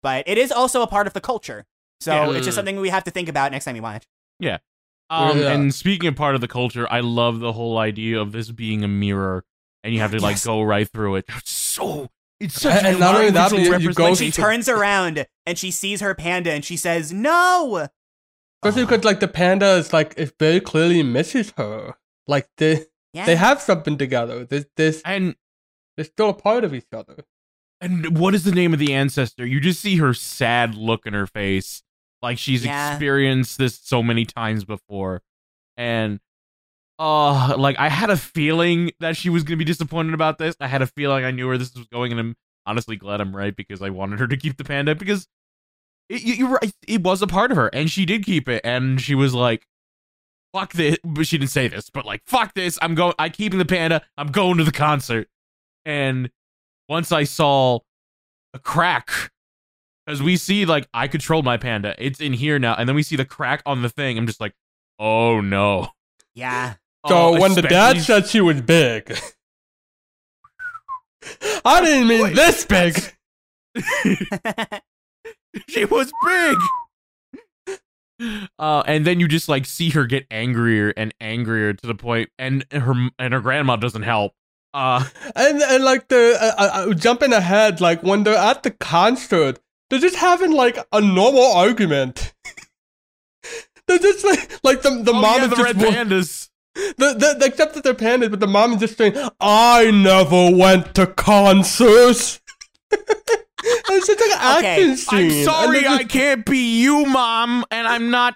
[0.03, 1.67] But it is also a part of the culture,
[2.01, 2.37] so Yeah.
[2.37, 4.05] it's just something we have to think about next time we watch.
[5.09, 5.53] Um, Yeah.
[5.53, 8.83] and speaking of part of the culture, I love the whole idea of this being
[8.83, 9.45] a mirror,
[9.85, 10.45] and you have to like Yes.
[10.47, 11.27] go right through it.
[11.29, 12.11] It's so
[12.41, 15.27] it's such And- a and not only that, but you- you go- she turns around
[15.47, 17.89] and she sees her panda and she says no
[18.69, 21.95] Especially because like the panda is like it very clearly misses her.
[22.27, 23.27] Like they yeah.
[23.27, 24.45] they have something together.
[24.45, 25.37] There's there's and
[25.97, 27.25] they're still a part of each other.
[27.81, 29.47] and what is the name of the ancestor?
[29.47, 31.83] You just see her sad look in her face,
[32.23, 32.91] like she's Yeah.
[32.91, 35.23] experienced this so many times before,
[35.77, 36.21] and
[36.99, 40.57] uh, like I had a feeling that she was gonna be disappointed about this.
[40.61, 42.37] I had a feeling I knew where this was going, and I'm
[42.67, 45.29] honestly glad I'm right because I wanted her to keep the panda because
[46.09, 48.61] it, you, you're right, it was a part of her, and she did keep it,
[48.65, 49.67] and she was like.
[50.53, 53.59] Fuck this, but she didn't say this, but like, fuck this, I'm going, I'm keeping
[53.59, 55.29] the panda, I'm going to the concert.
[55.85, 56.31] And
[56.89, 57.81] once I saw
[58.55, 59.11] a crack,
[60.07, 63.03] because we see like I controlled my panda, it's in here now, and then we
[63.03, 64.17] see the crack on the thing.
[64.17, 64.55] I'm just like,
[64.99, 65.89] oh no.
[66.35, 66.75] yeah
[67.07, 69.15] So Oh, when the dad especially- said she was big,
[71.67, 72.97] I didn't mean Wait, this big.
[75.69, 76.57] she was big.
[78.59, 82.31] Uh, and then you just like see her get angrier and angrier to the point,
[82.39, 84.33] and her and her grandma doesn't help.
[84.73, 85.05] Uh,
[85.37, 89.59] And and like the uh, uh, uh, jumping ahead, like when they're at the concert,
[89.91, 92.33] they're just having like a normal argument.
[93.87, 96.49] they're just like like the the oh, mom yeah, is the just red wa- pandas.
[96.75, 100.95] the, the except that they're pandas, but the mom is just saying, "I never went
[100.95, 102.41] to concerts."
[103.89, 105.39] It's just like an Okay, action I'm scene.
[105.41, 108.35] I'm sorry, I can't be you, mom, and I'm not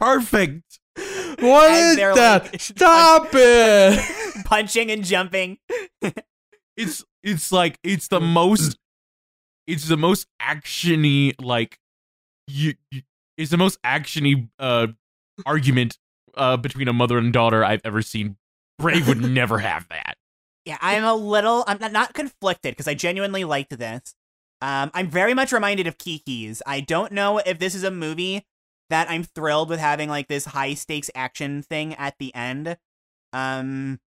[0.00, 0.62] perfect.
[0.96, 2.42] What And is they're that?
[2.52, 4.44] like- Stop it!
[4.44, 5.56] punching and jumping
[6.76, 8.76] it's it's like it's the most
[9.66, 11.78] it's the most actiony like
[12.48, 13.02] you, you
[13.38, 14.88] it's the most actiony uh
[15.46, 15.96] argument
[16.34, 18.36] uh between a mother and daughter I've ever seen.
[18.78, 20.16] Brave would never have that.
[20.66, 24.14] yeah i'm a little i'm not, not conflicted because i genuinely liked this
[24.62, 26.62] um i'm very much reminded of kiki's.
[26.64, 28.46] I don't know if this is a movie
[28.88, 32.78] that i'm thrilled with having like this high stakes action thing at the end.
[33.34, 34.00] Um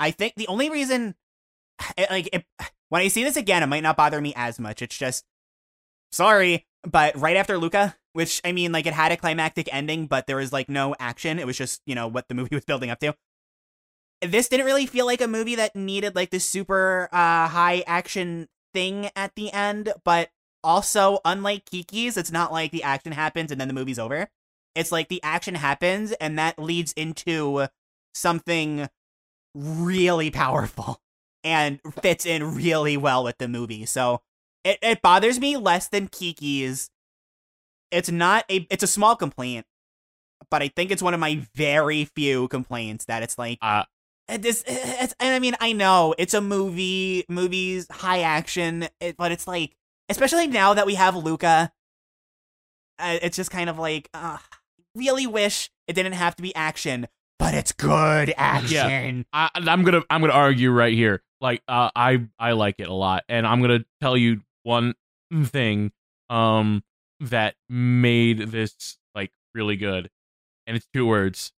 [0.00, 1.14] i think the only reason
[1.96, 2.44] it, like it,
[2.88, 4.82] when i see this again it might not bother me as much.
[4.82, 5.24] It's just
[6.10, 10.26] sorry but right after luca which i mean like it had a climactic ending but
[10.26, 11.38] there was like no action.
[11.38, 13.14] It was just you know what the movie was building up to.
[14.20, 18.48] This didn't really feel like a movie that needed like this super uh high action
[18.72, 20.30] thing at the end but
[20.64, 24.28] also unlike kiki's it's not like the action happens and then the movie's over.
[24.74, 27.66] It's like the action happens and that leads into
[28.14, 28.88] something
[29.54, 31.00] really powerful
[31.44, 33.86] and fits in really well with the movie.
[33.86, 34.20] So
[34.64, 36.90] it, it bothers me less than kiki's.
[37.90, 39.64] It's not a it's a small complaint
[40.50, 43.84] but i think it's one of my very few complaints that it's like Uh
[44.28, 49.32] this it's, and I mean I know it's a movie, movies high action, it, but
[49.32, 49.74] it's like
[50.08, 51.72] especially now that we have Luca,
[52.98, 54.38] uh, it's just kind of like uh,
[54.94, 57.06] really wish it didn't have to be action,
[57.38, 59.24] but it's good action.
[59.32, 61.22] I I'm going to I'm to argue right here.
[61.40, 64.94] Like uh I I like it a lot and I'm going to tell you one
[65.44, 65.92] thing
[66.28, 66.82] um
[67.20, 70.10] that made this like really good.
[70.66, 71.52] And it's two words.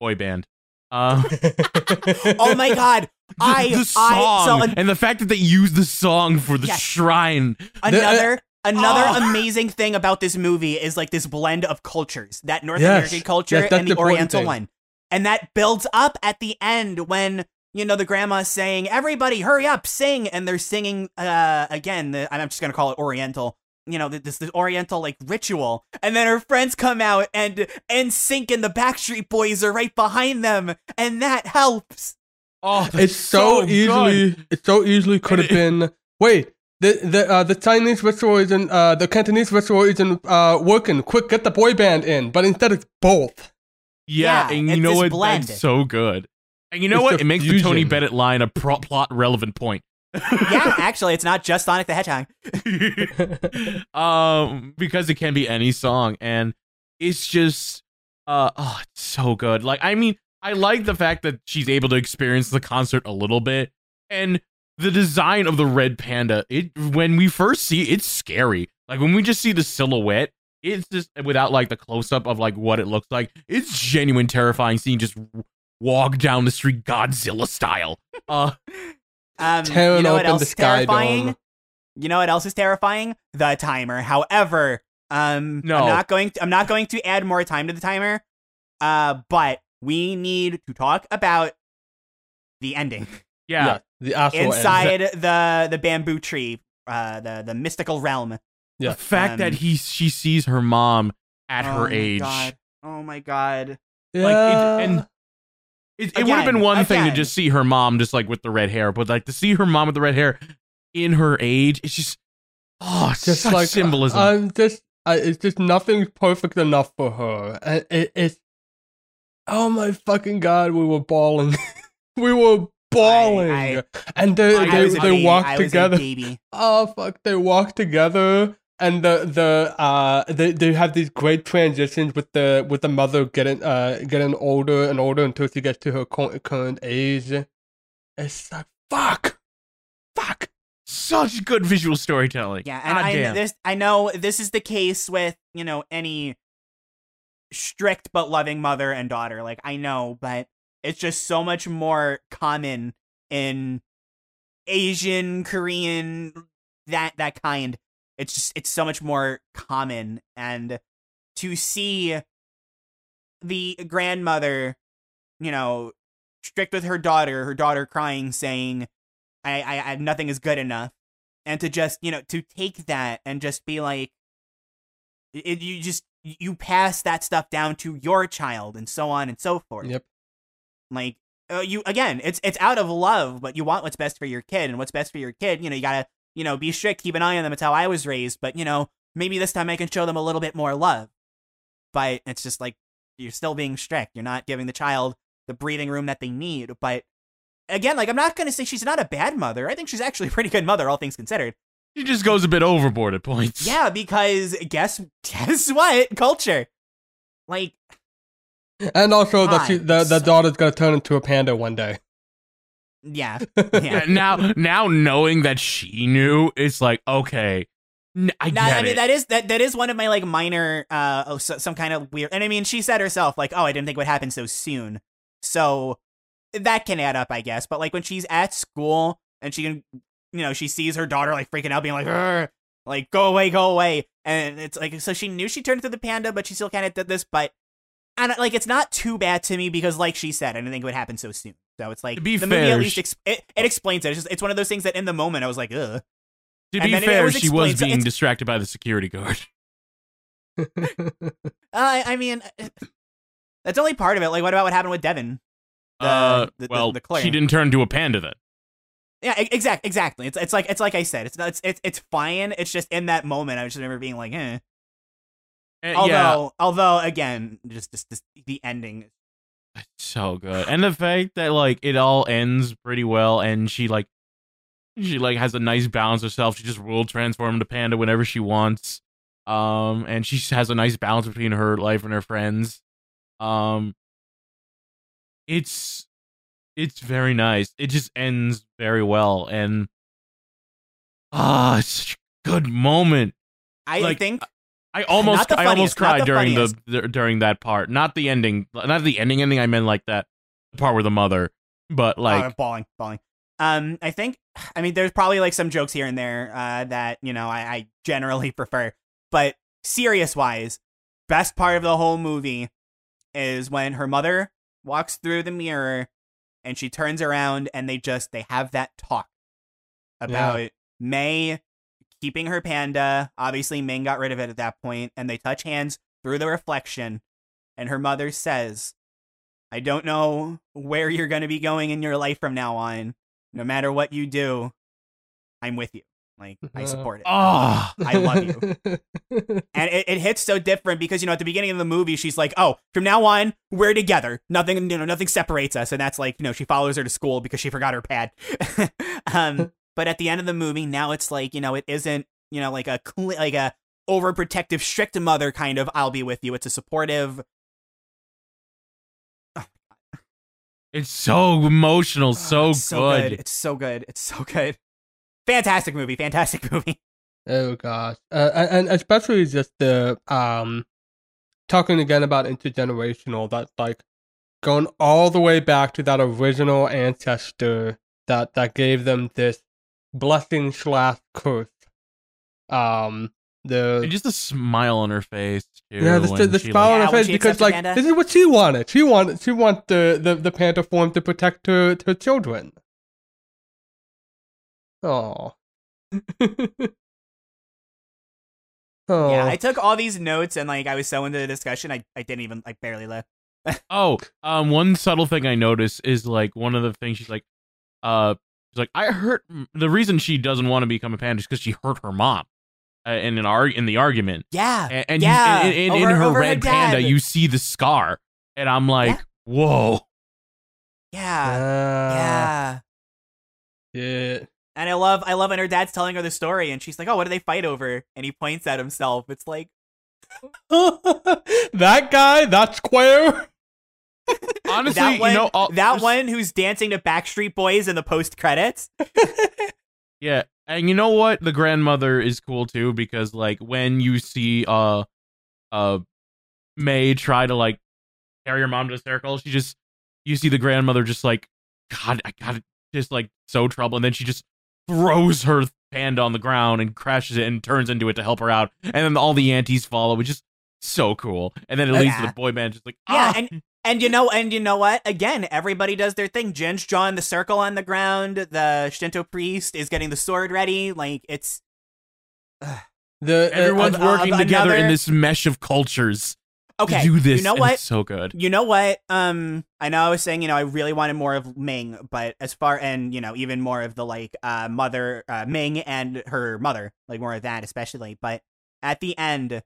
[0.00, 0.46] Boy band.
[0.90, 1.22] Uh
[2.38, 5.34] Oh my god, the, I the song I so an- and the fact that they
[5.36, 6.80] use the song for the Yes.
[6.80, 7.56] shrine.
[7.82, 8.40] another.
[8.64, 9.30] Another Oh.
[9.30, 12.90] amazing thing about this movie is like this blend of cultures, that North Yes.
[13.08, 14.46] American culture Yes, and the the Oriental thing.
[14.46, 14.68] one.
[15.12, 19.64] And that builds up at the end when, you know, the grandma's saying, everybody hurry
[19.64, 20.28] up, sing.
[20.28, 23.56] And they're singing, uh, again, the, I'm just going to call it Oriental,
[23.92, 25.84] you know, this, this Oriental like ritual.
[26.02, 29.94] And then her friends come out and, and Sync and the Backstreet Boys are right
[29.94, 30.74] behind them.
[30.96, 32.16] And that helps.
[32.62, 33.70] Oh, it's so, good.
[33.70, 36.50] easily it so easily could have been wait
[36.80, 41.28] the the uh, the Chinese ritual isn't uh the Cantonese ritual isn't uh working quick
[41.28, 43.52] get the boy band in but instead it's both
[44.08, 45.10] Yeah, Yeah, and you it's know what?
[45.12, 45.44] blend.
[45.44, 46.26] That's so good.
[46.72, 47.20] And you know It's what?
[47.20, 47.84] It makes the Tony.
[47.84, 49.82] Bennett line a pro- plot relevant point.
[50.14, 52.26] Yeah, actually, it's not just Sonic the Hedgehog.
[53.94, 56.54] um, because it can be any song, and
[56.98, 57.82] it's just
[58.26, 59.64] Uh, oh, it's so good.
[59.64, 63.12] Like, I mean, I like the fact that she's able to experience the concert a
[63.12, 63.72] little bit,
[64.10, 64.40] and
[64.78, 66.44] the design of the red panda.
[66.48, 68.68] It when we first see it's scary.
[68.88, 70.30] Like when we just see the silhouette,
[70.62, 73.30] it's just without like the close up of like what it looks like.
[73.48, 75.16] It's genuine terrifying seeing just
[75.80, 77.98] walk down the street Godzilla style.
[78.28, 78.50] Uh,
[79.38, 81.26] Um, Tearing you know what else is terrifying?
[81.26, 81.36] dome.
[81.96, 83.16] You know what else is terrifying?
[83.34, 84.00] The timer.
[84.02, 85.78] However, um, No.
[85.78, 86.30] I'm not going.
[86.30, 88.22] To, I'm not going to add more time to the timer.
[88.80, 91.52] Uh, but we need to talk about
[92.60, 93.06] the ending
[93.48, 94.54] yeah, the actual end.
[94.54, 96.60] inside the the bamboo tree.
[96.86, 98.38] Uh, the the mystical realm.
[98.78, 98.90] Yeah.
[98.90, 101.12] the fact that Um, he she sees her mom
[101.48, 102.20] at oh her my age.
[102.20, 102.56] God.
[102.84, 103.78] Oh my god.
[104.14, 104.22] Yeah.
[104.24, 105.06] Like, it- and-
[105.98, 108.28] It, it would have been Again, one thing to just see her mom just like
[108.28, 110.38] with the red hair, but like to see her mom with the red hair
[110.94, 112.18] in her age, it's just
[112.80, 114.18] oh, it's just such like uh, symbolism.
[114.18, 118.38] I'm just, I, it's just nothing's perfect enough for her, and it, it's.
[119.48, 121.54] Oh my fucking god, we were bawling,
[122.16, 123.82] we were bawling, I-
[124.14, 125.24] and they I they, was a they baby.
[125.24, 125.96] walk I was a together.
[125.96, 126.38] baby.
[126.52, 128.56] Oh fuck, they walk together.
[128.80, 133.24] And the the uh they, they have these great transitions with the with the mother
[133.24, 137.32] getting uh getting older and older until she gets to her current age.
[138.16, 139.38] It's like fuck,
[140.14, 140.48] fuck.
[140.86, 142.62] such good visual storytelling.
[142.66, 143.34] Yeah, and God I damn.
[143.34, 146.36] this I know this is the case with you know any
[147.52, 149.42] strict but loving mother and daughter.
[149.42, 150.48] Like I know, but
[150.82, 152.94] it's just so much more common
[153.30, 153.82] in
[154.66, 156.32] Asian, Korean,
[156.86, 157.76] that that kind.
[158.18, 160.80] It's just it's so much more common, and
[161.36, 162.20] to see
[163.40, 164.76] the grandmother,
[165.40, 165.92] you know,
[166.42, 168.88] strict with her daughter, her daughter crying, saying,
[169.44, 170.92] "I, I, I nothing is good enough."
[171.48, 174.12] and to just you know to take that and just be like
[175.32, 179.40] it, you just you pass that stuff down to your child and so on and
[179.40, 180.04] so forth Yep.
[180.90, 181.16] like
[181.50, 184.42] uh, you again it's it's out of love but you want what's best for your
[184.42, 186.06] kid and what's best for your kid you know you gotta
[186.38, 188.54] you know be strict keep an eye on them it's how i was raised but
[188.56, 191.08] you know maybe this time i can show them a little bit more love
[191.92, 192.76] but it's just like
[193.18, 195.16] you're still being strict you're not giving the child
[195.48, 197.02] the breathing room that they need but
[197.68, 200.28] again like i'm not gonna say she's not a bad mother i think she's actually
[200.28, 201.54] a pretty good mother all things considered
[201.96, 203.66] She just goes a bit overboard at points.
[203.66, 206.14] yeah, because guess guess what?
[206.16, 206.66] Culture.
[207.48, 207.72] Like
[208.94, 210.22] And also that she, the the Times.
[210.22, 211.98] daughter's gonna turn into a panda one day.
[213.02, 213.38] Yeah.
[213.56, 214.04] Yeah, Yeah.
[214.08, 217.66] now now knowing that she knew, it's like okay,
[218.16, 218.96] n- I Now, get I mean it.
[218.96, 221.92] that is that that is one of my like minor uh oh, so, some kind
[221.92, 224.06] of weird and I mean she said herself like oh I didn't think it would
[224.06, 225.00] happen so soon.
[225.42, 225.98] So
[226.52, 227.66] that can add up I guess.
[227.66, 229.84] But like when she's at school and she can
[230.32, 232.50] you know she sees her daughter like freaking out being like "Arr,"
[232.86, 235.98] like go away go away and it's like so she knew she turned into the
[235.98, 237.52] panda but she still kind of did this but
[238.16, 240.82] and like it's not too bad to me because like she said I didn't think
[240.82, 241.54] it would happen so soon.
[241.78, 244.10] So it's like To be the movie at least ex- it, it explains it.
[244.10, 246.02] It's just it's one of those things that in the moment I was like ugh.
[246.72, 249.38] to and be fair, was she was explained, so being distracted by the security guard.
[251.70, 252.42] Uh, I mean,
[253.64, 254.30] that's only part of it.
[254.30, 255.38] Like, what about what happened with Devin?
[256.00, 258.32] The- uh, the- the- well, the she didn't turn to a panda then.
[259.22, 260.26] Yeah, exactly, exactly.
[260.26, 261.26] It's it's like it's like I said.
[261.26, 261.48] It's not.
[261.48, 262.54] It's it's it's fine.
[262.56, 264.58] It's just in that moment, I just remember being like, eh.
[265.84, 269.10] Uh, Although, yeah, although again, just just, just the ending.
[269.98, 274.06] So good, and the fact that like it all ends pretty well, and she like
[274.98, 276.56] she like has a nice balance herself.
[276.56, 279.00] She just will transform into panda whenever she wants.
[279.46, 282.82] Um, and she has a nice balance between her life and her friends.
[283.40, 283.94] Um,
[285.46, 286.06] it's
[286.76, 287.72] it's very nice.
[287.78, 289.88] It just ends very well, and
[291.32, 292.14] ah, it's such
[292.44, 293.34] a good moment.
[293.86, 294.42] I Like, think
[294.98, 296.76] I almost the I almost cried the during funniest.
[296.86, 297.88] the during that part.
[297.88, 299.60] Not the ending, not the ending ending.
[299.60, 300.26] I meant like that
[300.76, 301.50] part with the mother,
[301.88, 303.20] but like bawling, bawling.
[303.60, 304.38] Um, I think.
[304.74, 307.60] I mean, there's probably like some jokes here and there uh, that you know I,
[307.60, 308.92] I generally prefer,
[309.30, 309.54] but
[309.84, 310.80] serious wise,
[311.28, 312.68] best part of the whole movie
[313.34, 314.50] is when her mother
[314.84, 316.08] walks through the mirror
[316.64, 319.28] and she turns around and they just they have that talk
[320.20, 321.60] about Mei
[322.20, 323.30] keeping her panda.
[323.38, 326.46] Obviously, Ming got rid of it at that point, and they touch hands through the
[326.46, 327.20] reflection,
[327.76, 328.94] and her mother says.
[329.70, 333.14] I don't know where you're going to be going in your life from now on.
[333.52, 334.72] No matter what you do,
[335.60, 336.00] I'm with you.
[336.40, 337.24] Like, I Uh, support it.
[337.26, 338.76] ah, I love you.
[339.74, 342.16] And it, it hits so different because, you know, at the beginning of the movie,
[342.16, 344.40] she's like, oh, from now on, we're together.
[344.48, 345.92] Nothing, you know, nothing separates us.
[345.92, 348.30] And that's like, you know, she follows her to school because she forgot her pad.
[349.34, 352.24] um, but at the end of the movie, now it's like, you know, it isn't,
[352.52, 353.74] you know, like a, cl- like a
[354.08, 356.54] overprotective, strict mother kind of, I'll be with you.
[356.54, 357.42] It's a supportive,
[360.92, 363.32] It's so emotional, Oh, so, it's good.
[363.32, 364.04] It's so good.
[364.06, 364.78] It's so good.
[365.48, 366.14] Fantastic movie.
[366.14, 367.00] Fantastic movie.
[367.48, 370.84] Oh gosh, uh, and, and especially just the um,
[371.68, 373.50] talking again about intergenerational.
[373.50, 374.04] That's like
[374.62, 377.98] going all the way back to that original ancestor
[378.28, 379.62] that that gave them this
[380.12, 381.68] blessing slash curse.
[382.68, 383.32] Um,
[383.64, 385.98] the And just a smile on her face too.
[385.98, 387.94] yeah, the, when the she, smile on her when face because like Panda.
[387.94, 388.88] this is what she wanted.
[388.88, 392.72] She wanted she want the the, the panda form to protect her her children.
[395.02, 395.54] Oh.
[399.08, 399.30] oh.
[399.30, 402.04] Yeah, I took all these notes and like I was so into the discussion, I,
[402.16, 403.24] I didn't even like barely live.
[403.90, 407.44] Oh, um, one subtle thing I noticed is like one of the things she's like,
[408.02, 408.36] uh,
[408.78, 409.44] she's like, I hurt.
[409.74, 412.44] The reason she doesn't want to become a panda is because she hurt her mom,
[413.06, 414.88] uh, in an arg in the argument, Yeah.
[414.90, 417.46] and, and Yeah, you, in, in, over- in her over her red panda, you see
[417.46, 418.20] the scar,
[418.56, 419.22] and I'm like, Yeah.
[419.44, 420.00] whoa,
[421.12, 421.58] Yeah.
[421.60, 422.82] Ah,
[423.94, 424.00] yeah.
[424.00, 424.48] shit.
[424.76, 427.08] And I love I love when her dad's telling her the story and she's like,
[427.08, 428.04] Oh, what do they fight over?
[428.14, 429.24] And he points at himself.
[429.28, 429.68] It's like
[430.70, 433.48] that guy, that square.
[434.68, 438.02] Honestly, that one you know, all- that one who's dancing to Backstreet Boys in the
[438.02, 438.90] post credits.
[440.20, 441.40] Yeah, and you know what?
[441.40, 445.04] The grandmother is cool too because like when you see uh
[445.70, 446.00] uh
[446.76, 447.78] Mei try to like
[448.44, 449.76] carry her mom to the circle, she just
[450.24, 451.48] you see the grandmother just like
[452.04, 454.44] God, I got it, just like so trouble, and then she just
[454.88, 458.40] throws her panda on the ground and crashes it and turns into it to help
[458.40, 460.42] her out, and then all the aunties follow, which is
[460.82, 462.26] so cool, and then it leads to Yeah.
[462.26, 463.34] the boy band just like Yeah, ah!
[463.36, 465.02] and and you know and you know what?
[465.04, 466.52] Again, everybody does their thing.
[466.52, 468.36] Jin's drawing the circle on the ground.
[468.36, 470.92] The Shinto priest is getting the sword ready.
[470.92, 471.62] Like it's
[473.20, 476.36] The uh, everyone's uh, working uh, together in this mesh of cultures
[476.78, 477.02] okay.
[477.02, 477.38] to do this.
[477.38, 477.72] You know and what?
[477.74, 478.32] It's so good.
[478.34, 479.00] You know what?
[479.08, 482.36] Um, I know I was saying, you know, I really wanted more of Ming, but
[482.40, 486.22] as far and you know, even more of the like uh mother uh Ming and
[486.26, 488.16] her mother, like more of that, especially.
[488.20, 488.42] But
[488.82, 489.62] at the end,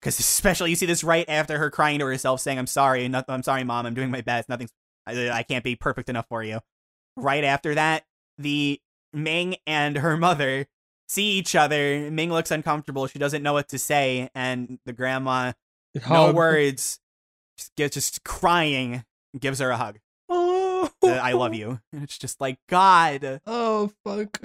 [0.00, 3.24] because especially you see this right after her crying to herself, saying, "I'm sorry, no-
[3.28, 4.48] I'm sorry, mom, I'm doing my best.
[4.48, 4.72] Nothing's,
[5.06, 6.60] I, I can't be perfect enough for you."
[7.16, 8.04] Right after that,
[8.38, 8.80] the
[9.12, 10.66] Ming and her mother
[11.08, 12.10] see each other.
[12.10, 13.06] Ming looks uncomfortable.
[13.06, 15.52] She doesn't know what to say, and the grandma
[15.94, 16.34] no hug.
[16.34, 17.00] words,
[17.58, 19.04] just gets just crying,
[19.38, 19.98] gives her a hug.
[20.28, 21.66] Oh, I love you.
[21.68, 21.78] Oh.
[21.92, 23.40] And it's just like God.
[23.46, 24.40] Oh fuck!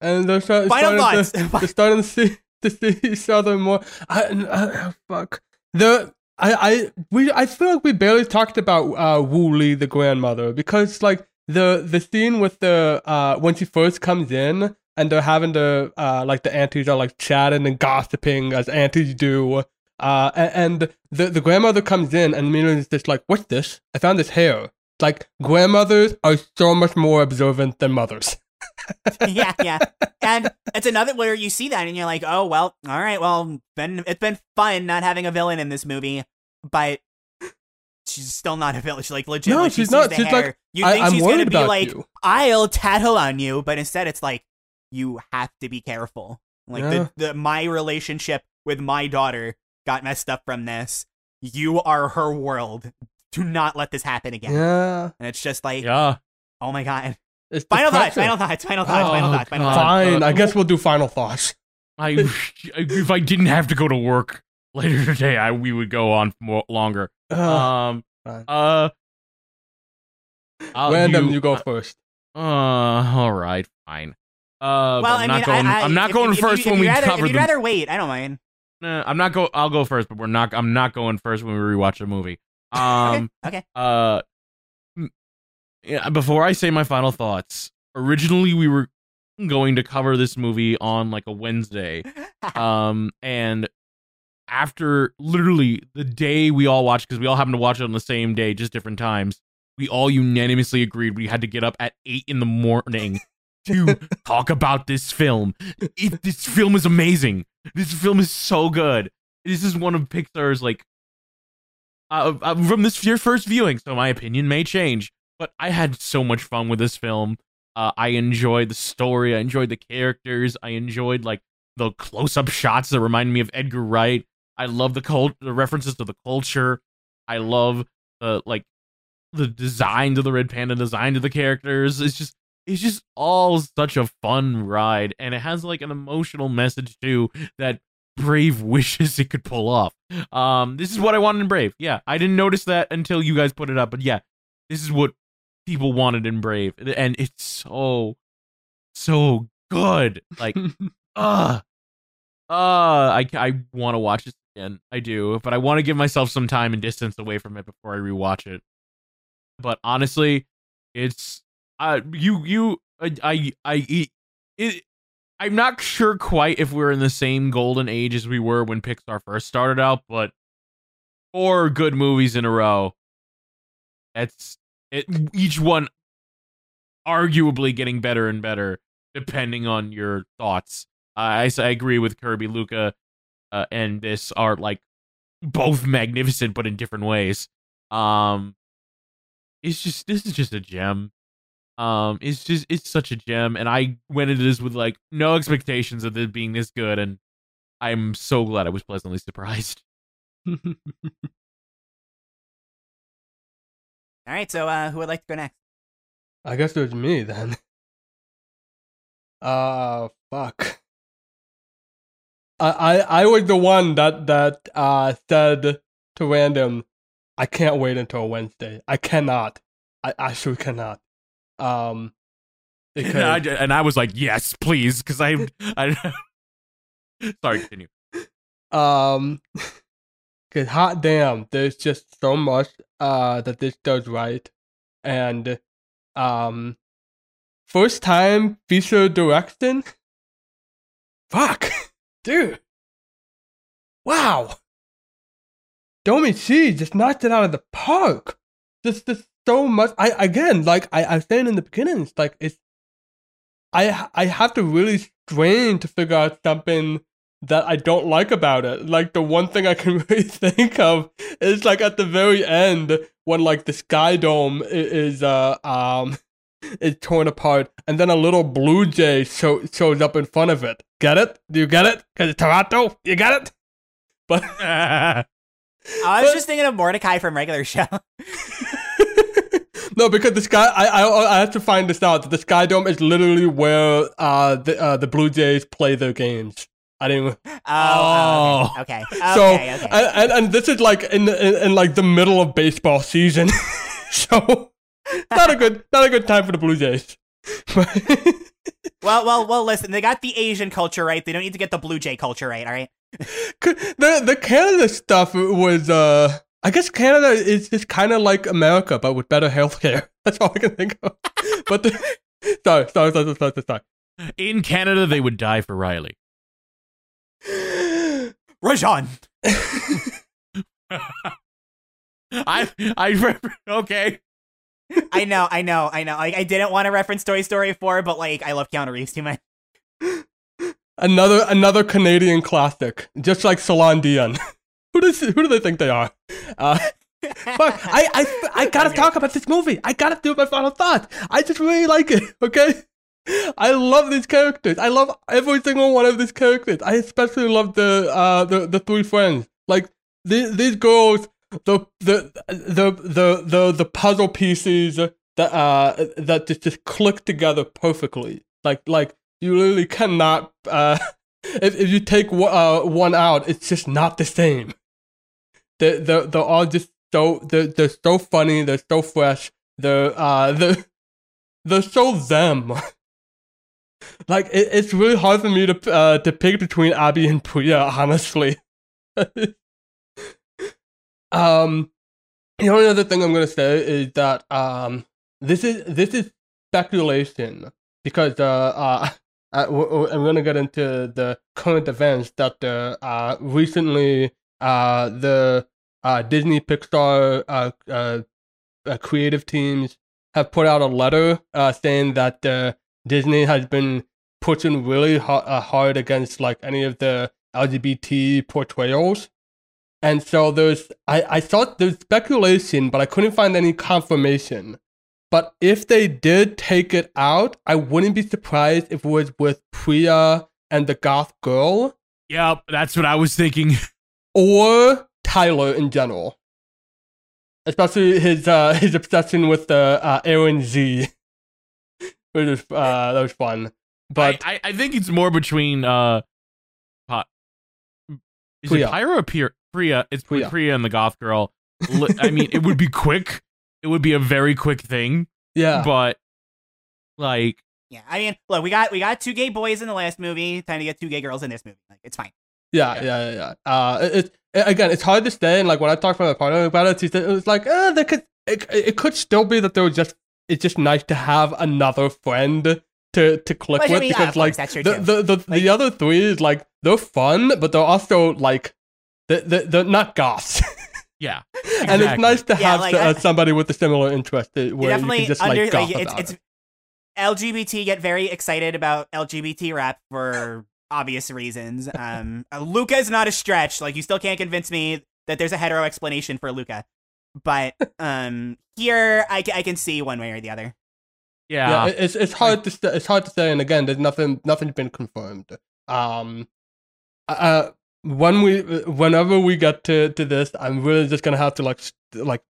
[0.00, 1.32] And they're start, Final starting thoughts.
[1.32, 2.38] To, they're starting to see
[2.82, 3.80] each other more.
[4.08, 5.42] I, uh, fuck
[5.74, 6.12] the.
[6.42, 10.54] I, I we I feel like we barely talked about uh Wu Li the grandmother
[10.54, 15.20] because like the the scene with the uh when she first comes in and they're
[15.20, 19.58] having the uh like the aunties are like chatting and gossiping as aunties do
[19.98, 23.82] uh a- and the the grandmother comes in and Mina is just like what's this
[23.94, 24.70] I found this hair
[25.02, 28.38] like grandmothers are so much more observant than mothers
[29.28, 29.78] yeah, yeah.
[30.22, 33.60] And it's another where you see that and you're like, oh well, all right, well,
[33.76, 36.24] been it's been fun not having a villain in this movie,
[36.70, 37.00] but
[38.06, 39.02] she's still not a villain.
[39.02, 39.52] She's like legit.
[39.52, 40.12] No, she she's sees not.
[40.12, 42.04] She's hair, like, you think I'm she's gonna be like, you.
[42.22, 44.44] I'll tattle on you, but instead it's like
[44.90, 46.40] you have to be careful.
[46.66, 46.90] Like Yeah.
[47.16, 49.56] the, the my relationship with my daughter
[49.86, 51.06] got messed up from this.
[51.40, 52.92] You are her world.
[53.32, 54.52] Do not let this happen again.
[54.52, 55.10] Yeah.
[55.18, 56.16] And it's just like, Yeah.
[56.60, 57.16] oh my god.
[57.50, 59.74] It's Final thoughts, final thoughts, final thoughts, Oh, final thoughts, final God.
[59.74, 60.10] thoughts.
[60.12, 60.22] Fine.
[60.22, 61.54] Uh, I guess we'll do final thoughts.
[61.98, 62.10] I
[62.76, 64.42] if I didn't have to go to work
[64.74, 67.10] later today, I we would go on more longer.
[67.30, 68.04] Uh, Um.
[68.24, 68.44] fine.
[68.48, 68.88] Uh.
[70.74, 71.96] I'll- Random, you, go first.
[72.34, 72.40] Uh.
[72.40, 73.66] All right.
[73.86, 74.10] Fine.
[74.60, 75.00] Uh.
[75.02, 75.66] Well, but I I'm not mean, going.
[75.66, 77.28] I, I, am not if- going if, first if when you'd we rather, cover If
[77.30, 77.38] you'd the.
[77.40, 78.38] rather wait, I don't mind.
[78.80, 79.50] Nah, I'm not go.
[79.52, 80.54] I'll go first, but we're not.
[80.54, 82.38] I'm not going first when we rewatch a movie.
[82.72, 83.30] Um.
[83.44, 83.64] Okay.
[83.74, 84.22] Uh.
[85.82, 86.08] Yeah.
[86.10, 88.88] Before I say my final thoughts, originally we were
[89.46, 92.02] going to cover this movie on like a Wednesday.
[92.54, 93.68] um and
[94.50, 97.92] after literally the day we all watched because we all happened to watch it on
[97.92, 99.40] the same day just different times
[99.78, 103.20] we all unanimously agreed we had to get up at eight in the morning
[103.66, 103.96] to
[104.26, 105.54] talk about this film
[105.96, 107.44] it, this film is amazing
[107.74, 109.10] this film is so good
[109.44, 110.84] this is one of pixar's like
[112.10, 116.00] uh, uh, from this your first viewing so my opinion may change but i had
[116.00, 117.36] so much fun with this film
[117.76, 119.34] uh, I enjoyed the story.
[119.34, 120.56] I enjoyed the characters.
[120.62, 121.40] I enjoyed like
[121.76, 124.26] the close-up shots that reminded me of Edgar Wright.
[124.58, 126.82] I love the cult, the references to the culture.
[127.28, 127.86] I love
[128.20, 128.64] the like
[129.32, 132.00] the design to the red panda, design to the characters.
[132.00, 132.34] It's just
[132.66, 137.30] it's just all such a fun ride, and it has like an emotional message too
[137.58, 137.80] that
[138.16, 139.94] Brave wishes it could pull off.
[140.32, 141.74] Um, this is what I wanted in Brave.
[141.78, 144.18] Yeah, I didn't notice that until you guys put it up, but yeah,
[144.68, 145.14] this is what
[145.70, 148.16] people wanted in Brave, and it's so
[148.92, 150.20] so good.
[150.40, 150.56] Like,
[151.16, 151.62] uh, uh,
[152.50, 154.80] I I want to watch this again.
[154.90, 157.66] I do, but I want to give myself some time and distance away from it
[157.66, 158.62] before I rewatch it.
[159.60, 160.48] But honestly,
[160.92, 161.42] it's
[161.78, 164.08] uh you you I I, I
[164.58, 164.82] it
[165.38, 168.80] I'm not sure quite if we're in the same golden age as we were when
[168.80, 170.32] Pixar first started out, but
[171.32, 172.94] four good movies in a row.
[174.16, 174.58] It's
[174.90, 175.88] it each one
[177.06, 178.78] arguably getting better and better
[179.14, 180.86] depending on your thoughts.
[181.16, 182.94] I I agree with Kirby, Luca,
[183.52, 184.80] uh, and this are like
[185.42, 187.48] both magnificent but in different ways.
[187.90, 188.54] Um,
[189.62, 191.12] it's just this is just a gem.
[191.78, 195.34] Um, it's just it's such a gem, and I went into this with like no
[195.36, 197.18] expectations of it being this good, and
[197.80, 199.82] I'm so glad I was pleasantly surprised.
[204.26, 205.56] All right, so uh, who would like to go next?
[206.44, 207.56] I guess it was me then.
[209.42, 210.80] Uh, fuck.
[212.58, 215.80] I I I was the one that that uh said
[216.16, 216.84] to random,
[217.38, 218.82] I can't wait until Wednesday.
[218.86, 219.60] I cannot.
[220.04, 221.00] I actually cannot.
[221.58, 222.12] Um,
[222.96, 225.36] and, I, and I was like, yes, please, because I
[225.76, 226.12] I.
[227.42, 227.88] Sorry, continue.
[228.72, 229.40] Um,
[230.50, 232.68] cause hot damn, there's just so much
[233.00, 234.48] uh that this does right,
[235.02, 235.58] and
[236.16, 236.76] um,
[237.66, 239.84] first time feature direction.
[241.30, 241.70] Fuck,
[242.24, 242.60] dude.
[244.04, 244.56] Wow.
[246.04, 248.38] Domee Shi just knocked it out of the park.
[248.84, 249.92] Just, just so much.
[249.98, 252.58] I again, like I, I saying in the beginning, it's like it's.
[253.72, 254.98] I I have to really
[255.28, 257.00] strain to figure out something
[257.42, 258.86] that I don't like about it.
[258.86, 261.10] Like the one thing I can really think of
[261.40, 266.18] is like at the very end when like the sky dome is uh um
[266.80, 270.62] is torn apart and then a little blue jay show, shows up in front of
[270.64, 270.82] it.
[271.00, 271.38] Get it?
[271.50, 272.04] Do you get it?
[272.14, 272.98] Because it's Toronto.
[273.04, 273.52] You get it?
[274.28, 275.24] But I
[276.22, 277.86] was but- just thinking of Mordecai from regular show.
[279.96, 280.66] no, because the sky.
[280.66, 282.30] I, I I have to find this out.
[282.30, 286.68] The Sky Dome is literally where uh the uh, the Blue Jays play their games.
[287.00, 287.38] I didn't.
[287.46, 289.02] Oh, oh, okay.
[289.12, 289.34] Okay.
[289.34, 289.88] so okay, okay.
[289.90, 293.48] And, and and this is like in, in in like the middle of baseball season,
[294.10, 294.70] so
[295.30, 297.16] not a good not a good time for the Blue Jays.
[299.02, 299.64] well, well, well.
[299.70, 301.24] Listen, they got the Asian culture right.
[301.24, 302.66] They don't need to get the Blue Jay culture right.
[302.66, 302.90] All right.
[303.18, 308.98] the the Canada stuff was uh I guess Canada is just kind of like America
[308.98, 310.08] but with better healthcare.
[310.24, 311.16] That's all I can think of.
[311.66, 311.90] but the,
[312.64, 313.80] sorry, sorry, sorry, sorry, sorry, sorry.
[314.36, 316.18] In Canada, they would die for Riley.
[318.64, 319.06] Rajan.
[322.32, 323.38] I I
[323.68, 324.20] okay.
[325.12, 326.16] I know, I know, I know.
[326.16, 329.12] Like, I didn't want to reference Toy Story 4, but like, I love Keanu Reeves
[329.12, 329.40] too much.
[330.98, 334.36] Another another Canadian classic, just like Celine Dion.
[334.92, 336.10] who does who do they think they are?
[336.58, 336.78] Uh,
[337.22, 339.80] but I I I gotta talk about this movie.
[339.82, 341.10] I gotta do my final thought.
[341.30, 342.22] I just really like it.
[342.42, 342.82] Okay.
[343.58, 344.78] I love these characters.
[344.78, 346.78] I love every single one of these characters.
[346.82, 349.48] I especially love the uh the, the three friends.
[349.68, 349.88] Like
[350.24, 351.28] these these girls,
[351.64, 357.64] the the the the the, the puzzle pieces that uh that just, just click together
[357.64, 358.44] perfectly.
[358.64, 360.98] Like like you literally cannot uh
[361.44, 364.74] if if you take uh one out, it's just not the same.
[365.78, 368.62] They they they're all just so they're they're so funny.
[368.62, 369.50] They're so fresh.
[369.78, 370.84] They're uh they're
[371.64, 372.72] they're so them.
[374.28, 377.78] like it, it's really hard for me to uh to pick between Abby and Priya,
[377.78, 378.56] honestly.
[381.32, 381.90] um,
[382.58, 385.04] the only other thing I'm gonna say is that um
[385.40, 386.32] this is this is
[386.72, 387.70] speculation
[388.04, 389.08] because uh uh.
[389.52, 390.80] Uh, I'm gonna get into
[391.12, 395.66] the current events that uh, recently uh the
[396.04, 398.22] uh Disney Pixar uh, uh,
[398.86, 399.96] uh creative teams
[400.34, 402.74] have put out a letter uh saying that uh
[403.06, 404.04] Disney has been
[404.40, 409.28] pushing really uh, hard against like any of the LGBT portrayals.
[410.02, 414.78] And so there's, I, I thought there's speculation, but I couldn't find any confirmation.
[415.30, 419.60] But if they did take it out, I wouldn't be surprised if it was with
[419.72, 421.96] Priya and the goth girl
[422.30, 423.72] Yep, that's what I was thinking.
[424.34, 426.38] or Tyler in general.
[427.66, 431.08] Especially his uh, his obsession with the uh, Aaron Z,
[432.32, 433.72] which is uh, that was fun.
[434.12, 436.22] But I, I, I think it's more between uh,
[437.08, 437.24] Pa-
[438.08, 438.18] is
[438.70, 438.88] Priya.
[438.88, 439.50] it Pyra or Priya?
[439.72, 440.06] Priya.
[440.10, 440.48] It's Priya.
[440.48, 440.74] Priya.
[440.74, 441.52] and the goth girl.
[442.20, 443.40] I mean, it would be quick.
[443.82, 445.26] It would be a very quick thing.
[445.54, 445.82] Yeah.
[445.84, 446.18] but
[447.18, 450.18] like Yeah, I mean, look, we got we got two gay boys in the last
[450.18, 450.62] movie.
[450.62, 451.78] Time to get two gay girls in this movie.
[451.88, 452.32] Like, it's fine.
[452.72, 453.02] Yeah, Yeah.
[453.02, 453.54] yeah, yeah.
[453.66, 453.72] yeah.
[453.72, 455.60] Uh, it, it, again, it's hard to say.
[455.60, 457.66] And like when I talked to my partner about it, she said it was like,
[457.66, 460.14] uh, there could it, it could still be that there was just
[460.50, 462.82] it's just nice to have another friend
[463.12, 465.68] to to click Which, I with mean, because like course, the, the the Like- the
[465.68, 468.74] other three is like they're fun, but they're also like
[469.28, 470.62] they're, they're, they're not goths.
[471.20, 471.42] yeah.
[471.86, 474.80] and it's nice to Yeah, have like, uh, somebody with a similar interest where you
[474.88, 476.40] definitely can just under like goth like, it's about it's it.
[477.18, 481.88] LGBT get very excited about LGBT rap for obvious reasons.
[481.98, 483.80] Um, Luca is not a stretch.
[483.80, 486.84] Like you still can't convince me that there's a hetero explanation for Luca.
[487.44, 490.74] But um, here I, I can see one way or the other.
[491.48, 491.86] Yeah.
[491.86, 494.74] yeah, it's it's hard to st- it's hard to say, and again, there's nothing nothing's
[494.74, 495.46] been confirmed.
[495.88, 496.46] Um,
[497.26, 497.70] uh,
[498.02, 501.80] when we whenever we get to to this, I'm really just gonna have to like
[501.80, 502.42] st- like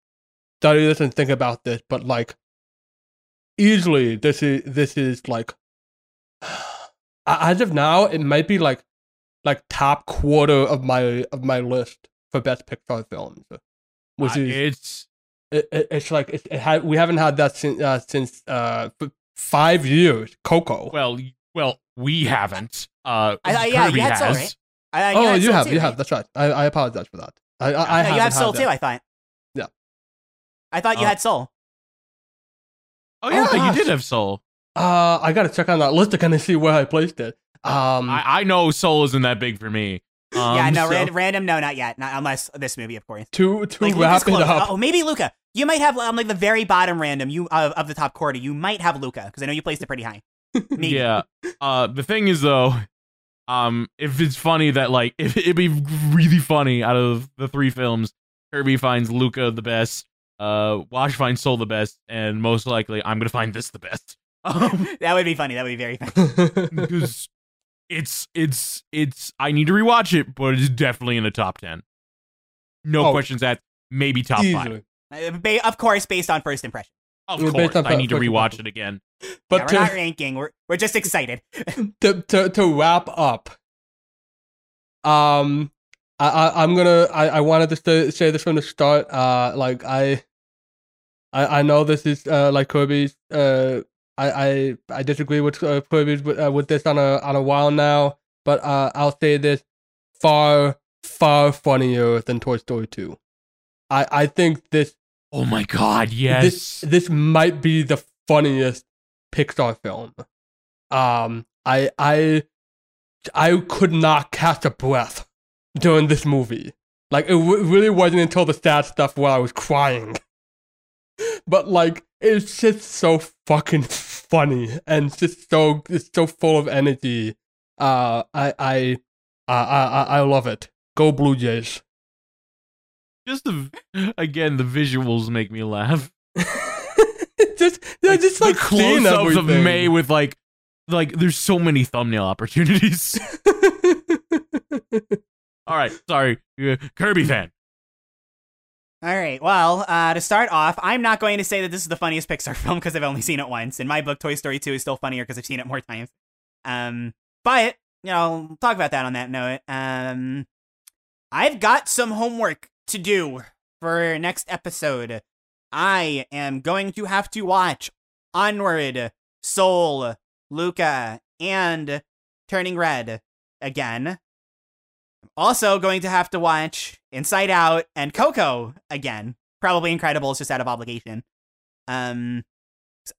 [0.60, 1.80] study this and think about this.
[1.88, 2.34] But like,
[3.56, 5.54] easily, this is this is like
[7.26, 8.84] as of now, it might be like
[9.44, 13.44] like top quarter of my of my list for best Pixar films,
[14.20, 15.06] which Uh, is it's
[15.50, 18.90] it, it, it's like it, it had we haven't had that since uh, since uh
[19.36, 20.36] five years.
[20.44, 20.90] Coco.
[20.92, 21.18] well
[21.54, 22.88] well we haven't.
[23.04, 24.36] Uh I- I- yeah, Kirby you had Soul, has.
[24.36, 24.56] right?
[24.92, 25.84] Uh, oh, had you have too, you right?
[25.84, 25.96] have.
[25.96, 26.26] That's right.
[26.34, 27.32] I, I apologize for that.
[27.60, 28.62] I I, I No, you have had Soul that.
[28.62, 28.68] too.
[28.68, 29.02] I thought.
[29.54, 29.66] Yeah.
[30.72, 31.50] I thought you Uh, had Soul.
[33.22, 34.42] Oh yeah, Oh, you did have Soul.
[34.76, 37.36] Uh, I gotta check on that list to kind of see where I placed it.
[37.64, 40.02] Um, I, I know Soul isn't that big for me.
[40.32, 41.98] Um, yeah, no, so- ran- random, no, not yet.
[41.98, 43.26] Not unless this movie, of course.
[43.32, 44.70] to to Like wrap Luca's it up.
[44.70, 45.32] Oh, maybe Luca.
[45.54, 48.38] You might have um, like the very bottom random you of, of the top quarter.
[48.38, 50.22] You might have Luca because I know you placed it pretty high.
[50.70, 50.88] Maybe.
[50.90, 51.22] Yeah.
[51.60, 52.74] Uh, the thing is though,
[53.48, 55.68] um, if it's funny that like if it'd be
[56.12, 58.12] really funny out of the three films,
[58.52, 60.06] Kirby finds Luca the best,
[60.38, 64.16] uh, Wash finds Soul the best, and most likely I'm gonna find this the best.
[64.42, 65.54] Um, that would be funny.
[65.56, 66.68] That would be very funny.
[66.72, 67.28] because
[67.90, 71.82] it's it's it's I need to rewatch it, but it's definitely in the top ten.
[72.84, 73.10] No Oh.
[73.12, 73.60] questions asked.
[73.90, 74.46] Maybe top five.
[74.46, 74.82] Easily.
[75.12, 76.90] Uh, ba- of course, based on first impression.
[77.28, 78.66] Of Well, based course, I need to rewatch impression.
[78.66, 79.00] it again.
[79.50, 80.34] But yeah, we're to, not ranking.
[80.36, 81.42] We're we're just excited.
[82.00, 83.50] to to to wrap up,
[85.04, 85.70] um,
[86.18, 89.10] I, I I'm gonna I, I wanted to say, say this from the start.
[89.10, 90.22] Uh, like I,
[91.32, 93.16] I I know this is uh like Kirby's.
[93.30, 93.82] Uh,
[94.20, 97.70] I I I disagree with uh, Kirby's uh, with this on a on a while
[97.70, 99.64] now, but uh, I'll say this
[100.20, 103.18] far far funnier than Toy Story two.
[103.88, 104.94] I I think this
[105.32, 106.42] Oh my god, yes.
[106.42, 108.84] this this might be the funniest
[109.32, 110.14] Pixar film.
[110.90, 112.42] Um, I I
[113.34, 115.26] I could not catch a breath
[115.78, 116.74] during this movie.
[117.10, 120.16] Like it w- really wasn't until the sad stuff where I was crying.
[121.46, 123.84] but like it's just so fucking
[124.30, 127.36] funny and just so it's so full of energy.
[127.78, 128.96] Uh, I I
[129.48, 130.70] I I, I love it.
[130.96, 131.82] Go Blue Jays.
[133.26, 133.70] just the
[134.16, 136.10] again the visuals make me laugh.
[137.58, 139.46] just yeah, just like the close-ups of.
[139.46, 140.36] Mei with like
[140.88, 143.18] like there's so many thumbnail opportunities.
[145.66, 147.52] All right, sorry, uh, Kirby fan.
[149.02, 149.40] All right.
[149.40, 152.28] Well, uh, to start off, I'm not going to say that this is the funniest
[152.28, 153.80] Pixar film because I've only seen it once.
[153.80, 156.10] In my book, Toy Story 2 is still funnier because I've seen it more times.
[156.66, 159.60] Um, but you know, we'll talk about that on that note.
[159.68, 160.46] Um,
[161.32, 163.40] I've got some homework to do
[163.80, 165.22] for next episode.
[165.72, 167.90] I am going to have to watch
[168.34, 169.12] Onward,
[169.42, 170.14] Soul,
[170.50, 172.02] Luca, and
[172.48, 173.22] Turning Red
[173.60, 174.18] again.
[175.22, 179.36] I'm also going to have to watch Inside Out and Coco again.
[179.60, 181.24] Probably Incredibles just out of obligation.
[181.88, 182.44] Um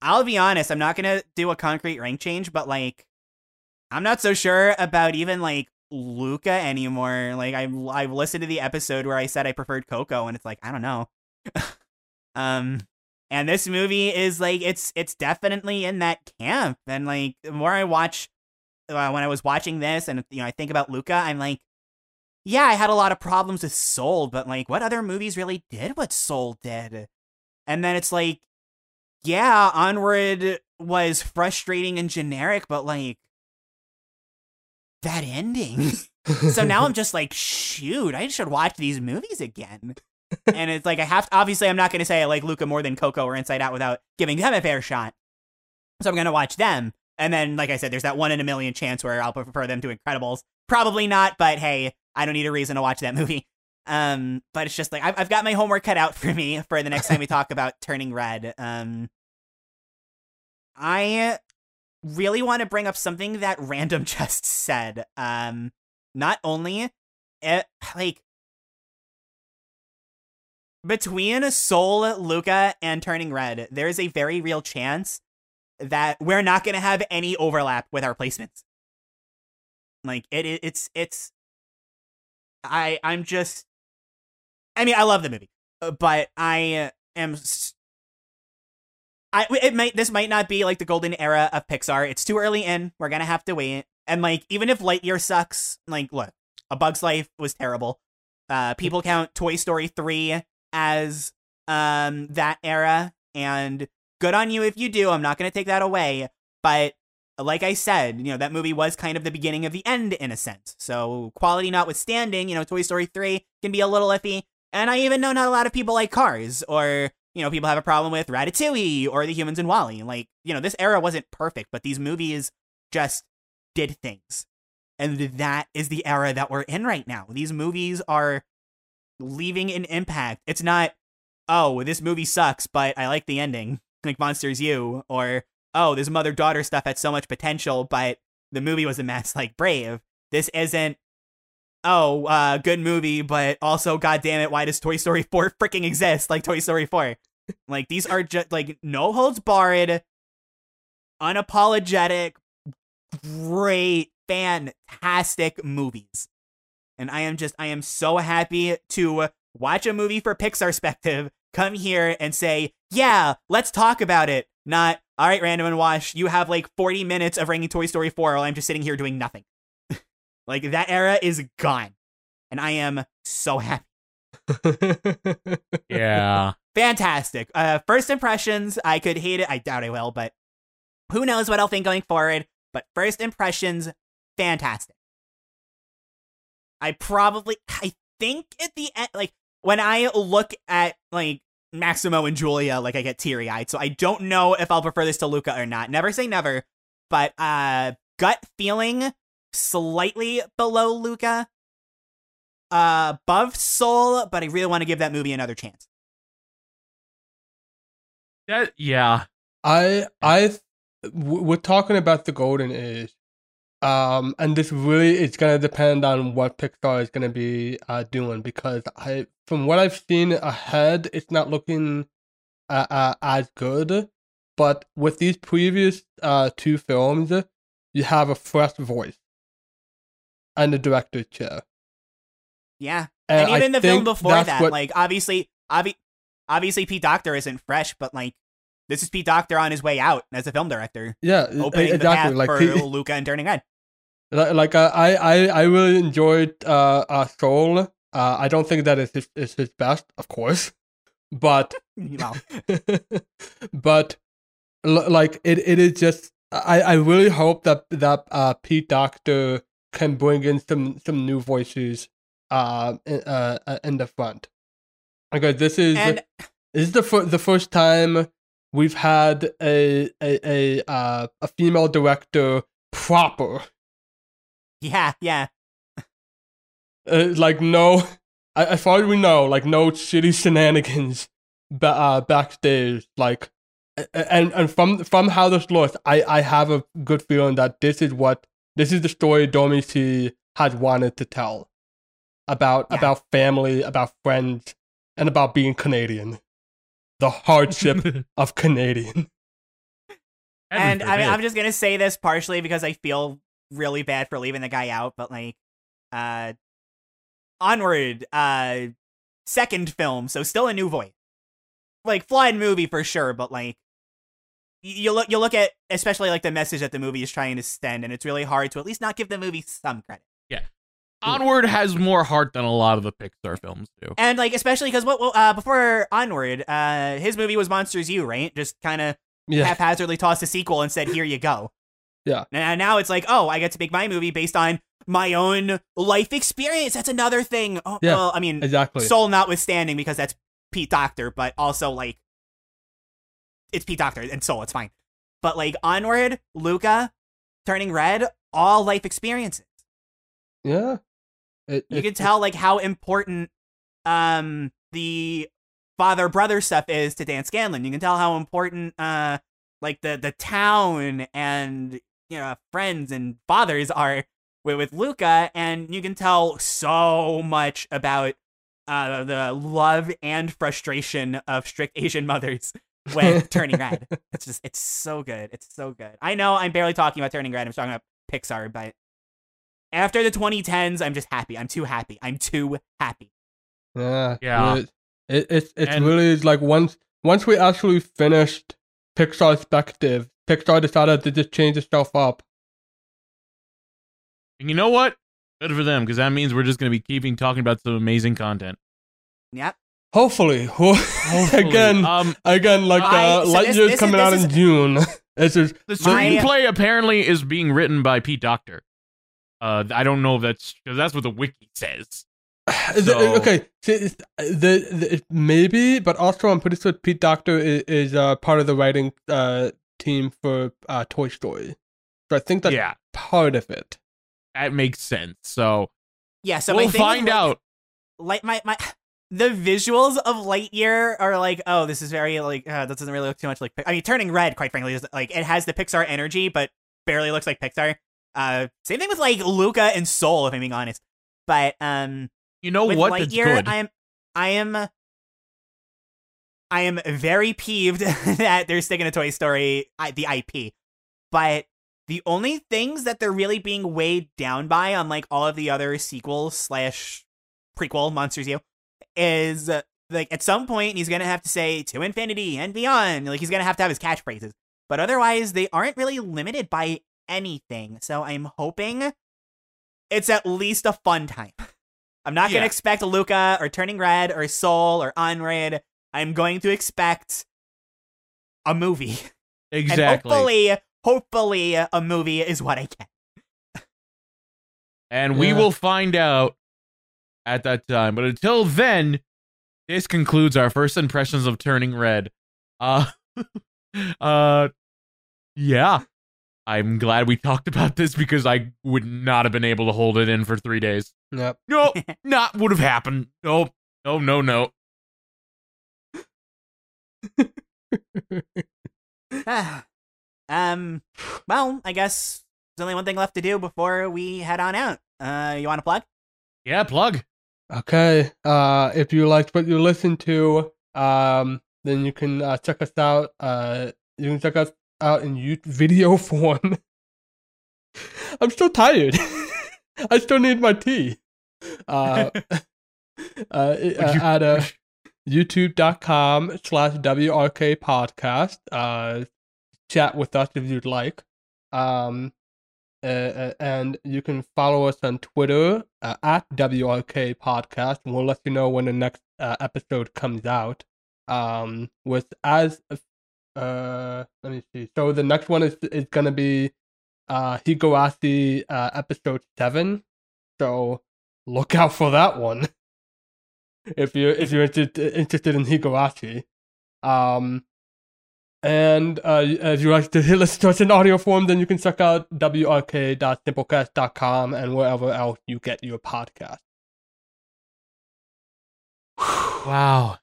[0.02, 3.06] I'll be honest, I'm not gonna do a concrete rank change, but like
[3.92, 7.34] I'm not so sure about even like Luca anymore.
[7.36, 10.46] Like I I've listened to the episode where I said I preferred Coco and it's
[10.46, 11.10] like, I don't know.
[12.36, 12.80] um
[13.30, 17.72] and this movie is like it's it's definitely in that camp and like the more
[17.72, 18.30] I watch
[18.90, 21.60] uh, when I was watching this and you know I think about Luca, I'm like
[22.44, 25.64] yeah, I had a lot of problems with Soul, but like, what other movies really
[25.70, 27.08] did what Soul did?
[27.68, 28.40] And then it's like,
[29.24, 33.18] yeah, Onward was frustrating and generic, but like,
[35.04, 35.92] that ending.
[36.26, 39.96] so now I'm just like, shoot, I should watch these movies again.
[40.48, 42.66] and it's like, I have to, obviously, I'm not going to say I like Luca
[42.66, 45.14] more than Coco or Inside Out without giving them a fair shot.
[46.02, 46.94] So I'm going to watch them.
[47.18, 49.68] And then, like I said, there's that one in a million chance where I'll prefer
[49.68, 50.42] them to Incredibles.
[50.72, 53.46] Probably not, but hey, I don't need a reason to watch that movie.
[53.88, 56.82] Um, but it's just like I've, I've got my homework cut out for me for
[56.82, 58.54] the next time we talk about Turning Red.
[58.58, 59.10] Um,
[60.78, 61.40] I
[62.06, 65.04] really want to bring up something that Random just said.
[65.18, 65.74] Um,
[66.16, 66.90] not only
[67.42, 68.24] it like
[70.88, 75.20] between Soul, Luca, and Turning Red, there is a very real chance
[75.80, 78.64] that we're not going to have any overlap with our placements.
[80.04, 81.32] Like it, it, it's, it's.
[82.64, 83.66] I, I'm just.
[84.76, 85.50] I mean, I love the movie,
[85.82, 87.36] uh, but I am.
[89.34, 92.10] I it might this might not be like the golden era of Pixar.
[92.10, 92.92] It's too early in.
[93.00, 93.86] We're gonna have to wait.
[94.08, 96.32] And like, even if Lightyear sucks, like, look,
[96.70, 98.00] A Bug's Life was terrible.
[98.50, 100.42] Uh, people count Toy Story three
[100.74, 101.32] as
[101.68, 103.88] um that era, and
[104.20, 105.10] good on you if you do.
[105.10, 106.28] I'm not gonna take that away,
[106.62, 106.94] but
[107.40, 110.14] like I said, you know, that movie was kind of the beginning of the end
[110.14, 110.76] in a sense.
[110.80, 114.44] So quality notwithstanding, you know, Toy Story 3 can be a little iffy.
[114.74, 117.70] And I even know not a lot of people like Cars or, you know, people
[117.70, 120.04] have a problem with Ratatouille or The Humans in WALL-E.
[120.04, 122.52] Like, you know, this era wasn't perfect, but these movies
[122.92, 123.24] just
[123.76, 124.46] did things.
[125.00, 127.26] And that is the era that we're in right now.
[127.30, 128.44] These movies are
[129.20, 130.42] leaving an impact.
[130.46, 130.94] It's not,
[131.50, 135.44] oh, this movie sucks, but I like the ending, like Monsters U, or
[135.74, 138.20] oh, this mother daughter stuff had so much potential, but
[138.52, 140.00] the movie was a mess, like Brave.
[140.32, 140.98] This isn't,
[141.84, 145.86] oh, uh, good movie, but also, god damn it, why does Toy Story 4 freaking
[145.86, 146.30] exist?
[146.30, 147.18] Like Toy Story 4.
[147.68, 150.04] like, these are just, like, no holds barred,
[151.22, 152.34] unapologetic,
[153.24, 156.30] great, fantastic movies.
[156.98, 161.32] And I am just, I am so happy to watch a movie for Pixar perspective,
[161.52, 164.48] come here and say, yeah, let's talk about it.
[164.66, 168.10] Not, all right, Random and Wash, you have like 40 minutes of ranking Toy Story
[168.10, 169.44] 4 while I'm just sitting here doing nothing.
[170.48, 171.96] like that era is gone.
[172.52, 173.86] And I am so happy.
[175.90, 176.54] Yeah.
[176.74, 177.52] Fantastic.
[177.54, 179.50] Uh, first impressions, I could hate it.
[179.50, 180.34] I doubt I will, but
[181.12, 182.48] who knows what I'll think going forward.
[182.74, 183.90] But first impressions,
[184.38, 184.96] fantastic.
[186.80, 191.42] I probably, I think at the end, like when I look at like
[191.74, 193.70] Massimo and Giulia, like I get teary eyed.
[193.70, 195.90] So I don't know if I'll prefer this to Luca or not.
[195.90, 196.64] Never say never,
[197.10, 199.14] but uh, gut feeling
[199.54, 201.48] slightly below Luca,
[202.72, 205.88] uh, above Soul, but I really want to give that movie another chance.
[208.48, 209.26] That yeah.
[209.64, 210.58] I I
[211.04, 213.14] w- we're talking about the golden age,
[213.82, 218.42] um, and this really is gonna depend on what Pixar is gonna be uh, doing
[218.42, 222.08] because I, from what I've seen ahead, it's not looking
[222.70, 224.10] uh, uh, as good.
[224.58, 227.32] But with these previous uh, two films,
[227.94, 229.18] you have a fresh voice
[230.56, 231.62] and a director's chair.
[232.80, 235.96] Yeah, And, and I even the film before that, what- like obviously, obvi-
[236.50, 238.36] obviously Pete Docter isn't fresh, but like
[238.90, 241.96] this is Pete Docter on his way out as a film director, yeah, opening the
[241.96, 242.06] exactly.
[242.32, 243.64] path Like for he- Luca and Turning Red.
[244.32, 247.80] Li- like uh, I I I really enjoyed uh, uh Soul.
[247.80, 250.74] Uh, I don't think that is his, is his best, of course,
[251.32, 251.74] but
[253.74, 254.16] but
[254.84, 259.62] l- like it it is just I I really hope that that uh Pete Docter
[259.94, 262.10] can bring in some some new voices
[262.50, 264.48] uh in, uh uh, in the front
[265.32, 266.22] because this is and
[266.74, 268.28] this is the fir- the first time
[268.74, 273.62] we've had a a a uh a female director proper
[274.82, 275.48] yeah, yeah,
[277.10, 278.04] uh, like no
[278.56, 281.30] I- as far as we know like no shitty shenanigans
[281.72, 283.50] ba- uh, backstage like
[283.98, 287.56] a- a- and and from from how this looks i i have a good feeling
[287.56, 288.46] that this is what
[288.76, 291.70] this is the story Domee Shi has wanted to tell
[292.48, 292.98] about Yeah.
[292.98, 294.76] about family about friends
[295.18, 296.40] and about being canadian
[297.20, 299.30] the hardship of canadian
[300.70, 301.28] and I mean.
[301.30, 303.40] I'm just gonna say this partially because I feel
[303.72, 305.56] really bad for leaving the guy out, but like,
[306.12, 306.54] uh,
[307.60, 308.88] onward, uh,
[309.46, 311.12] second film, so still a new voice,
[312.06, 313.78] like flawed movie for sure, but like,
[314.84, 317.64] you look, you look at especially like the message that the movie is trying to
[317.64, 320.62] send, and it's really hard to at least not give the movie some credit, Yeah.
[321.24, 324.12] Onward has more heart than a lot of the Pixar films do.
[324.18, 328.26] and like especially because what what, uh before onward, uh, his movie was Monsters U,
[328.26, 328.54] right?
[328.56, 329.16] Just kind of
[329.48, 331.72] yeah haphazardly tossed a sequel and said, "Here you go."
[332.26, 332.46] Yeah.
[332.52, 335.80] And now it's like, oh, I get to make my movie based on my own
[335.96, 336.94] life experience.
[336.94, 337.80] That's another thing.
[337.86, 340.36] Oh, Yeah, Well, I mean, exactly Soul notwithstanding, because that's
[340.72, 342.18] Pete Docter, but also like
[343.72, 344.62] it's Pete Docter and Soul.
[344.64, 344.92] It's fine.
[345.42, 347.12] But like Onward, Luca,
[347.66, 349.66] Turning Red, all life experiences.
[350.64, 350.98] yeah
[351.68, 353.50] It- You it- can tell like how important
[354.06, 355.50] um the
[355.98, 357.86] father brother stuff is to Dan Scanlon.
[357.86, 359.40] You can tell how important uh
[359.82, 362.00] like the the town and
[362.32, 364.24] you know friends and fathers are
[364.64, 368.34] with, with Luca, and you can tell so much about
[368.88, 372.74] uh, the love and frustration of strict Asian mothers
[373.14, 374.08] when turning red.
[374.34, 375.50] It's just it's so good.
[375.52, 376.18] It's so good.
[376.22, 377.68] I know I'm barely talking about turning red.
[377.68, 378.02] I'm talking about
[378.32, 378.94] Pixar, but
[379.92, 381.58] after the 2010s, I'm just happy.
[381.58, 382.18] I'm too happy.
[382.22, 383.32] I'm too happy.
[383.96, 384.76] Yeah, Yeah.
[384.78, 384.90] It,
[385.30, 388.76] it, it's it's And- really like once once we actually finished
[389.18, 392.44] Pixar Spective, Pixar decided to just change itself up.
[394.60, 395.16] And you know what?
[395.60, 397.94] Good for them, because that means we're just going to be keeping talking about some
[397.96, 398.78] amazing content.
[399.54, 399.76] Yep.
[400.14, 401.64] Hopefully, Hopefully.
[401.70, 404.44] again, um, again, like I- uh, so Lightyear's this- this is- coming this out is-
[404.46, 404.98] in June.
[405.38, 408.82] it's just the My- screenplay apparently is being written by Pete Docter.
[409.62, 412.26] Uh, I don't know if that's because that's what the wiki says.
[412.96, 416.92] Is it- So- okay, see, it's- the, the it, maybe, but also I'm pretty sure
[416.94, 419.72] Pete Docter is, is uh, part of the writing uh,
[420.02, 421.76] team for uh, Toy Story,
[422.30, 423.98] so I think that's yeah, part of it.
[424.56, 425.38] that makes sense.
[425.44, 425.90] So
[426.44, 426.60] Yeah.
[426.60, 427.60] So my we'll find like, out.
[428.20, 428.78] Like my my.
[429.34, 433.30] The visuals of Lightyear are like, oh, this is very like, uh, that doesn't really
[433.30, 433.72] look too much like.
[433.88, 436.70] I mean, turning red, quite frankly, is like it has the Pixar energy, but
[437.06, 437.96] barely looks like Pixar.
[438.36, 441.02] Uh, same thing with like Luca and Soul, if I'm being honest.
[441.48, 442.30] But um,
[442.62, 443.14] You know with what?
[443.14, 443.68] Lightyear, good.
[443.70, 443.90] I am,
[444.36, 444.76] I am,
[446.72, 450.74] I am very peeved that they're sticking to Toy Story, the IP.
[451.32, 451.66] But
[452.08, 455.98] the only things that they're really being weighed down by, unlike all of the other
[455.98, 457.26] sequels slash
[457.78, 458.60] prequel Monsters U,
[459.16, 463.28] is uh, like at some point he's gonna have to say to infinity and beyond.
[463.28, 464.52] Like he's gonna have to have his catchphrases.
[464.90, 468.00] But otherwise, they aren't really limited by anything.
[468.02, 469.14] So I'm hoping
[470.10, 471.54] it's at least a fun time.
[472.26, 475.82] I'm not gonna expect Luca or Turning Red or Soul or Onward.
[476.14, 477.46] I'm going to expect
[478.66, 479.18] a movie.
[479.72, 480.04] exactly.
[480.04, 483.86] And hopefully, hopefully a movie is what I get.
[485.10, 485.58] and we Yeah.
[485.58, 486.56] will find out
[487.46, 488.16] at that time.
[488.16, 489.20] But until then,
[489.88, 492.32] this concludes our first impressions of Turning Red.
[492.80, 493.06] Uh,
[494.22, 494.70] uh,
[495.56, 496.02] yeah.
[496.68, 500.18] I'm glad we talked about this because I would not have been able to hold
[500.18, 501.12] it in for three days.
[501.32, 501.58] Yep.
[501.68, 501.92] No,
[502.24, 503.28] not would have happened.
[503.44, 503.70] No,
[504.06, 504.72] no, no, no.
[510.50, 511.02] Um,
[511.48, 512.44] well, I guess
[512.78, 515.00] there's only one thing left to do before we head on out.
[515.20, 516.04] Uh, you want to plug?
[516.66, 517.24] Yeah, plug.
[517.74, 518.32] Okay.
[518.44, 522.92] Uh, if you liked what you listened to, um, then you can uh, check us
[522.98, 523.32] out.
[523.40, 526.78] Uh, you can check us out in you- video form.
[528.40, 529.18] I'm still tired.
[530.10, 531.18] I still need my tea.
[531.88, 532.58] Uh, uh,
[533.52, 534.62] uh, you- at uh,
[535.32, 538.58] youtube.com slash WRK podcast.
[538.72, 539.26] Uh,
[539.90, 541.24] chat with us if you'd like.
[541.72, 542.34] Um,
[543.04, 548.26] uh, uh, and you can follow us on Twitter uh, at WRK Podcast, and we'll
[548.26, 550.84] let you know when the next uh, episode comes out.
[551.28, 552.82] Um, with as
[553.56, 554.90] uh, let me see.
[554.96, 556.72] So the next one is is gonna be
[557.30, 560.04] uh Higurashi uh episode seven.
[560.60, 561.02] So
[561.48, 562.68] look out for that one.
[563.86, 566.44] if you're if you're inter- interested in Higurashi.
[567.04, 567.66] Um,
[568.64, 571.80] and uh, if you like to listen to us in audio form, then you can
[571.80, 576.60] check out wrk.simplecast.com and wherever else you get your podcast.
[579.66, 580.20] Wow.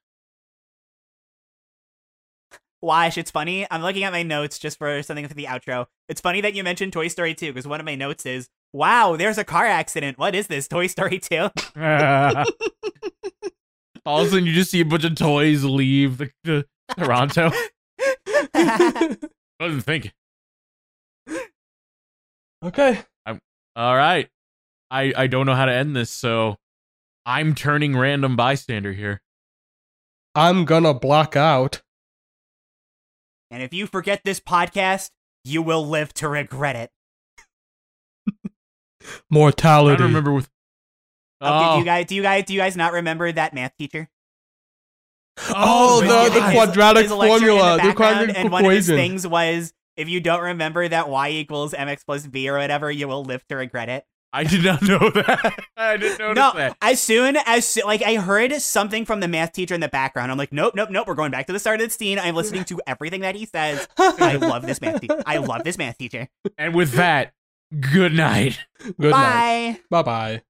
[2.80, 3.66] Wash, it's funny.
[3.70, 5.86] I'm looking at my notes just for something for the outro.
[6.09, 9.16] It's funny that you mentioned Toy Story 2 because one of my notes is, "Wow,
[9.16, 10.19] there's a car accident.
[10.19, 10.69] What is this?
[10.69, 11.36] Toy Story 2?"
[14.07, 16.66] All of a sudden, you just see a bunch of toys leave the, the
[16.97, 17.51] Toronto.
[19.61, 20.12] Wasn't thinking.
[22.65, 23.01] okay.
[23.27, 23.40] I'm,
[23.77, 24.28] All right.
[24.90, 26.57] I I don't know how to end this, so
[27.27, 29.20] I'm turning random bystander here.
[30.35, 31.82] I'm gonna block out.
[33.51, 35.11] and if you forget this podcast,
[35.45, 36.90] you will live to regret it.
[39.09, 39.97] I Mortality.
[39.98, 40.48] don't remember with.
[41.40, 41.85] Oh, Oh, do you oh.
[41.85, 44.09] guys do you guys do you guys not remember that math teacher?
[45.51, 46.32] Oh, my the, God.
[46.32, 49.72] the quadratic his lecture in formula, the, background, quadratic and one of his things was
[49.97, 53.47] if you don't remember that y equals mx plus b or whatever, you will live
[53.48, 54.05] to regret it.
[54.32, 55.64] I did not know that.
[55.76, 56.76] I didn't notice no, that.
[56.82, 60.36] as soon as like I heard something from the math teacher in the background, I'm
[60.39, 61.06] like, nope, nope, nope.
[61.06, 62.18] We're going back to the start of the scene.
[62.18, 63.86] I'm listening to everything that he says.
[63.97, 65.01] I love this math.
[65.01, 66.28] Te- I love this math teacher.
[66.59, 67.32] And with that,
[67.81, 68.59] good night.
[69.01, 69.45] Good night.
[69.70, 69.81] Bye.
[69.90, 70.43] Bye bye.